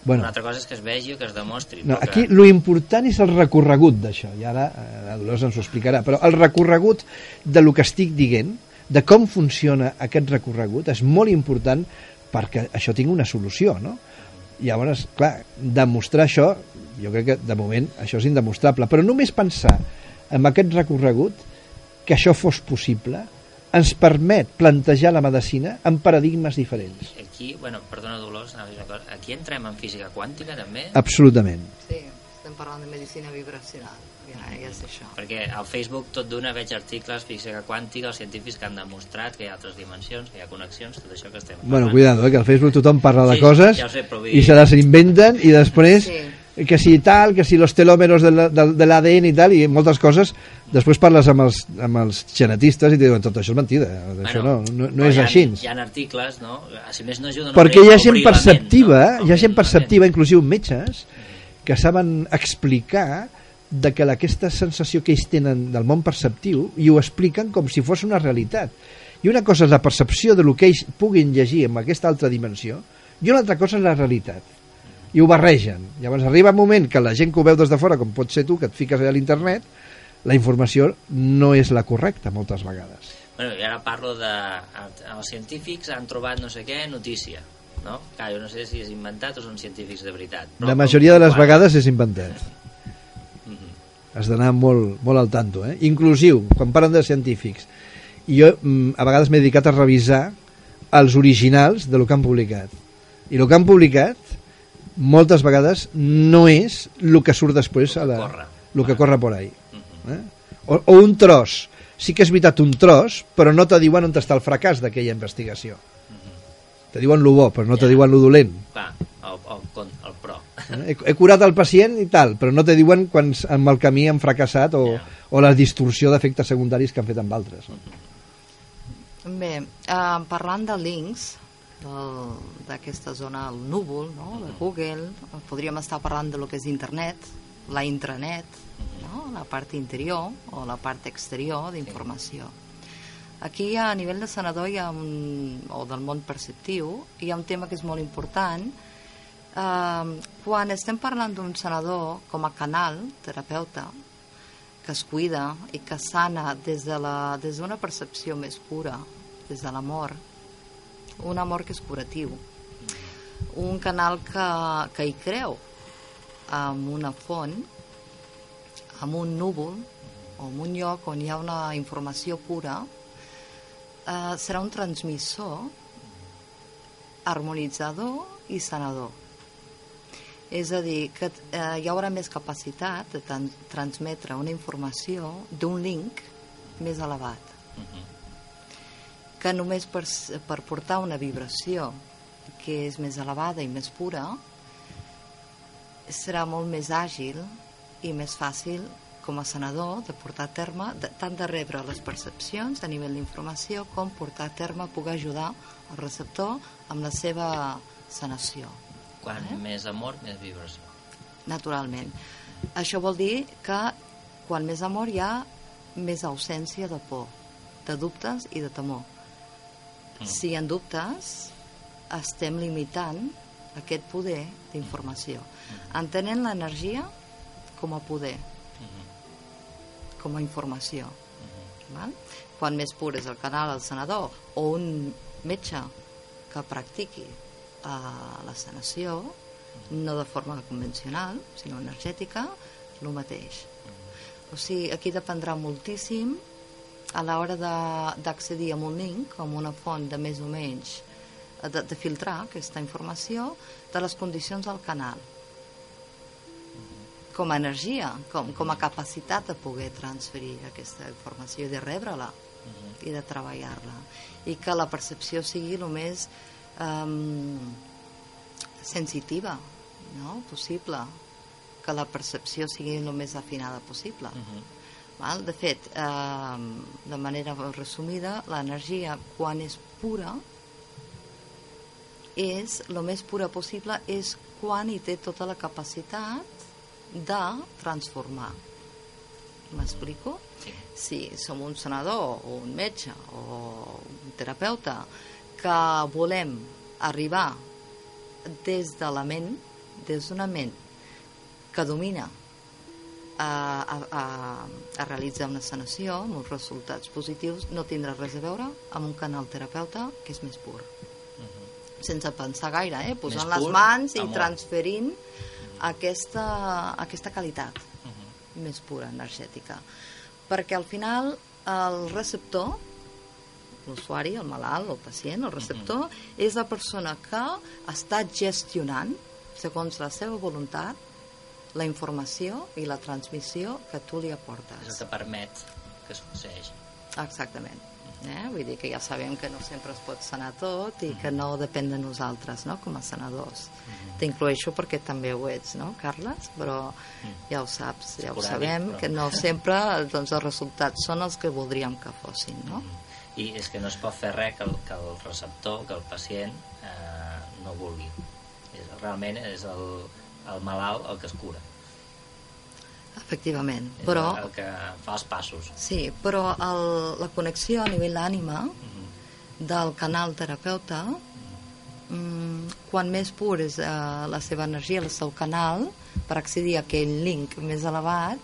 Bueno, 0.05 0.21
Una 0.23 0.29
altra 0.33 0.43
cosa 0.43 0.59
és 0.59 0.65
que 0.67 0.75
es 0.75 0.81
vegi 0.83 1.13
o 1.13 1.17
que 1.17 1.25
es 1.29 1.33
demostri. 1.35 1.81
No, 1.87 1.95
aquí 2.01 2.25
que... 2.27 2.33
lo 2.33 2.43
important 2.45 3.05
és 3.07 3.19
el 3.23 3.31
recorregut 3.37 4.01
d'això, 4.03 4.33
i 4.35 4.43
ara 4.43 4.65
eh, 4.67 4.87
la 5.07 5.17
Dolors 5.21 5.45
ens 5.47 5.55
ho 5.55 5.63
explicarà, 5.63 6.01
però 6.03 6.19
el 6.27 6.35
recorregut 6.35 7.05
de 7.45 7.61
lo 7.63 7.71
que 7.73 7.85
estic 7.87 8.11
dient, 8.17 8.57
de 8.89 9.03
com 9.07 9.23
funciona 9.31 9.93
aquest 10.03 10.27
recorregut, 10.29 10.89
és 10.91 11.01
molt 11.07 11.31
important 11.31 11.85
perquè 12.33 12.65
això 12.75 12.91
tingui 12.93 13.13
una 13.13 13.25
solució, 13.29 13.77
no? 13.79 13.95
Llavors, 14.61 15.07
clar, 15.17 15.43
demostrar 15.57 16.27
això, 16.27 16.51
jo 17.01 17.11
crec 17.11 17.25
que 17.31 17.37
de 17.41 17.57
moment 17.57 17.87
això 18.03 18.19
és 18.21 18.27
indemostrable, 18.29 18.87
però 18.91 19.03
només 19.05 19.33
pensar 19.35 19.77
en 20.33 20.45
aquest 20.49 20.73
recorregut, 20.75 21.33
que 22.05 22.15
això 22.17 22.33
fos 22.35 22.59
possible, 22.65 23.21
ens 23.73 23.93
permet 23.97 24.51
plantejar 24.59 25.13
la 25.15 25.23
medicina 25.25 25.77
en 25.87 25.97
paradigmes 26.03 26.57
diferents. 26.59 27.13
Aquí, 27.21 27.55
bueno, 27.59 27.81
perdona 27.89 28.19
Dolors, 28.21 28.55
aquí 29.15 29.33
entrem 29.33 29.65
en 29.69 29.77
física 29.79 30.11
quàntica 30.13 30.57
també, 30.59 30.89
Absolutament. 30.99 31.63
Sí, 31.87 32.03
estem 32.37 32.57
parlant 32.59 32.85
de 32.85 32.91
medicina 32.91 33.33
vibracional. 33.33 34.12
Ja, 34.31 34.39
ja 34.55 34.69
és 34.69 34.79
això. 34.83 35.05
perquè 35.17 35.49
al 35.51 35.65
Facebook 35.65 36.07
tot 36.11 36.29
d'una 36.29 36.53
veig 36.53 36.71
articles, 36.73 37.23
física 37.25 37.61
quàntica, 37.67 38.07
els 38.07 38.17
científics 38.17 38.57
que 38.57 38.65
han 38.65 38.75
demostrat 38.75 39.35
que 39.35 39.43
hi 39.45 39.47
ha 39.47 39.53
altres 39.57 39.75
dimensions, 39.77 40.29
que 40.31 40.37
hi 40.39 40.41
ha 40.41 40.47
connexions, 40.47 40.95
tot 41.01 41.11
això 41.11 41.29
que 41.31 41.37
estem 41.39 41.57
Bueno, 41.61 41.87
parlant. 41.87 41.91
cuidado, 41.91 42.27
eh, 42.27 42.31
que 42.31 42.37
al 42.37 42.45
Facebook 42.45 42.73
tothom 42.73 42.99
parla 43.01 43.25
de 43.27 43.35
Sí, 43.35 43.41
coses 43.41 43.77
ja 43.77 43.85
ho 43.85 43.89
sé, 43.89 44.05
i 44.31 44.41
se 44.43 44.55
les 44.55 44.71
inventen 44.73 45.37
i 45.43 45.51
després 45.51 46.05
Sí. 46.05 46.65
que 46.67 46.77
si 46.77 46.99
tal, 46.99 47.33
que 47.33 47.43
si 47.43 47.57
los 47.57 47.73
telòmeros 47.75 48.21
de 48.21 48.29
la- 48.31 48.47
de 48.49 48.73
de 48.73 48.85
l'ADN 48.85 49.25
i 49.25 49.33
tal, 49.33 49.51
i 49.53 49.67
moltes 49.67 49.97
coses, 49.99 50.33
després 50.71 50.99
parles 50.99 51.27
amb 51.27 51.41
els, 51.41 51.65
amb 51.81 51.97
els 51.97 52.25
genetistes 52.33 52.93
i 52.93 52.97
te 52.97 53.05
diuen 53.05 53.21
tot 53.21 53.35
això 53.35 53.51
és 53.51 53.55
mentida, 53.55 53.87
això 54.23 54.43
no, 54.43 54.63
no, 54.71 54.87
no 54.91 55.05
és 55.05 55.15
hi 55.15 55.19
ha, 55.19 55.23
així. 55.25 55.51
Hi 55.63 55.67
ha 55.67 55.71
articles, 55.81 56.41
no? 56.41 56.61
Si 56.91 57.03
més 57.03 57.19
no 57.19 57.27
ajuden 57.27 57.53
Perquè 57.55 57.79
a 57.81 57.85
hi 57.85 57.93
ha 57.93 57.97
gent 57.97 58.17
la 58.23 58.31
perceptiva, 58.31 59.17
no? 59.19 59.25
hi 59.27 59.31
ha 59.31 59.37
gent 59.37 59.51
la 59.51 59.55
perceptiva, 59.55 60.05
inclusiu 60.07 60.41
metges, 60.43 61.05
que 61.65 61.75
saben 61.75 62.27
explicar 62.31 63.29
de 63.73 63.89
que 63.93 64.05
aquesta 64.05 64.51
sensació 64.53 65.01
que 65.01 65.15
ells 65.15 65.25
tenen 65.31 65.71
del 65.73 65.85
món 65.89 66.03
perceptiu 66.05 66.67
i 66.77 66.91
ho 66.93 66.99
expliquen 67.01 67.49
com 67.51 67.69
si 67.71 67.81
fos 67.81 68.03
una 68.05 68.19
realitat. 68.21 68.69
I 69.23 69.31
una 69.31 69.41
cosa 69.41 69.65
és 69.65 69.71
la 69.71 69.81
percepció 69.81 70.35
de 70.37 70.43
lo 70.45 70.53
que 70.53 70.67
ells 70.69 70.83
puguin 70.99 71.33
llegir 71.33 71.63
en 71.65 71.79
aquesta 71.81 72.11
altra 72.11 72.29
dimensió 72.29 72.83
i 73.23 73.31
una 73.31 73.41
altra 73.41 73.57
cosa 73.57 73.79
és 73.79 73.85
la 73.85 73.95
realitat. 73.97 74.43
I 75.13 75.21
ho 75.21 75.27
barregen. 75.29 75.87
Llavors 76.01 76.25
arriba 76.29 76.53
un 76.53 76.59
moment 76.59 76.85
que 76.89 77.01
la 77.01 77.15
gent 77.17 77.33
que 77.33 77.41
ho 77.41 77.47
veu 77.47 77.57
des 77.57 77.69
de 77.69 77.79
fora, 77.81 77.97
com 77.97 78.13
pot 78.13 78.29
ser 78.33 78.45
tu, 78.45 78.59
que 78.59 78.69
et 78.69 78.77
fiques 78.77 78.99
allà 78.99 79.09
a 79.09 79.15
l'internet, 79.15 79.65
la 80.25 80.37
informació 80.37 80.93
no 81.09 81.53
és 81.57 81.71
la 81.73 81.85
correcta 81.87 82.31
moltes 82.31 82.65
vegades. 82.65 83.13
Bueno, 83.37 83.55
i 83.57 83.65
ara 83.65 83.79
parlo 83.81 84.13
de... 84.17 84.33
Els 85.15 85.29
científics 85.33 85.89
han 85.93 86.05
trobat 86.09 86.41
no 86.41 86.49
sé 86.53 86.61
què, 86.67 86.83
notícia. 86.91 87.41
No? 87.83 87.99
Clar, 88.17 88.29
jo 88.35 88.41
no 88.43 88.49
sé 88.51 88.67
si 88.69 88.83
és 88.83 88.91
inventat 88.93 89.39
o 89.41 89.45
són 89.45 89.57
científics 89.57 90.05
de 90.05 90.13
veritat. 90.13 90.51
Però 90.59 90.69
La 90.69 90.77
majoria 90.77 91.17
de 91.17 91.25
les 91.25 91.37
vegades 91.37 91.75
és 91.81 91.89
inventat. 91.89 92.45
Has 94.13 94.27
d'anar 94.29 94.51
molt, 94.53 94.99
molt 95.01 95.17
al 95.19 95.29
tanto 95.33 95.63
eh? 95.65 95.77
inclusiu, 95.81 96.43
quan 96.55 96.71
parlen 96.71 96.91
de 96.93 97.01
científics 97.03 97.65
i 98.29 98.37
jo 98.39 98.51
mm, 98.61 98.93
a 98.97 99.03
vegades 99.07 99.29
m'he 99.33 99.39
dedicat 99.41 99.67
a 99.67 99.73
revisar 99.73 100.31
els 100.93 101.15
originals 101.17 101.87
de 101.89 101.97
lo 101.97 102.05
que 102.05 102.13
han 102.13 102.21
publicat. 102.21 102.69
I 103.33 103.39
el 103.41 103.47
que 103.49 103.55
han 103.57 103.65
publicat 103.65 104.17
moltes 104.95 105.41
vegades 105.41 105.87
no 105.95 106.45
és 106.47 106.87
el 107.01 107.17
que 107.25 107.33
surt 107.33 107.55
després 107.57 107.97
a 107.97 108.05
la, 108.05 108.19
el 108.75 108.85
que 108.85 108.95
corre 108.95 109.17
por 109.17 109.33
ahí 109.33 109.49
Mhm. 109.73 110.13
eh? 110.13 110.21
o, 110.67 110.81
o 110.85 110.93
un 111.01 111.15
tros. 111.17 111.69
Sí 111.97 112.13
que 112.13 112.21
és 112.23 112.29
veritat 112.31 112.59
un 112.59 112.71
tros 112.77 113.23
però 113.35 113.53
no 113.55 113.65
te 113.67 113.79
diuen 113.79 114.05
on 114.05 114.13
està 114.13 114.35
el 114.37 114.41
fracàs 114.45 114.79
d'aquella 114.83 115.11
investigació. 115.17 115.77
Te 116.93 116.99
diuen 117.01 117.23
lo 117.25 117.31
bo 117.33 117.49
però 117.49 117.65
no 117.65 117.77
te 117.77 117.87
diuen 117.89 118.11
lo 118.11 118.19
dolent. 118.21 118.51
Clar, 118.73 118.91
el, 118.99 119.39
el, 119.55 119.61
con- 119.73 119.89
el 120.05 120.13
pro. 120.21 120.35
Eh, 120.52 120.52
He, 120.69 120.95
he 120.95 121.13
curat 121.19 121.41
el 121.43 121.53
pacient 121.57 121.97
i 121.99 122.05
tal, 122.11 122.35
però 122.39 122.53
no 122.55 122.63
te 122.63 122.75
diuen 122.79 123.07
quan 123.11 123.33
amb 123.51 123.69
el 123.73 123.79
camí 123.81 124.07
han 124.09 124.19
fracassat 124.23 124.73
o, 124.79 124.83
o 125.29 125.41
la 125.43 125.53
distorsió 125.57 126.11
d'efectes 126.13 126.47
secundaris 126.53 126.93
que 126.93 127.01
han 127.03 127.07
fet 127.09 127.19
amb 127.19 127.33
altres. 127.35 127.67
Bé, 129.25 129.53
eh, 129.87 130.19
parlant 130.29 130.65
de 130.67 130.77
links, 130.77 131.37
del- 131.83 132.35
d'aquesta 132.67 133.13
zona 133.15 133.47
al 133.49 133.57
núvol, 133.69 134.11
no? 134.15 134.39
de 134.45 134.51
Google, 134.59 135.09
podríem 135.49 135.77
estar 135.79 135.99
parlant 136.03 136.31
de 136.31 136.37
lo 136.37 136.47
que 136.47 136.57
és 136.59 136.65
internet, 136.67 137.15
la 137.71 137.83
intranet, 137.87 138.45
no? 139.03 139.29
la 139.33 139.43
part 139.47 139.73
interior 139.75 140.31
o 140.51 140.65
la 140.67 140.75
part 140.77 141.07
exterior 141.07 141.71
d'informació. 141.71 142.49
Aquí 143.43 143.75
a 143.75 143.89
nivell 143.95 144.21
de 144.23 144.27
senador 144.27 144.69
hi 144.71 144.77
ha 144.79 144.89
un, 144.91 145.61
o 145.69 145.83
del 145.85 145.99
món 145.99 146.21
perceptiu 146.23 147.01
hi 147.19 147.31
ha 147.31 147.35
un 147.35 147.43
tema 147.43 147.67
que 147.67 147.75
és 147.75 147.83
molt 147.83 147.99
important 147.99 148.69
eh, 149.55 150.19
quan 150.43 150.71
estem 150.71 150.97
parlant 150.97 151.33
d'un 151.35 151.55
senador 151.55 152.19
com 152.31 152.45
a 152.45 152.51
canal 152.53 152.99
terapeuta 153.25 153.87
que 154.83 154.91
es 154.91 155.03
cuida 155.07 155.55
i 155.71 155.79
que 155.79 155.97
sana 155.99 156.55
des 156.55 156.83
de 156.85 156.97
la- 156.99 157.37
des 157.41 157.57
d'una 157.57 157.77
percepció 157.77 158.35
més 158.35 158.57
pura, 158.59 158.97
des 159.47 159.61
de 159.61 159.71
l'amor, 159.71 160.11
un 161.23 161.37
amor 161.39 161.63
que 161.63 161.71
és 161.71 161.79
curatiu, 161.79 162.31
un 163.55 163.79
canal 163.79 164.19
que, 164.19 164.47
que 164.95 165.05
hi 165.07 165.13
creu 165.13 165.57
amb 166.51 166.89
una 166.89 167.11
font, 167.13 167.53
amb 169.01 169.15
un 169.15 169.37
núvol 169.37 169.77
o 170.39 170.47
en 170.49 170.59
un 170.59 170.73
lloc 170.75 171.07
on 171.07 171.21
hi 171.21 171.29
ha 171.29 171.37
una 171.37 171.75
informació 171.75 172.37
pura, 172.37 172.83
eh, 174.05 174.35
serà 174.37 174.59
un 174.59 174.69
transmissor 174.69 175.69
harmonitzador 177.23 178.25
i 178.49 178.59
sanador. 178.59 179.11
És 180.53 180.69
a 180.71 180.83
dir, 180.85 181.09
que 181.17 181.31
eh, 181.33 181.61
hi 181.81 181.89
haurà 181.89 182.11
més 182.13 182.29
capacitat 182.29 183.15
de 183.15 183.23
tan, 183.25 183.47
transmetre 183.71 184.37
una 184.37 184.53
informació 184.53 185.31
d'un 185.49 185.81
link 185.81 186.21
més 186.85 187.01
elevat. 187.01 187.53
Que 189.41 189.53
només 189.53 189.87
per, 189.89 190.03
per 190.47 190.59
portar 190.61 191.01
una 191.03 191.17
vibració 191.17 191.89
que 192.61 192.83
és 192.87 192.99
més 193.01 193.17
elevada 193.17 193.63
i 193.63 193.71
més 193.71 193.89
pura, 193.97 194.27
serà 196.09 196.45
molt 196.45 196.69
més 196.69 196.91
àgil 196.93 197.39
i 198.03 198.13
més 198.13 198.35
fàcil 198.37 198.85
com 199.23 199.39
a 199.39 199.45
senador, 199.47 200.03
de 200.03 200.13
portar 200.19 200.49
a 200.49 200.53
terme, 200.53 200.89
de, 200.99 201.07
tant 201.19 201.35
de 201.39 201.47
rebre 201.47 201.81
les 201.87 202.01
percepcions 202.03 202.83
a 202.83 202.89
nivell 202.91 203.15
d'informació 203.15 203.87
com 203.95 204.11
portar 204.11 204.49
a 204.49 204.55
terme, 204.55 204.89
poder 204.91 205.15
ajudar 205.15 205.53
el 205.89 206.01
receptor 206.01 206.57
amb 206.91 207.05
la 207.05 207.11
seva 207.15 207.47
sanació, 208.11 208.67
Quan 209.23 209.43
Eh? 209.51 209.55
més 209.55 209.85
amor, 209.85 210.15
més 210.23 210.39
vibració. 210.41 210.81
naturalment. 211.45 212.11
Això 212.75 212.99
vol 213.01 213.17
dir 213.17 213.45
que 213.63 213.79
quan 214.47 214.65
més 214.65 214.81
amor 214.81 215.09
hi 215.09 215.19
ha 215.19 215.45
més 215.95 216.23
ausència 216.23 216.87
de 216.87 216.99
por, 217.09 217.27
de 217.85 217.97
dubtes 217.97 218.47
i 218.51 218.61
de 218.61 218.69
temor. 218.69 219.01
Mm. 220.19 220.25
Si 220.25 220.55
ha 220.55 220.61
dubtes, 220.61 221.51
estem 222.11 222.57
limitant 222.59 223.29
aquest 223.75 224.03
poder 224.11 224.45
d'informació. 224.71 225.41
Entenent 225.93 226.43
l'energia 226.43 227.03
com 227.81 227.93
a 227.93 227.99
poder, 227.99 228.37
Mhm. 228.79 230.21
com 230.21 230.35
a 230.37 230.41
informació. 230.41 231.07
Mhm. 231.07 231.97
Val? 231.99 232.13
Quan 232.59 232.75
més 232.75 232.93
pur 232.93 233.15
és 233.17 233.25
el 233.25 233.37
canal, 233.37 233.73
el 233.75 233.81
senador, 233.81 234.31
o 234.55 234.61
un 234.69 235.13
metge 235.43 235.81
que 236.53 236.61
practiqui 236.63 237.25
uh, 237.83 238.39
la 238.47 238.55
sanació, 238.55 239.19
no 239.91 240.15
de 240.17 240.25
forma 240.25 240.59
convencional, 240.69 241.39
sinó 241.59 241.81
energètica, 241.81 242.47
el 243.01 243.11
mateix. 243.11 243.65
O 244.53 244.57
sigui, 244.57 244.91
aquí 244.95 245.11
dependrà 245.11 245.57
moltíssim 245.59 246.37
a 247.13 247.23
l'hora 247.25 247.57
d'accedir 247.57 248.71
a 248.73 248.77
un 248.79 248.97
link, 248.97 249.35
com 249.35 249.57
una 249.59 249.73
font 249.75 250.07
de 250.09 250.17
més 250.17 250.39
o 250.39 250.47
menys, 250.49 251.01
de, 251.63 251.81
de 251.83 251.95
filtrar 251.99 252.43
aquesta 252.43 252.81
informació, 252.83 253.53
de 253.93 254.01
les 254.03 254.15
condicions 254.19 254.65
del 254.69 254.81
canal 254.85 255.19
com 257.33 257.51
a 257.51 257.57
energia, 257.57 258.11
com, 258.31 258.51
com 258.53 258.71
a 258.71 258.77
capacitat 258.77 259.49
de 259.49 259.55
poder 259.57 259.89
transferir 259.97 260.53
aquesta 260.69 261.09
informació 261.09 261.67
de 261.69 261.81
rebre-la 261.81 262.29
i 263.03 263.11
de 263.11 263.23
treballar-la 263.25 263.95
i 264.47 264.55
que 264.61 264.75
la 264.77 264.85
percepció 264.91 265.41
sigui 265.43 265.75
el 265.79 265.87
més 265.91 266.27
um, 266.79 267.59
sensitiva 268.81 269.57
no? 270.19 270.41
possible 270.49 270.99
que 271.83 271.93
la 271.93 272.05
percepció 272.05 272.67
sigui 272.71 272.95
el 272.97 273.11
més 273.13 273.35
afinada 273.35 273.79
possible 273.79 274.29
Mhm. 274.33 274.63
Val? 275.19 275.45
De 275.45 275.53
fet, 275.53 275.89
eh, 275.93 276.57
de 277.05 277.17
manera 277.17 277.53
resumida, 277.71 278.43
l'energia, 278.47 279.17
quan 279.37 279.61
és 279.61 279.77
pura, 280.01 280.33
és, 282.35 282.81
el 282.89 283.01
més 283.05 283.21
pura 283.21 283.47
possible, 283.47 283.99
és 284.07 284.35
quan 284.59 284.89
hi 284.89 284.99
té 284.99 285.17
tota 285.17 285.45
la 285.45 285.55
capacitat 285.55 286.65
de 287.13 287.43
transformar. 287.81 288.51
M'explico? 289.73 290.39
Sí. 290.63 290.73
Si 290.95 291.19
som 291.37 291.61
un 291.61 291.75
senador 291.75 292.41
o 292.45 292.57
un 292.61 292.73
metge 292.75 293.13
o 293.33 293.99
un 293.99 294.33
terapeuta 294.37 295.05
que 295.63 295.79
volem 296.13 296.57
arribar 297.07 297.53
des 298.65 298.93
de 298.99 299.09
la 299.15 299.23
ment, 299.23 299.53
des 300.07 300.27
d'una 300.29 300.47
ment 300.51 300.71
que 301.73 301.85
domina 301.87 302.25
a, 303.39 303.47
a, 303.47 303.95
a, 304.11 304.23
a 304.99 305.05
realitzar 305.09 305.47
una 305.49 305.61
sanació 305.63 306.19
amb 306.25 306.37
uns 306.41 306.51
resultats 306.51 307.09
positius 307.09 307.65
no 307.71 307.85
tindrà 307.89 308.13
res 308.19 308.35
a 308.37 308.43
veure 308.43 308.67
amb 308.91 309.07
un 309.07 309.15
canal 309.17 309.47
terapeuta 309.49 310.09
que 310.25 310.35
és 310.35 310.43
més 310.45 310.59
pur 310.61 310.77
sense 312.03 312.27
pensar 312.35 312.67
gaire, 312.75 312.99
eh? 313.07 313.13
posant 313.15 313.47
Més 313.47 313.53
les 313.55 313.63
pur, 313.63 313.71
mans 313.71 314.13
i 314.17 314.19
amor. 314.19 314.33
transferint 314.35 315.13
aquesta, 315.87 316.43
aquesta 316.99 317.31
qualitat 317.31 317.77
Mhm. 318.03 318.63
més 318.65 318.81
pura, 318.81 319.07
energètica. 319.07 319.77
Perquè 320.49 320.75
al 320.75 320.83
final 320.83 321.37
el 321.65 322.09
receptor, 322.11 322.73
l'usuari, 323.87 324.35
el 324.35 324.47
malalt, 324.47 324.89
el 324.89 324.97
pacient, 324.97 325.43
el 325.43 325.51
receptor, 325.51 326.09
és 326.37 326.55
la 326.55 326.63
persona 326.69 327.15
que 327.29 327.43
està 327.91 328.23
gestionant, 328.29 329.13
segons 329.59 329.99
la 329.99 330.09
seva 330.09 330.35
voluntat, 330.37 330.95
la 331.75 331.85
informació 331.85 332.67
i 332.77 332.85
la 332.85 332.97
transmissió 333.01 333.79
que 333.91 333.99
tu 333.99 334.19
li 334.21 334.27
És 334.29 334.33
el 334.35 334.39
aportes. 334.39 334.97
que 334.99 335.05
permet 335.09 335.49
que 336.07 336.13
succeeixi. 336.15 336.71
Exactament. 337.17 337.81
Eh? 338.23 338.47
Vull 338.53 338.63
dir 338.63 338.77
que 338.79 338.87
ja 338.87 339.01
sabem 339.03 339.35
que 339.35 339.49
no 339.51 339.59
sempre 339.59 339.91
es 339.91 339.97
pot 340.05 340.21
sanar 340.23 340.53
tot 340.55 341.01
i 341.03 341.09
que 341.19 341.29
no 341.29 341.57
depèn 341.59 341.89
de 341.91 341.97
nosaltres, 341.99 342.65
no?, 342.65 342.77
com 342.79 342.95
a 342.95 343.01
sanadors. 343.03 343.65
T'incloeixo 344.19 344.71
perquè 344.71 345.01
també 345.03 345.33
ho 345.33 345.49
ets, 345.51 345.73
no, 345.75 345.89
Carles? 345.99 346.47
Però 346.57 346.93
ja 347.49 347.61
ho 347.61 347.67
saps, 347.67 348.13
ja 348.23 348.31
ho 348.31 348.41
sabem, 348.41 348.91
però- 348.93 348.99
que 349.01 349.09
no 349.09 349.29
sempre 349.31 349.75
doncs, 350.05 350.31
els 350.31 350.43
resultats 350.43 351.03
són 351.05 351.21
els 351.21 351.35
que 351.35 351.49
voldríem 351.49 351.97
que 351.99 352.13
fossin, 352.21 352.55
no? 352.69 352.81
I 353.37 353.49
és 353.57 353.69
que 353.73 353.79
no 353.81 353.87
es 353.89 353.95
pot 353.97 354.13
fer 354.13 354.31
res 354.35 354.55
que 354.57 354.63
el, 354.67 354.75
que 354.87 354.93
el 354.93 355.15
receptor, 355.25 355.85
que 355.89 355.93
el 355.97 356.03
pacient 356.09 356.53
eh, 356.85 357.39
no 357.63 357.73
vulgui. 357.79 358.05
És, 358.77 358.85
realment 359.01 359.37
és 359.41 359.63
el, 359.65 359.85
el 360.53 360.61
malalt 360.61 361.07
el 361.09 361.17
que 361.21 361.25
es 361.31 361.33
cura. 361.41 361.59
Efectivament. 363.17 363.89
És 364.01 364.05
Però, 364.07 364.23
el 364.41 364.49
que 364.55 364.65
fa 365.05 365.13
els 365.17 365.23
passos. 365.29 365.69
sí, 365.77 366.07
però 366.23 366.55
el, 366.57 367.19
la 367.21 367.27
connexió 367.35 367.83
a 367.83 367.89
nivell 367.89 368.15
d'ànima 368.17 368.63
Mhm. 368.65 369.67
del 369.69 369.93
canal 369.95 370.33
terapeuta, 370.35 371.03
mm, 372.09 372.67
quan 372.91 373.09
més 373.11 373.31
pur 373.31 373.59
és 373.61 373.77
eh, 373.79 373.85
la 374.27 374.41
seva 374.41 374.65
energia, 374.65 374.99
el 375.01 375.09
seu 375.09 375.31
canal, 375.31 375.89
per 376.27 376.37
accedir 376.37 376.77
a 376.77 376.81
aquell 376.81 377.23
link 377.23 377.57
més 377.57 377.83
elevat, 377.83 378.39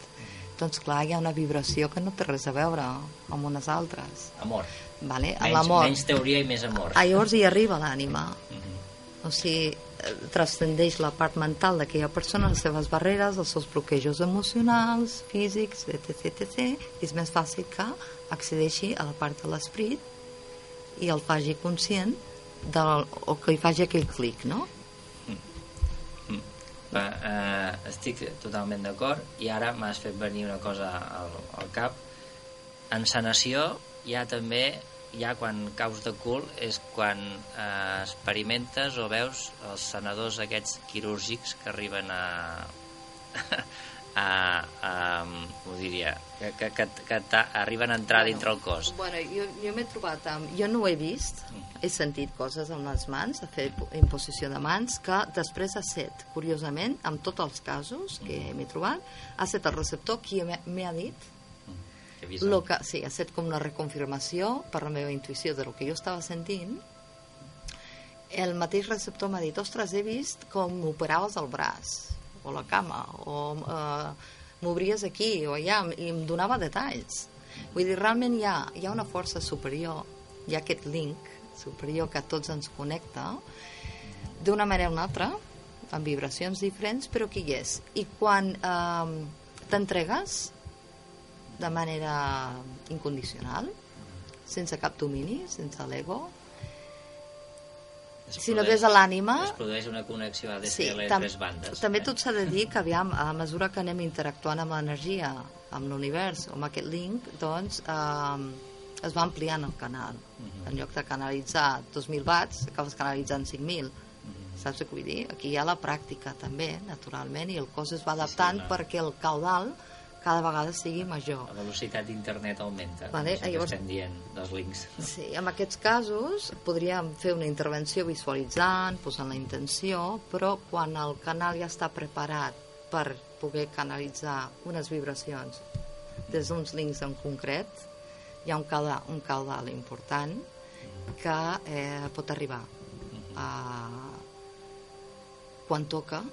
doncs 0.59 0.81
clar, 0.83 1.03
hi 1.05 1.13
ha 1.15 1.21
una 1.21 1.33
vibració 1.35 1.89
que 1.91 2.03
no 2.03 2.11
té 2.15 2.27
res 2.27 2.47
a 2.49 2.53
veure 2.55 2.85
amb 2.85 3.49
unes 3.49 3.69
altres. 3.71 4.29
Amor. 4.43 4.67
Vale? 5.01 5.35
Menys, 5.39 5.69
menys 5.71 6.05
teoria 6.09 6.41
i 6.43 6.47
més 6.47 6.65
amor. 6.67 6.91
Ah, 6.95 7.05
llavors 7.07 7.33
hi 7.33 7.45
arriba 7.47 7.79
l'ànima. 7.79 8.25
Mhm. 8.51 8.75
O 9.27 9.31
sigui, 9.31 9.69
eh, 9.71 10.13
transcendeix 10.31 10.99
la 10.99 11.11
part 11.11 11.35
mental 11.35 11.77
d'aquella 11.79 12.09
persona, 12.09 12.49
les 12.49 12.59
seves 12.59 12.89
barreres, 12.89 13.37
els 13.37 13.49
seus 13.49 13.67
bloquejos 13.71 14.19
emocionals, 14.21 15.23
físics, 15.31 15.85
etc, 15.87 16.41
etc, 16.41 16.59
i 17.01 17.05
és 17.05 17.13
més 17.13 17.31
fàcil 17.31 17.65
que 17.75 17.87
accedeixi 18.29 18.93
a 18.95 19.03
la 19.03 19.13
part 19.13 19.41
de 19.41 19.49
l'esperit 19.49 19.99
i 20.99 21.09
el 21.09 21.19
faci 21.19 21.55
conscient 21.61 22.15
del, 22.73 23.05
o 23.25 23.35
que 23.39 23.53
hi 23.53 23.57
faci 23.57 23.83
aquell 23.83 24.07
clic, 24.07 24.43
no? 24.45 24.67
Va, 26.89 27.03
eh, 27.31 27.89
estic 27.91 28.23
totalment 28.41 28.85
d'acord 28.87 29.41
i 29.43 29.49
ara 29.53 29.73
m'has 29.77 29.99
fet 30.01 30.15
venir 30.17 30.47
una 30.47 30.57
cosa 30.63 30.89
al, 31.19 31.35
al 31.61 31.69
cap. 31.75 31.97
En 32.95 33.05
sanació 33.05 33.75
ha 34.17 34.25
també 34.25 34.63
ha 35.25 35.35
quan 35.37 35.61
caus 35.77 36.01
de 36.05 36.13
cul 36.23 36.45
és 36.65 36.79
quan 36.95 37.21
eh, 37.29 38.01
experimentes 38.01 38.97
o 38.97 39.07
veus 39.11 39.49
els 39.69 39.85
sanadors 39.93 40.39
aquests 40.41 40.79
quirúrgics 40.91 41.55
que 41.61 41.69
arriben 41.73 42.11
a 42.13 42.23
a, 44.15 44.65
a 44.81 45.23
ho 45.69 45.75
diria 45.77 46.15
que, 46.39 46.51
que, 46.57 46.69
que, 46.73 46.87
que 47.07 47.41
arriben 47.53 47.91
a 47.91 47.95
entrar 47.95 48.25
dintre 48.25 48.51
el 48.51 48.59
cos. 48.59 48.93
Bueno, 48.97 49.17
jo, 49.33 49.45
jo 49.63 49.73
m'he 49.75 49.85
trobat 49.91 50.25
amb... 50.31 50.51
Jo 50.57 50.67
no 50.71 50.81
ho 50.83 50.87
he 50.89 50.95
vist, 50.99 51.43
he 51.81 51.89
sentit 51.91 52.31
coses 52.37 52.71
amb 52.71 52.87
les 52.89 53.07
mans, 53.11 53.41
de 53.43 53.47
fer 53.53 53.67
imposició 53.99 54.49
de 54.49 54.59
mans, 54.63 54.99
que 55.03 55.19
després 55.35 55.75
ha 55.79 55.83
set, 55.85 56.25
curiosament, 56.33 56.97
amb 57.03 57.21
tots 57.23 57.43
els 57.45 57.61
casos 57.65 58.19
que 58.25 58.39
m'he 58.55 58.67
trobat, 58.71 59.03
ha 59.37 59.47
set 59.47 59.65
el 59.69 59.75
receptor 59.77 60.21
qui 60.21 60.41
m'ha- 60.43 60.93
dit 60.95 61.27
vist 62.29 62.43
lo 62.43 62.63
que, 62.67 62.75
sí, 62.83 63.03
ha 63.05 63.09
set 63.09 63.31
com 63.33 63.45
una 63.47 63.59
reconfirmació 63.63 64.63
per 64.71 64.83
la 64.83 64.89
meva 64.91 65.11
intuïció 65.11 65.55
de 65.55 65.63
lo 65.65 65.71
que 65.75 65.87
jo 65.87 65.93
estava 65.95 66.21
sentint. 66.21 66.75
El 68.29 68.53
mateix 68.59 68.87
receptor 68.91 69.29
m'ha 69.31 69.39
dit 69.41 69.57
ostres, 69.57 69.93
he 69.97 70.03
vist 70.05 70.43
com 70.51 70.75
m'operaves 70.83 71.37
el 71.41 71.47
braç 71.49 71.93
o 72.43 72.53
la 72.55 72.65
cama 72.67 73.01
o 73.25 73.39
eh, 73.59 74.11
m'obries 74.61 75.03
aquí 75.07 75.45
o 75.47 75.55
allà 75.57 75.81
i 75.95 76.09
em 76.13 76.23
donava 76.29 76.59
detalls 76.61 77.27
vull 77.73 77.85
dir, 77.85 77.97
realment 77.99 78.37
hi 78.37 78.45
ha, 78.45 78.55
hi 78.75 78.85
ha 78.85 78.95
una 78.95 79.07
força 79.07 79.41
superior 79.41 80.05
hi 80.47 80.55
ha 80.55 80.63
aquest 80.63 80.85
link 80.85 81.33
superior 81.59 82.09
que 82.09 82.21
a 82.21 82.27
tots 82.35 82.51
ens 82.53 82.71
connecta 82.77 83.33
d'una 84.43 84.65
manera 84.65 84.89
o 84.89 84.95
una 84.95 85.07
altra 85.09 85.31
amb 85.91 86.05
vibracions 86.05 86.61
diferents 86.63 87.09
però 87.11 87.27
que 87.27 87.43
hi 87.43 87.57
és 87.57 87.79
i 87.99 88.05
quan 88.19 88.53
eh, 88.55 89.19
t'entregues 89.69 90.39
de 91.59 91.69
manera 91.69 92.55
incondicional, 92.89 93.67
sense 94.47 94.79
cap 94.79 94.95
domini, 94.97 95.43
sense 95.51 95.85
l'ego. 95.91 96.21
Es 98.29 98.35
Si 98.43 98.53
no 98.53 98.61
produeix- 98.61 98.69
des 98.69 98.81
de 98.81 98.89
l'ànima... 98.93 99.35
es 99.45 99.51
produeix 99.57 99.87
una 99.89 100.03
connexió 100.05 100.51
ADCL 100.53 100.69
Sí, 100.69 100.87
sí, 100.93 101.07
tam 101.09 101.21
tres 101.25 101.37
bandes 101.41 101.79
també 101.81 101.97
eh? 101.99 102.03
tot 102.05 102.19
s'ha 102.21 102.31
de 102.31 102.45
dir 102.45 102.67
que, 102.69 102.77
aviam, 102.79 103.11
a 103.13 103.31
mesura 103.33 103.69
que 103.73 103.79
anem 103.81 103.99
interactuant 104.05 104.59
amb 104.61 104.71
l'energia, 104.75 105.31
amb 105.71 105.89
l'univers, 105.89 106.47
amb 106.53 106.63
aquest 106.69 106.87
link, 106.87 107.25
doncs 107.41 107.81
eh, 107.87 108.51
es 109.07 109.15
va 109.15 109.21
ampliant 109.23 109.63
el 109.65 109.73
canal. 109.79 110.13
Mhm. 110.39 110.67
En 110.67 110.77
lloc 110.77 110.93
de 110.93 111.03
canalitzar 111.03 111.81
2.000 111.93 112.25
watts, 112.27 112.67
acabes 112.67 112.95
canalitzant 112.95 113.45
5.000. 113.47 113.89
Mhm. 113.89 114.57
Saps 114.61 114.81
què 114.81 114.89
vull 114.91 115.03
dir? 115.05 115.21
Aquí 115.31 115.49
hi 115.49 115.57
ha 115.57 115.63
la 115.65 115.77
pràctica 115.79 116.33
també, 116.37 116.79
naturalment, 116.85 117.49
i 117.49 117.57
el 117.57 117.67
cos 117.73 117.93
es 117.93 118.03
va 118.05 118.11
adaptant 118.13 118.59
clar. 118.59 118.69
perquè 118.69 118.99
el 118.99 119.13
caudal 119.21 119.73
cada 120.23 120.41
vegada 120.43 120.73
sigui 120.75 121.05
major. 121.07 121.45
La 121.55 121.61
velocitat 121.61 122.05
d'internet 122.05 122.59
augmenta, 122.61 123.07
Vale, 123.13 123.37
que 123.39 123.51
llavors- 123.53 123.71
estem 123.73 123.87
dient 123.87 124.15
dels 124.35 124.51
links. 124.51 124.87
Sí, 124.99 125.29
en 125.35 125.47
aquests 125.47 125.77
casos 125.77 126.51
podríem 126.65 127.13
fer 127.15 127.33
una 127.33 127.45
intervenció 127.47 128.05
visualitzant, 128.05 128.97
posant 129.03 129.29
la 129.29 129.35
intenció, 129.35 130.19
però 130.31 130.57
quan 130.69 130.95
el 130.97 131.15
canal 131.23 131.57
ja 131.59 131.67
està 131.71 131.89
preparat 131.89 132.53
per 132.91 133.15
poder 133.39 133.67
canalitzar 133.71 134.49
unes 134.65 134.89
vibracions 134.89 135.61
des 136.29 136.47
d'uns 136.49 136.73
links 136.75 137.01
en 137.01 137.13
concret, 137.23 137.67
hi 138.45 138.51
ha 138.51 138.57
un 138.57 138.63
caudal, 138.65 139.01
un 139.07 139.21
caudal 139.21 139.69
important 139.69 140.35
que 141.21 141.37
eh, 141.65 142.09
pot 142.13 142.29
arribar 142.31 142.59
a... 143.35 143.47
quan 145.67 145.85
toca, 145.85 146.23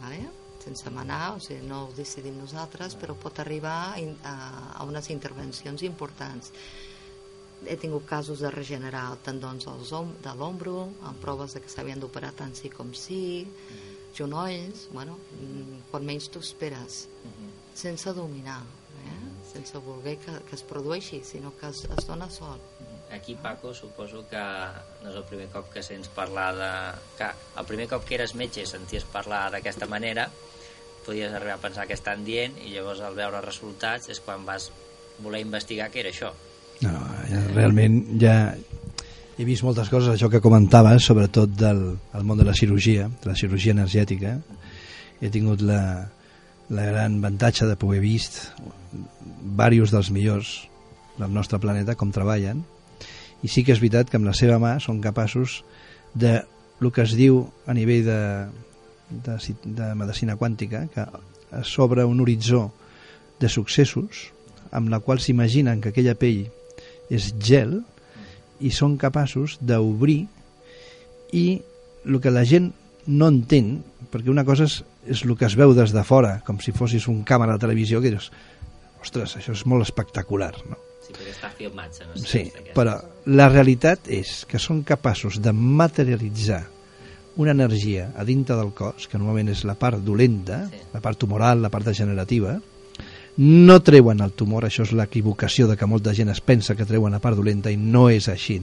vale? 0.00 0.28
Sense 0.68 0.92
manar, 0.92 1.36
o 1.36 1.40
sigui, 1.40 1.64
no 1.66 1.86
ho 1.86 1.92
decidim 1.96 2.36
nosaltres, 2.38 2.96
però 3.00 3.16
pot 3.16 3.40
arribar 3.40 3.96
a, 3.96 4.34
a, 4.76 4.84
unes 4.84 5.08
intervencions 5.14 5.82
importants. 5.88 6.52
He 7.66 7.74
tingut 7.80 8.04
casos 8.06 8.44
de 8.44 8.52
regenerar 8.54 9.06
tendons 9.26 9.66
de 9.66 10.34
l'ombro, 10.38 10.88
amb 11.08 11.22
proves 11.24 11.56
de 11.56 11.62
que 11.64 11.72
s'havien 11.72 11.98
d'operar 11.98 12.30
tant 12.38 12.54
sí 12.54 12.70
com 12.70 12.92
sí, 12.94 13.48
genolls, 14.14 14.86
bueno, 14.92 15.18
mm, 15.40 15.88
quan 15.90 16.06
menys 16.06 16.28
t'ho 16.30 16.42
esperes, 16.44 17.06
sense 17.74 18.14
dominar, 18.14 18.60
eh? 19.06 19.18
sense 19.52 19.78
voler 19.82 20.18
que, 20.22 20.38
que 20.46 20.54
es 20.54 20.62
produeixi, 20.66 21.22
sinó 21.24 21.52
que 21.58 21.72
es, 21.72 21.84
es 21.96 22.06
dona 22.06 22.30
sol. 22.30 22.60
Aquí, 23.10 23.34
Paco, 23.34 23.72
suposo 23.72 24.26
que 24.28 24.40
no 25.02 25.08
és 25.08 25.16
el 25.16 25.24
primer 25.24 25.46
cop 25.48 25.70
que 25.72 25.82
sents 25.82 26.10
parlar 26.12 26.50
de... 26.58 26.72
Que 27.16 27.30
el 27.60 27.68
primer 27.68 27.86
cop 27.88 28.04
que 28.04 28.18
eres 28.18 28.34
metge 28.36 28.66
senties 28.68 29.06
parlar 29.08 29.46
d'aquesta 29.54 29.88
manera, 29.88 30.26
podies 31.08 31.32
arribar 31.32 31.56
a 31.56 31.62
pensar 31.62 31.86
que 31.88 31.96
estan 31.96 32.26
dient 32.26 32.58
i 32.66 32.74
llavors 32.74 33.00
al 33.00 33.16
veure 33.16 33.40
resultats 33.44 34.12
és 34.12 34.20
quan 34.20 34.44
vas 34.44 34.68
voler 35.24 35.40
investigar 35.40 35.88
què 35.88 36.02
era 36.04 36.12
això. 36.12 36.34
No, 36.84 36.92
ja, 37.30 37.40
realment 37.54 38.02
ja 38.20 38.34
he 39.38 39.46
vist 39.46 39.64
moltes 39.64 39.88
coses, 39.88 40.12
això 40.12 40.28
que 40.30 40.42
comentaves, 40.44 41.06
sobretot 41.08 41.54
del 41.56 41.82
el 41.96 42.28
món 42.28 42.38
de 42.38 42.46
la 42.46 42.54
cirurgia, 42.58 43.08
de 43.22 43.30
la 43.30 43.36
cirurgia 43.38 43.74
energètica. 43.74 44.36
He 45.22 45.30
tingut 45.34 45.62
la, 45.64 45.80
la 46.70 46.84
gran 46.90 47.18
avantatge 47.22 47.66
de 47.66 47.78
poder 47.80 48.02
vist 48.04 48.42
diversos 48.92 49.94
dels 49.94 50.12
millors 50.14 50.52
del 51.18 51.32
nostre 51.34 51.58
planeta 51.58 51.96
com 51.98 52.12
treballen 52.14 52.62
i 53.42 53.48
sí 53.50 53.64
que 53.64 53.72
és 53.74 53.80
veritat 53.80 54.10
que 54.10 54.18
amb 54.18 54.28
la 54.28 54.36
seva 54.36 54.58
mà 54.62 54.76
són 54.82 55.00
capaços 55.02 55.62
de 56.14 56.40
el 56.78 56.92
que 56.94 57.02
es 57.02 57.14
diu 57.18 57.40
a 57.66 57.74
nivell 57.74 58.04
de, 58.06 58.20
de, 59.10 59.36
de 59.64 59.88
medicina 59.98 60.36
quàntica 60.36 60.86
que 60.92 61.06
s'obre 61.64 62.04
un 62.04 62.20
horitzó 62.20 62.68
de 63.40 63.48
successos 63.48 64.28
amb 64.70 64.90
la 64.92 65.00
qual 65.00 65.20
s'imaginen 65.20 65.80
que 65.80 65.92
aquella 65.92 66.16
pell 66.18 66.48
és 67.08 67.32
gel 67.40 67.78
i 68.60 68.72
són 68.74 68.98
capaços 69.00 69.56
d'obrir 69.60 70.26
i 71.32 71.46
el 72.04 72.20
que 72.20 72.32
la 72.32 72.44
gent 72.48 72.72
no 73.08 73.28
entén, 73.32 73.78
perquè 74.12 74.28
una 74.32 74.44
cosa 74.44 74.66
és, 74.68 74.82
és 75.08 75.24
el 75.24 75.34
que 75.40 75.46
es 75.48 75.56
veu 75.56 75.72
des 75.76 75.94
de 75.96 76.04
fora, 76.04 76.38
com 76.44 76.60
si 76.60 76.74
fossis 76.76 77.08
un 77.08 77.22
càmera 77.24 77.56
de 77.56 77.64
televisió, 77.64 78.02
que 78.04 78.12
dius, 78.12 78.28
ostres, 79.00 79.38
això 79.38 79.54
és 79.56 79.64
molt 79.68 79.86
espectacular, 79.86 80.52
no? 80.68 80.76
Sí, 81.06 81.14
perquè 81.14 81.32
està 81.32 81.50
filmat, 81.56 82.00
no 82.04 82.18
sé, 82.20 82.26
Sí, 82.28 82.72
però 82.76 82.98
la 83.32 83.48
realitat 83.48 84.10
és 84.12 84.42
que 84.48 84.60
són 84.60 84.82
capaços 84.84 85.40
de 85.40 85.54
materialitzar 85.56 86.66
una 87.38 87.54
energia 87.54 88.10
a 88.18 88.24
dintre 88.26 88.56
del 88.58 88.72
cos, 88.74 89.06
que 89.06 89.18
normalment 89.18 89.52
és 89.54 89.62
la 89.64 89.76
part 89.78 90.02
dolenta, 90.02 90.66
Sí. 90.68 90.80
la 90.92 91.00
part 91.00 91.18
tumoral, 91.18 91.62
la 91.62 91.70
part 91.70 91.86
degenerativa, 91.86 92.58
no 93.38 93.80
treuen 93.80 94.20
el 94.20 94.32
tumor, 94.32 94.64
això 94.64 94.82
és 94.82 94.92
l'equivocació 94.92 95.68
de 95.68 95.76
que 95.76 95.86
molta 95.86 96.12
gent 96.12 96.28
es 96.32 96.40
pensa 96.40 96.74
que 96.74 96.84
treuen 96.84 97.12
la 97.14 97.20
part 97.22 97.36
dolenta 97.38 97.70
i 97.70 97.76
no 97.76 98.08
és 98.10 98.26
així. 98.28 98.60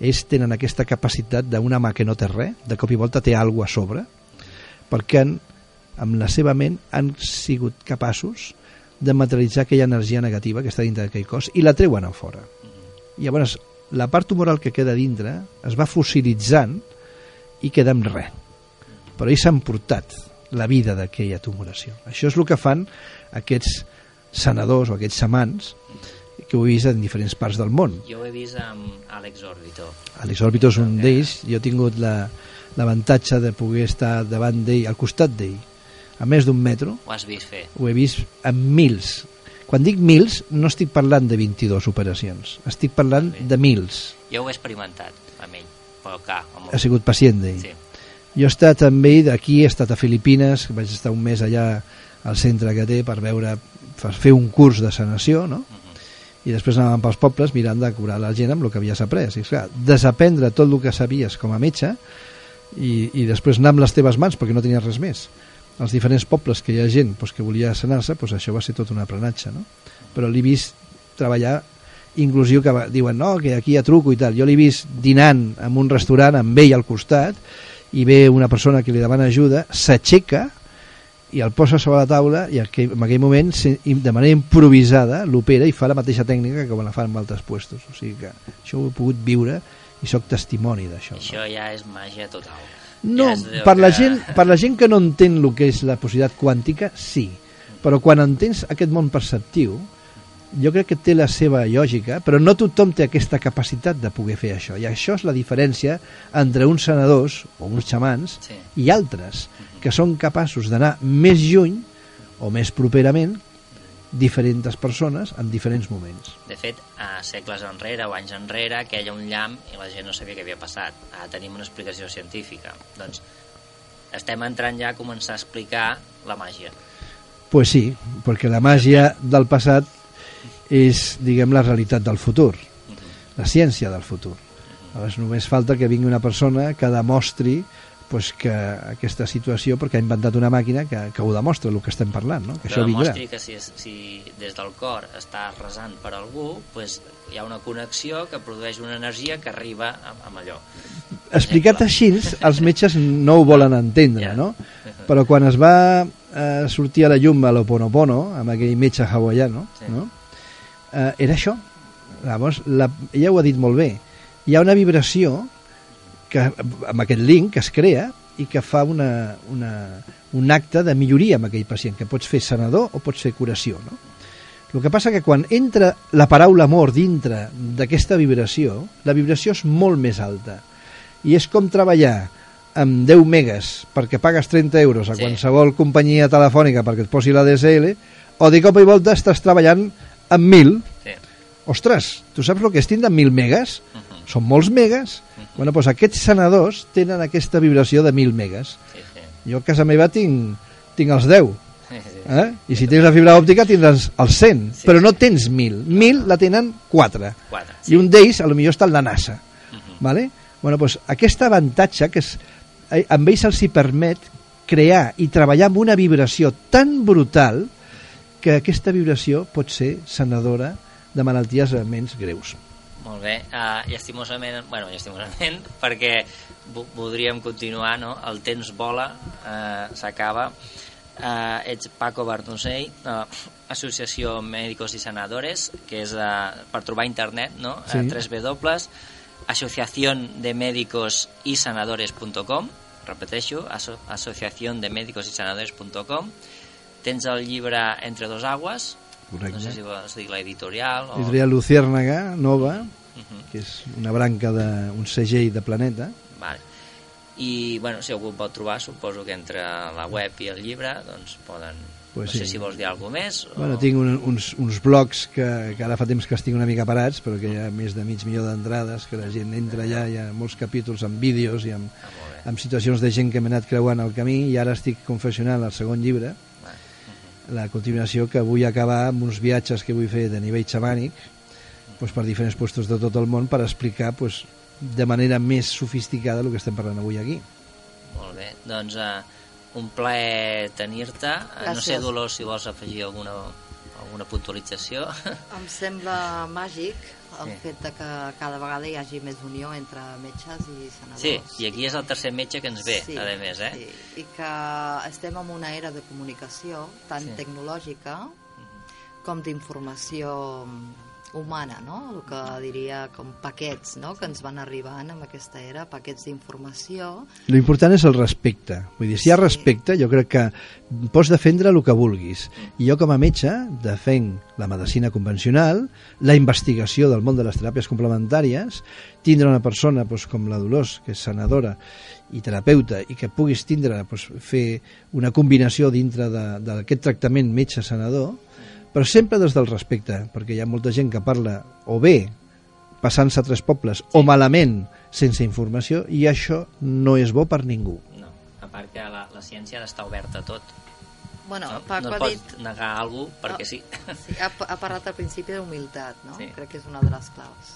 Ells 0.00 0.24
tenen 0.30 0.52
aquesta 0.52 0.84
capacitat 0.84 1.44
d'una 1.50 1.80
mà 1.82 1.92
que 1.92 2.04
no 2.04 2.14
té 2.14 2.28
res, 2.30 2.54
de 2.64 2.76
cop 2.76 2.90
i 2.90 2.96
volta 2.96 3.20
té 3.20 3.34
alguna 3.34 3.66
a 3.66 3.68
sobre, 3.68 4.04
perquè 4.88 5.20
han, 5.20 5.40
amb 5.98 6.14
la 6.14 6.28
seva 6.28 6.54
ment 6.54 6.78
han 6.92 7.16
sigut 7.18 7.82
capaços 7.84 8.54
de 9.00 9.12
materialitzar 9.12 9.62
aquella 9.62 9.90
energia 9.90 10.20
negativa 10.22 10.62
que 10.62 10.70
està 10.70 10.86
dintre 10.86 11.08
d'aquell 11.08 11.26
cos 11.26 11.50
i 11.54 11.62
la 11.62 11.74
treuen 11.74 12.04
a 12.04 12.12
fora. 12.12 12.46
I 13.18 13.26
llavors 13.26 13.58
la 13.90 14.06
part 14.06 14.28
tumoral 14.28 14.60
que 14.60 14.70
queda 14.70 14.94
dintre 14.94 15.40
es 15.66 15.74
va 15.78 15.90
fossilitzant 15.90 16.78
i 17.62 17.70
queda 17.70 17.92
amb 17.94 18.06
res. 18.10 18.30
Però 19.18 19.30
ells 19.30 19.42
s'han 19.44 19.60
portat 19.64 20.14
la 20.52 20.66
vida 20.66 20.94
d'aquella 20.98 21.38
tumoració. 21.40 21.94
Això 22.08 22.28
és 22.28 22.36
el 22.36 22.44
que 22.48 22.56
fan 22.60 22.86
aquests 23.32 23.84
sanadors 24.32 24.90
o 24.90 24.96
aquests 24.96 25.18
xamans 25.22 25.74
que 26.48 26.56
ho 26.58 26.64
he 26.66 26.72
vist 26.74 26.88
en 26.90 27.00
diferents 27.00 27.34
parts 27.38 27.56
del 27.60 27.70
món. 27.72 27.94
Jo 28.08 28.20
ho 28.20 28.26
he 28.26 28.32
vist 28.34 28.56
amb 28.60 29.04
Àlex 29.12 29.44
Orbito. 29.48 29.86
Alex 30.24 30.40
Orbito 30.44 30.68
és 30.72 30.78
un 30.82 30.96
d'ells, 31.00 31.38
jo 31.48 31.56
he 31.56 31.60
tingut 31.64 31.96
la- 32.00 32.28
l'avantatge 32.76 33.38
de 33.40 33.52
poder 33.52 33.84
estar 33.84 34.24
davant 34.28 34.64
d'ell, 34.64 34.86
al 34.88 34.96
costat 34.96 35.30
d'ell, 35.36 35.56
a 36.18 36.26
més 36.26 36.44
d'un 36.44 36.56
metro, 36.60 36.98
Ho 37.06 37.12
has 37.12 37.24
vist 37.26 37.48
fer? 37.48 37.66
ho 37.78 37.88
he 37.88 37.92
vist 37.92 38.20
amb 38.44 38.58
mils. 38.58 39.24
Quan 39.66 39.82
dic 39.82 39.96
mils, 39.96 40.42
no 40.50 40.66
estic 40.68 40.90
parlant 40.92 41.28
de 41.28 41.36
22 41.36 41.86
operacions, 41.88 42.58
estic 42.66 42.92
parlant 42.92 43.32
de 43.48 43.56
mils. 43.56 44.14
Jo 44.30 44.42
ho 44.44 44.48
he 44.48 44.52
experimentat 44.52 45.12
clar, 46.02 46.42
amb 46.56 46.72
Ha 46.72 46.80
sigut 46.82 47.04
pacient 47.06 47.40
d'ell. 47.42 47.60
Sí. 47.62 47.74
Jo 48.32 48.48
he 48.48 48.50
estat 48.50 48.86
amb 48.86 49.04
ell 49.06 49.26
d'aquí, 49.28 49.60
he 49.62 49.68
estat 49.68 49.90
a 49.92 49.98
Filipines, 49.98 50.66
vaig 50.72 50.90
estar 50.90 51.12
un 51.12 51.20
mes 51.22 51.42
allà 51.44 51.66
al 52.24 52.38
centre 52.38 52.72
que 52.74 52.86
té 52.88 53.02
per 53.04 53.18
veure, 53.20 53.56
per 54.00 54.12
fer 54.16 54.32
un 54.32 54.48
curs 54.54 54.80
de 54.82 54.92
sanació, 54.94 55.46
no? 55.50 55.62
I 56.42 56.50
després 56.50 56.78
anàvem 56.78 57.04
pels 57.04 57.20
pobles 57.22 57.52
mirant 57.54 57.78
de 57.78 57.92
curar 57.94 58.18
la 58.18 58.32
gent 58.34 58.50
amb 58.50 58.64
el 58.64 58.72
que 58.72 58.80
havies 58.80 59.02
après. 59.04 59.30
I, 59.38 59.44
clar, 59.46 59.68
desaprendre 59.86 60.50
tot 60.50 60.66
el 60.66 60.80
que 60.82 60.94
sabies 60.94 61.36
com 61.38 61.52
a 61.54 61.60
metge 61.62 61.92
i, 62.76 63.10
i 63.12 63.26
després 63.28 63.60
anar 63.60 63.76
amb 63.76 63.84
les 63.84 63.94
teves 63.94 64.18
mans 64.18 64.38
perquè 64.38 64.56
no 64.56 64.64
tenies 64.64 64.82
res 64.82 64.98
més. 65.02 65.26
Als 65.78 65.94
diferents 65.94 66.24
pobles 66.28 66.60
que 66.64 66.74
hi 66.74 66.80
ha 66.82 66.88
gent 66.90 67.14
doncs, 67.14 67.34
que 67.36 67.46
volia 67.46 67.76
sanar-se, 67.78 68.16
doncs 68.18 68.34
això 68.38 68.54
va 68.56 68.64
ser 68.64 68.74
tot 68.74 68.90
un 68.90 69.00
aprenatge, 69.02 69.52
no? 69.54 69.62
Però 70.16 70.28
l'he 70.28 70.42
vist 70.44 70.74
treballar 71.18 71.60
inclusiu 72.16 72.60
que 72.62 72.72
diuen 72.92 73.16
no, 73.18 73.36
que 73.40 73.54
aquí 73.54 73.72
hi 73.72 73.76
ha 73.80 73.82
truco 73.86 74.12
i 74.12 74.16
tal. 74.20 74.34
Jo 74.36 74.44
l'he 74.44 74.56
vist 74.56 74.86
dinant 75.02 75.54
en 75.60 75.76
un 75.80 75.88
restaurant 75.90 76.36
amb 76.40 76.58
ell 76.58 76.74
al 76.76 76.84
costat 76.84 77.36
i 77.92 78.04
ve 78.08 78.26
una 78.28 78.48
persona 78.48 78.82
que 78.82 78.92
li 78.92 79.00
demana 79.00 79.24
ajuda, 79.30 79.66
s'aixeca 79.70 80.48
i 81.32 81.40
el 81.40 81.52
posa 81.56 81.78
sobre 81.80 82.02
la 82.02 82.06
taula 82.06 82.42
i 82.52 82.58
aquell, 82.60 82.90
en 82.92 83.02
aquell 83.06 83.20
moment 83.22 83.52
de 83.84 84.12
manera 84.12 84.32
improvisada 84.36 85.22
l'opera 85.24 85.64
i 85.64 85.72
fa 85.72 85.88
la 85.88 85.96
mateixa 85.96 86.24
tècnica 86.28 86.66
que 86.66 86.74
quan 86.76 86.84
la 86.84 86.92
fan 86.92 87.08
en 87.10 87.16
altres 87.22 87.40
puestos 87.40 87.80
o 87.88 87.94
sigui 87.96 88.18
que 88.20 88.28
això 88.52 88.76
ho 88.82 88.90
he 88.90 88.92
pogut 88.96 89.16
viure 89.24 89.56
i 90.02 90.10
sóc 90.10 90.26
testimoni 90.28 90.88
d'això 90.90 91.16
no? 91.16 91.22
Això 91.22 91.46
ja 91.48 91.70
és 91.72 91.86
màgia 91.88 92.28
total. 92.28 92.60
No, 93.02 93.30
Ja 93.34 93.64
per 93.64 93.78
la, 93.80 93.88
que- 93.88 93.96
gent, 93.96 94.20
per 94.36 94.44
la 94.46 94.56
gent 94.60 94.76
que 94.78 94.88
no 94.88 94.98
entén 95.00 95.40
el 95.40 95.48
que 95.56 95.66
és 95.72 95.80
la 95.88 95.96
possibilitat 95.96 96.36
quàntica, 96.38 96.92
sí. 96.94 97.30
Però 97.82 97.98
quan 97.98 98.20
entens 98.22 98.66
aquest 98.70 98.92
món 98.94 99.08
perceptiu, 99.10 99.78
jo 100.60 100.72
crec 100.72 100.86
que 100.92 100.96
té 100.96 101.14
la 101.14 101.28
seva 101.28 101.62
lògica, 101.66 102.20
però 102.24 102.40
no 102.40 102.54
tothom 102.58 102.92
té 102.92 103.06
aquesta 103.06 103.38
capacitat 103.40 103.96
de 104.02 104.10
poder 104.10 104.36
fer 104.36 104.52
això. 104.56 104.76
I 104.78 104.84
això 104.90 105.14
és 105.16 105.24
la 105.24 105.32
diferència 105.32 105.98
entre 106.34 106.66
uns 106.68 106.84
senadors 106.84 107.44
o 107.58 107.66
uns 107.70 107.86
xamans 107.88 108.38
Sí. 108.42 108.58
i 108.76 108.90
altres, 108.90 109.48
que 109.80 109.90
són 109.92 110.16
capaços 110.16 110.68
d'anar 110.68 110.96
més 111.00 111.40
lluny 111.40 111.80
o 112.40 112.50
més 112.50 112.70
properament 112.70 113.38
diferents 114.12 114.76
persones 114.76 115.32
en 115.38 115.50
diferents 115.50 115.88
moments. 115.90 116.34
De 116.48 116.56
fet, 116.56 116.76
a 116.98 117.22
segles 117.24 117.62
enrere 117.64 118.04
o 118.04 118.12
anys 118.12 118.34
enrere, 118.36 118.84
queia 118.90 119.12
un 119.12 119.24
llamp 119.30 119.56
i 119.72 119.78
la 119.78 119.88
gent 119.88 120.04
no 120.06 120.12
sabia 120.12 120.36
què 120.36 120.42
havia 120.44 120.58
passat. 120.60 120.92
Ara 121.16 121.30
tenim 121.32 121.54
una 121.54 121.64
explicació 121.64 122.10
científica. 122.12 122.74
Doncs 122.98 123.22
estem 124.12 124.42
entrant 124.44 124.76
ja 124.78 124.90
a 124.90 124.94
començar 124.98 125.32
a 125.32 125.40
explicar 125.40 125.98
la 126.28 126.36
màgia. 126.36 126.70
Pues 127.48 127.70
sí, 127.72 127.96
perquè 128.24 128.48
la 128.52 128.60
màgia 128.60 129.14
del 129.20 129.46
passat 129.46 129.84
és, 130.72 131.18
diguem, 131.20 131.52
la 131.52 131.62
realitat 131.66 132.02
del 132.06 132.16
futur, 132.18 132.54
la 133.36 133.44
ciència 133.48 133.90
del 133.92 134.02
futur. 134.06 134.34
Aleshores, 134.92 135.18
només 135.22 135.46
falta 135.48 135.76
que 135.76 135.88
vingui 135.88 136.08
una 136.08 136.20
persona 136.20 136.72
que 136.76 136.88
demostri 136.92 137.62
pues, 138.12 138.26
que 138.36 138.52
aquesta 138.52 139.24
situació, 139.24 139.78
perquè 139.80 139.96
ha 139.96 140.02
inventat 140.04 140.34
una 140.36 140.50
màquina 140.52 140.82
que, 140.84 140.98
que 141.16 141.22
ho 141.24 141.30
demostra, 141.32 141.70
el 141.72 141.78
que 141.80 141.88
estem 141.88 142.10
parlant, 142.12 142.44
no? 142.44 142.58
que 142.60 142.66
Que 142.68 142.74
això 142.74 142.82
vindrà. 142.84 143.06
demostri 143.08 143.24
que 143.30 143.38
si, 143.40 143.56
si 143.56 143.94
des 144.38 144.52
del 144.58 144.68
cor 144.76 145.06
estàs 145.16 145.56
resant 145.62 145.94
per 146.02 146.12
algú, 146.18 146.58
pues, 146.74 146.98
hi 147.32 147.38
ha 147.40 147.44
una 147.48 147.56
connexió 147.64 148.26
que 148.28 148.36
produeix 148.44 148.82
una 148.84 148.98
energia 149.00 149.38
que 149.40 149.48
arriba 149.48 149.94
amb, 150.10 150.26
amb 150.28 150.42
allò. 150.42 150.58
Explicat 151.32 151.80
així, 151.86 152.10
els 152.44 152.60
metges 152.60 152.96
no 153.00 153.38
ho 153.40 153.44
volen 153.48 153.72
entendre, 153.78 154.26
Ja. 154.26 154.34
no? 154.36 154.54
Però 155.08 155.24
quan 155.24 155.48
es 155.48 155.56
va 155.56 156.04
eh, 156.04 156.66
sortir 156.68 157.06
a 157.06 157.14
la 157.14 157.16
llum 157.16 157.40
a 157.48 157.50
l'Oponopono, 157.52 158.34
amb 158.36 158.50
aquell 158.52 158.76
metge 158.76 159.08
hawaiano, 159.08 159.68
Sí. 159.78 159.88
no? 159.88 160.04
Eh, 160.92 161.12
era 161.18 161.34
això. 161.34 161.56
Llavors, 162.24 162.62
la, 162.66 162.88
ella 163.12 163.32
ho 163.32 163.38
ha 163.40 163.46
dit 163.46 163.58
molt 163.58 163.76
bé. 163.76 163.90
Hi 164.46 164.56
ha 164.56 164.62
una 164.62 164.74
vibració 164.78 165.46
que, 166.30 166.48
amb 166.48 167.04
aquest 167.04 167.20
link 167.20 167.54
que 167.54 167.62
es 167.62 167.70
crea 167.74 168.10
i 168.38 168.46
que 168.48 168.62
fa 168.64 168.84
una, 168.88 169.34
una, 169.52 169.72
un 170.32 170.50
acte 170.50 170.82
de 170.82 170.94
milloria 170.96 171.36
amb 171.36 171.50
aquell 171.50 171.66
pacient, 171.68 171.96
que 171.98 172.08
pots 172.08 172.28
fer 172.28 172.40
sanador 172.40 172.88
o 172.92 173.02
pots 173.04 173.20
fer 173.26 173.34
curació. 173.36 173.80
No? 173.84 173.98
El 174.72 174.80
que 174.80 174.90
passa 174.90 175.10
que 175.12 175.20
quan 175.20 175.44
entra 175.52 175.90
la 176.16 176.26
paraula 176.30 176.64
amor 176.64 176.94
dintre 176.96 177.48
d'aquesta 177.52 178.16
vibració, 178.16 178.78
la 179.04 179.12
vibració 179.12 179.52
és 179.52 179.66
molt 179.68 180.00
més 180.00 180.20
alta. 180.24 180.62
I 181.28 181.36
és 181.36 181.44
com 181.52 181.68
treballar 181.68 182.30
amb 182.80 183.04
10 183.04 183.26
megas 183.28 183.72
perquè 183.92 184.16
pagues 184.16 184.48
30 184.48 184.80
euros 184.80 185.10
a 185.10 185.14
Sí. 185.14 185.20
qualsevol 185.20 185.74
companyia 185.76 186.30
telefònica 186.32 186.82
perquè 186.82 187.04
et 187.04 187.10
posi 187.12 187.32
la 187.36 187.44
DSL, 187.44 187.92
o 188.38 188.50
de 188.50 188.62
cop 188.64 188.78
i 188.80 188.88
volta 188.88 189.12
estàs 189.12 189.42
treballant 189.44 189.90
amb 190.34 190.48
1.000. 190.52 190.78
Sí. 191.04 191.16
Ostres, 191.72 192.22
tu 192.34 192.42
saps 192.42 192.62
el 192.62 192.72
que 192.72 192.80
és 192.82 192.88
tindre 192.90 193.10
1.000 193.10 193.30
megas? 193.30 193.80
Uh 193.92 194.00
-huh. 194.00 194.22
Són 194.26 194.44
molts 194.44 194.70
megas. 194.70 195.22
Bueno, 195.56 195.72
doncs 195.72 195.88
aquests 195.88 196.22
sanadors 196.22 196.86
tenen 196.94 197.20
aquesta 197.20 197.60
vibració 197.60 198.02
de 198.02 198.12
1.000 198.12 198.32
megas. 198.32 198.78
Sí, 198.92 199.00
sí. 199.14 199.50
Jo 199.50 199.58
a 199.58 199.62
casa 199.62 199.84
meva 199.84 200.08
tinc, 200.08 200.56
tinc 200.96 201.10
els 201.10 201.26
10. 201.26 201.50
Sí, 201.88 201.96
sí. 201.96 202.18
Eh? 202.28 202.52
I 202.68 202.76
si 202.76 202.86
tens 202.88 203.04
la 203.04 203.12
fibra 203.12 203.36
òptica 203.36 203.66
tindràs 203.66 204.10
els 204.16 204.36
100, 204.38 204.74
Sí, 204.74 204.86
però 204.86 204.98
sí. 204.98 205.04
no 205.04 205.12
tens 205.12 205.50
1.000. 205.50 205.84
1.000 205.86 206.26
la 206.26 206.36
tenen 206.36 206.72
4. 206.88 207.34
Quatre. 207.50 207.74
I 207.88 207.96
un 207.96 208.08
d'ells, 208.08 208.40
a 208.40 208.46
lo 208.46 208.54
millor 208.54 208.72
està 208.72 208.86
en 208.86 208.92
la 208.92 209.02
NASA. 209.02 209.34
Uh 209.34 209.76
-huh. 209.76 209.96
Vale? 210.00 210.30
Bueno, 210.62 210.78
doncs 210.78 210.98
aquest 211.06 211.42
avantatge 211.42 212.08
que 212.08 212.20
és, 212.20 212.38
eh, 212.90 213.04
amb 213.08 213.28
ells 213.28 213.44
els 213.44 213.62
hi 213.62 213.68
permet 213.68 214.18
crear 214.66 215.12
i 215.18 215.28
treballar 215.28 215.66
amb 215.66 215.78
una 215.82 215.96
vibració 215.98 216.52
tan 216.70 217.04
brutal 217.04 217.66
que 218.42 218.56
aquesta 218.58 218.92
vibració 218.92 219.44
pot 219.46 219.70
ser 219.70 219.94
sanadora 220.06 220.74
de 221.14 221.22
malalties 221.24 221.72
menys 221.86 222.16
greus. 222.18 222.56
Molt 223.02 223.22
bé, 223.22 223.38
uh, 223.50 223.82
llastimosament, 223.90 224.66
bueno, 224.70 224.90
llastimosament, 224.90 225.60
perquè 225.82 226.20
vo- 226.74 226.86
voldríem 226.94 227.40
continuar, 227.42 227.96
no? 227.98 228.12
El 228.30 228.40
temps 228.46 228.70
vola, 228.78 229.08
uh, 229.42 229.94
s'acaba. 229.98 230.50
Uh, 231.12 231.58
ets 231.68 231.90
Paco 231.98 232.24
Bartusell, 232.24 232.86
uh, 233.04 233.24
Associació 233.72 234.38
Médicos 234.42 234.94
i 234.96 235.00
Sanadores, 235.02 235.66
que 235.88 236.00
és 236.02 236.14
uh, 236.16 236.54
per 236.72 236.80
trobar 236.86 237.04
internet, 237.08 237.52
no? 237.60 237.76
Sí. 237.90 237.98
Uh, 238.00 238.08
3 238.08 238.30
W, 238.30 238.76
asociación 239.48 240.40
de 240.40 240.54
médicos 240.54 241.28
y 241.44 241.56
sanadores.com, 241.56 242.68
repeteixo, 243.06 243.66
aso 243.70 243.98
asociación 244.08 244.80
Tens 247.02 247.26
el 247.26 247.44
llibre 247.46 247.78
Entre 248.02 248.28
dos 248.28 248.44
aguas, 248.44 248.96
Correcte. 249.30 249.56
no 249.58 249.60
sé 249.60 249.72
si 249.72 249.82
vols 249.82 250.14
dir 250.14 250.28
l'editorial 250.30 251.10
o... 251.10 251.16
Editorial 251.20 251.50
Luciérnaga, 251.50 252.36
nova, 252.36 252.84
Uh 253.12 253.20
-huh. 253.20 253.50
que 253.52 253.58
és 253.58 253.82
una 253.98 254.10
branca 254.10 254.50
d'un 254.50 255.04
segell 255.06 255.52
de 255.52 255.60
Planeta. 255.60 256.08
Vale. 256.40 256.58
I, 257.36 257.78
bueno, 257.78 258.00
si 258.00 258.12
algú 258.12 258.28
el 258.30 258.34
pot 258.34 258.52
trobar, 258.52 258.80
suposo 258.80 259.22
que 259.24 259.32
entre 259.32 259.60
la 259.60 260.06
web 260.06 260.32
i 260.40 260.48
el 260.48 260.62
llibre, 260.62 260.94
doncs 261.06 261.36
poden... 261.46 261.76
Pues 262.14 262.32
no 262.34 262.38
sé 262.40 262.44
sí. 262.46 262.52
si 262.52 262.58
vols 262.58 262.76
dir 262.76 262.86
alguna 262.86 263.20
més. 263.20 263.46
O... 263.46 263.54
Bueno, 263.56 263.78
tinc 263.78 263.96
un, 263.96 264.16
uns, 264.24 264.54
uns 264.58 264.80
blogs 264.82 265.28
que, 265.28 265.74
que 265.76 265.84
ara 265.84 265.96
fa 265.96 266.06
temps 266.06 266.26
que 266.26 266.34
estic 266.34 266.54
una 266.54 266.64
mica 266.66 266.84
parats, 266.84 267.20
però 267.22 267.38
que 267.40 267.48
hi 267.52 267.56
ha 267.56 267.70
més 267.70 267.94
de 267.94 268.04
mig 268.04 268.24
milió 268.24 268.44
d'entrades, 268.44 269.06
que 269.06 269.16
la 269.16 269.30
gent 269.30 269.52
entra 269.52 269.82
allà, 269.84 270.08
hi 270.08 270.16
ha 270.16 270.32
molts 270.32 270.56
capítols 270.56 271.02
amb 271.02 271.20
vídeos 271.20 271.64
i 271.64 271.72
amb, 271.72 271.88
Ah, 272.44 272.48
amb 272.48 272.58
situacions 272.58 273.00
de 273.00 273.10
gent 273.10 273.30
que 273.30 273.40
m'he 273.40 273.48
anat 273.48 273.66
creuant 273.68 274.00
el 274.00 274.12
camí 274.14 274.48
i 274.50 274.56
ara 274.56 274.72
estic 274.72 275.04
confessionant 275.06 275.62
el 275.62 275.72
segon 275.72 276.00
llibre. 276.02 276.34
La 277.50 277.68
continuació 277.68 278.28
que 278.30 278.40
vull 278.46 278.64
acabar 278.64 279.08
amb 279.08 279.24
uns 279.26 279.40
viatges 279.42 279.82
que 279.82 279.94
vull 279.96 280.08
fer 280.08 280.28
de 280.30 280.40
nivell 280.40 280.66
xamànic 280.68 281.12
doncs, 281.98 282.12
per 282.14 282.24
diferents 282.26 282.56
puestos 282.58 282.88
de 282.90 282.98
tot 283.02 283.16
el 283.18 283.26
món 283.26 283.48
per 283.50 283.62
explicar 283.62 284.12
doncs, 284.18 284.44
de 284.82 285.06
manera 285.06 285.38
més 285.38 285.68
sofisticada 285.70 286.42
el 286.42 286.50
que 286.50 286.58
estem 286.58 286.74
parlant 286.74 286.98
avui 286.98 287.18
aquí. 287.18 287.38
Molt 288.16 288.34
bé. 288.34 288.48
Doncs 288.66 288.96
uh, 288.98 289.22
un 289.78 289.88
plaer 289.94 290.70
tenir-te. 290.76 291.30
Eh, 291.30 291.74
No 291.74 291.80
sé. 291.80 291.98
Dolors, 292.02 292.34
si 292.38 292.44
vols 292.44 292.66
afegir 292.66 293.04
alguna, 293.06 293.36
alguna 294.02 294.24
puntualització. 294.28 295.06
Em 295.58 295.66
sembla 295.68 296.46
màgic 296.50 296.94
el 297.40 297.48
Sí. 297.48 297.56
fet 297.62 297.78
de 297.80 297.90
que 297.96 298.08
cada 298.38 298.58
vegada 298.60 298.86
hi 298.86 298.96
hagi 299.00 299.20
més 299.24 299.38
unió 299.46 299.70
entre 299.72 300.02
metges 300.20 300.66
i 300.68 300.90
senadors. 300.92 301.22
Sí, 301.22 301.32
i 301.64 301.66
aquí 301.70 301.86
és 301.88 301.94
el 301.96 302.04
tercer 302.04 302.32
metge 302.36 302.60
que 302.60 302.68
ens 302.68 302.84
ve, 302.84 302.98
sí, 303.06 303.16
a 303.16 303.24
més, 303.40 303.58
eh? 303.60 303.70
Sí. 303.72 304.20
I 304.20 304.26
que 304.36 304.50
estem 305.08 305.38
en 305.40 305.50
una 305.50 305.72
era 305.74 305.90
de 305.90 306.02
comunicació 306.10 306.88
tan 307.08 307.24
Sí. 307.24 307.32
tecnològica 307.40 308.18
com 309.24 309.40
d'informació 309.40 310.66
humana, 311.34 311.78
no? 311.86 311.98
El 312.12 312.20
que 312.28 312.40
diria 312.60 313.06
com 313.16 313.30
paquets, 313.42 313.96
no? 313.96 314.14
Que 314.18 314.26
ens 314.28 314.42
van 314.44 314.58
arribant 314.60 315.10
amb 315.14 315.24
aquesta 315.24 315.60
era, 315.62 315.86
paquets 315.88 316.26
d'informació. 316.28 317.26
Lo 317.48 317.56
important 317.56 317.94
és 317.96 318.04
el 318.04 318.14
respecte. 318.14 318.82
Vull 318.98 319.08
dir, 319.14 319.18
si 319.18 319.30
hi 319.30 319.32
ha 319.32 319.38
respecte, 319.40 319.96
jo 320.00 320.08
crec 320.12 320.28
que 320.34 320.44
pots 321.14 321.30
defendre 321.32 321.70
el 321.72 321.80
que 321.82 321.94
vulguis. 321.96 322.48
I 322.78 322.90
jo, 322.90 322.98
com 323.00 323.10
a 323.14 323.18
metge, 323.18 323.50
defenc 323.82 324.58
la 324.60 324.68
medicina 324.68 325.10
convencional, 325.10 325.86
la 326.20 326.36
investigació 326.36 327.08
del 327.08 327.22
món 327.24 327.36
de 327.38 327.46
les 327.48 327.56
teràpies 327.56 327.88
complementàries, 327.88 328.82
tindre 329.24 329.48
una 329.48 329.62
persona 329.64 330.04
doncs, 330.04 330.26
com 330.28 330.48
la 330.50 330.58
Dolors, 330.60 330.98
que 331.06 331.12
és 331.16 331.18
sanadora 331.24 331.76
i 332.32 332.40
terapeuta, 332.44 333.00
i 333.08 333.14
que 333.16 333.28
puguis 333.32 333.64
tindre, 333.68 333.96
doncs, 334.04 334.28
fer 334.40 334.80
una 335.16 335.30
combinació 335.32 335.90
dintre 335.90 336.28
de- 336.32 336.60
d'aquest 336.60 337.02
tractament 337.08 337.50
metge-sanador, 337.52 338.34
però 338.92 339.04
sempre 339.08 339.38
des 339.40 339.54
del 339.56 339.66
respecte, 339.70 340.22
perquè 340.32 340.54
hi 340.56 340.60
ha 340.60 340.66
molta 340.68 340.92
gent 340.92 341.10
que 341.12 341.20
parla 341.24 341.58
o 341.86 341.98
bé 342.00 342.28
passant-se 343.02 343.40
a 343.40 343.42
tres 343.46 343.62
pobles 343.66 344.04
o 344.14 344.22
malament 344.22 344.84
sense 345.10 345.42
informació 345.44 346.04
i 346.08 346.26
això 346.30 346.62
no 346.80 347.16
és 347.18 347.32
bo 347.34 347.46
per 347.50 347.64
ningú. 347.66 347.96
No, 348.20 348.28
a 348.62 348.68
part 348.70 348.92
que 348.94 349.02
la, 349.02 349.26
la 349.34 349.42
ciència 349.42 349.80
ha 349.80 349.82
d'estar 349.82 350.06
oberta 350.06 350.38
a 350.40 350.46
tot. 350.46 350.62
Bueno, 351.48 351.66
no, 351.72 351.80
Paco 351.88 352.06
no 352.08 352.14
ha 352.14 352.18
pots 352.22 352.36
dit... 352.36 352.58
negar 352.62 352.92
alguna 353.00 353.26
cosa 353.26 353.42
perquè 353.48 353.64
Ah. 353.66 353.70
sí. 353.72 353.82
Sí, 354.22 354.36
ha, 354.40 354.46
ha 354.68 354.76
parlat 354.78 355.08
al 355.10 355.16
principi 355.18 355.52
d'humilitat, 355.56 356.22
no? 356.28 356.36
Sí. 356.38 356.46
Crec 356.54 356.70
que 356.70 356.78
és 356.78 356.86
una 356.86 357.00
de 357.02 357.10
les 357.10 357.28
claus. 357.34 357.72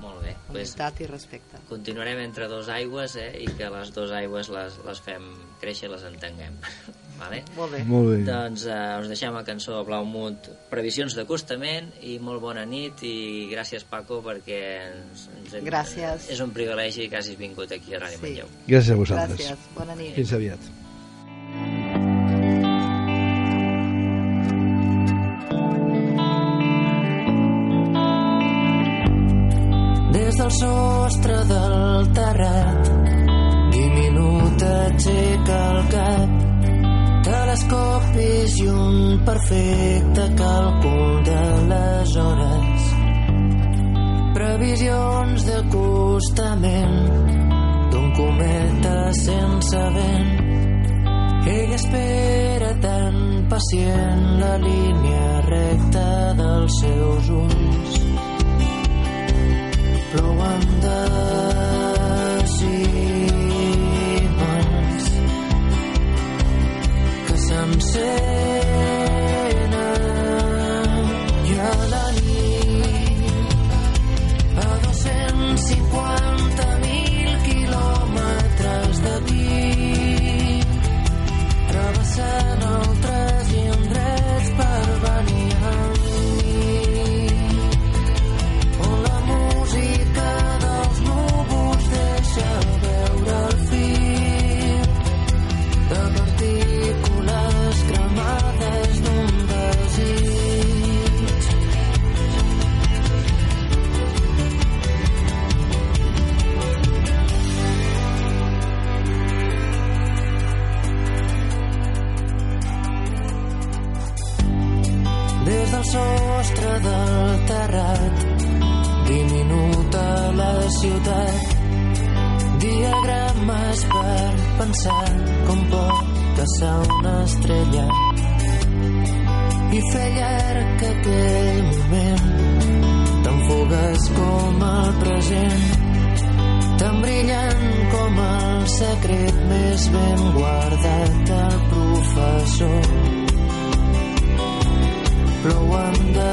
Molt 0.00 0.22
bé. 0.24 0.32
Pues, 0.48 0.70
Humilitat 0.72 1.00
i 1.04 1.06
respecte. 1.10 1.58
continuarem 1.68 2.22
entre 2.24 2.48
dos 2.48 2.70
aigües 2.72 3.16
eh, 3.20 3.28
i 3.44 3.50
que 3.58 3.68
les 3.70 3.92
dues 3.92 4.10
aigües 4.16 4.48
les, 4.48 4.78
les 4.86 5.00
fem 5.04 5.28
créixer 5.60 5.90
i 5.90 5.92
les 5.92 6.06
entenguem. 6.08 6.56
Vale? 7.20 7.42
Molt 7.56 7.72
bé. 7.76 7.82
Molt 7.84 8.08
bé. 8.14 8.18
Doncs 8.26 8.64
eh, 8.66 8.78
us 9.02 9.08
deixem 9.12 9.34
la 9.36 9.44
cançó 9.46 9.82
Blaumut, 9.86 10.48
previsions 10.72 11.14
d'acostament 11.18 11.92
i 12.02 12.16
molt 12.18 12.40
bona 12.42 12.64
nit 12.66 13.04
i 13.06 13.14
gràcies 13.52 13.84
Paco 13.84 14.22
perquè 14.24 14.60
ens, 14.88 15.28
ens 15.38 15.54
hem, 15.54 15.64
Gràcies. 15.68 16.30
és 16.32 16.40
un 16.40 16.50
privilegi 16.56 17.08
que 17.12 17.20
hagis 17.20 17.36
vingut 17.38 17.70
aquí 17.76 17.94
a 17.94 18.00
Ràdio 18.02 18.18
Sí. 18.18 18.22
Manlleu. 18.26 18.48
Gràcies 18.66 18.90
a 18.96 19.00
vosaltres. 19.04 19.38
Gràcies. 19.38 19.72
Bona 19.76 19.94
nit. 20.00 20.14
Fins 20.18 20.32
aviat. 20.32 20.70
Des 30.12 30.36
del 30.36 30.50
sostre 30.50 31.36
del 31.50 32.08
terrat, 32.18 32.90
diminut 33.72 34.62
aixeca 34.70 35.58
el 35.72 35.82
cap. 35.94 36.49
Telescopis 37.30 38.54
i 38.58 38.64
un 38.66 39.20
perfecte 39.22 40.24
càlcul 40.38 41.20
de 41.28 41.42
les 41.70 42.14
hores. 42.18 42.88
Previsions 44.34 45.44
d'acostament 45.46 46.96
d'un 47.92 48.08
cometa 48.18 48.96
sense 49.20 49.82
vent. 49.98 50.32
Ell 51.54 51.76
espera 51.78 52.72
tan 52.82 53.20
pacient 53.52 54.26
la 54.42 54.54
línia 54.66 55.28
recta 55.46 56.08
dels 56.42 56.80
seus 56.82 57.30
ulls 57.44 58.00
plouen 60.10 60.66
decimals 60.82 61.79
say 67.92 68.29
ciutat. 120.78 121.34
Diagrames 122.60 123.84
per 123.92 124.32
pensar 124.58 125.08
com 125.48 125.60
pot 125.72 126.20
caçar 126.38 126.76
una 126.96 127.14
estrella. 127.24 127.86
I 129.70 129.80
fer 129.92 130.08
llarg 130.16 130.84
aquell 130.90 131.60
moment. 131.70 132.28
Tan 133.26 133.38
fugaç 133.48 134.08
com 134.18 134.64
el 134.70 134.92
present. 135.04 135.66
Tan 136.82 137.00
brillant 137.04 137.66
com 137.94 138.22
el 138.26 138.66
secret 138.76 139.42
més 139.52 139.88
ben 139.96 140.26
guardat 140.38 141.18
del 141.32 141.60
professor. 141.74 142.90
Plouen 145.40 146.02
de 146.16 146.30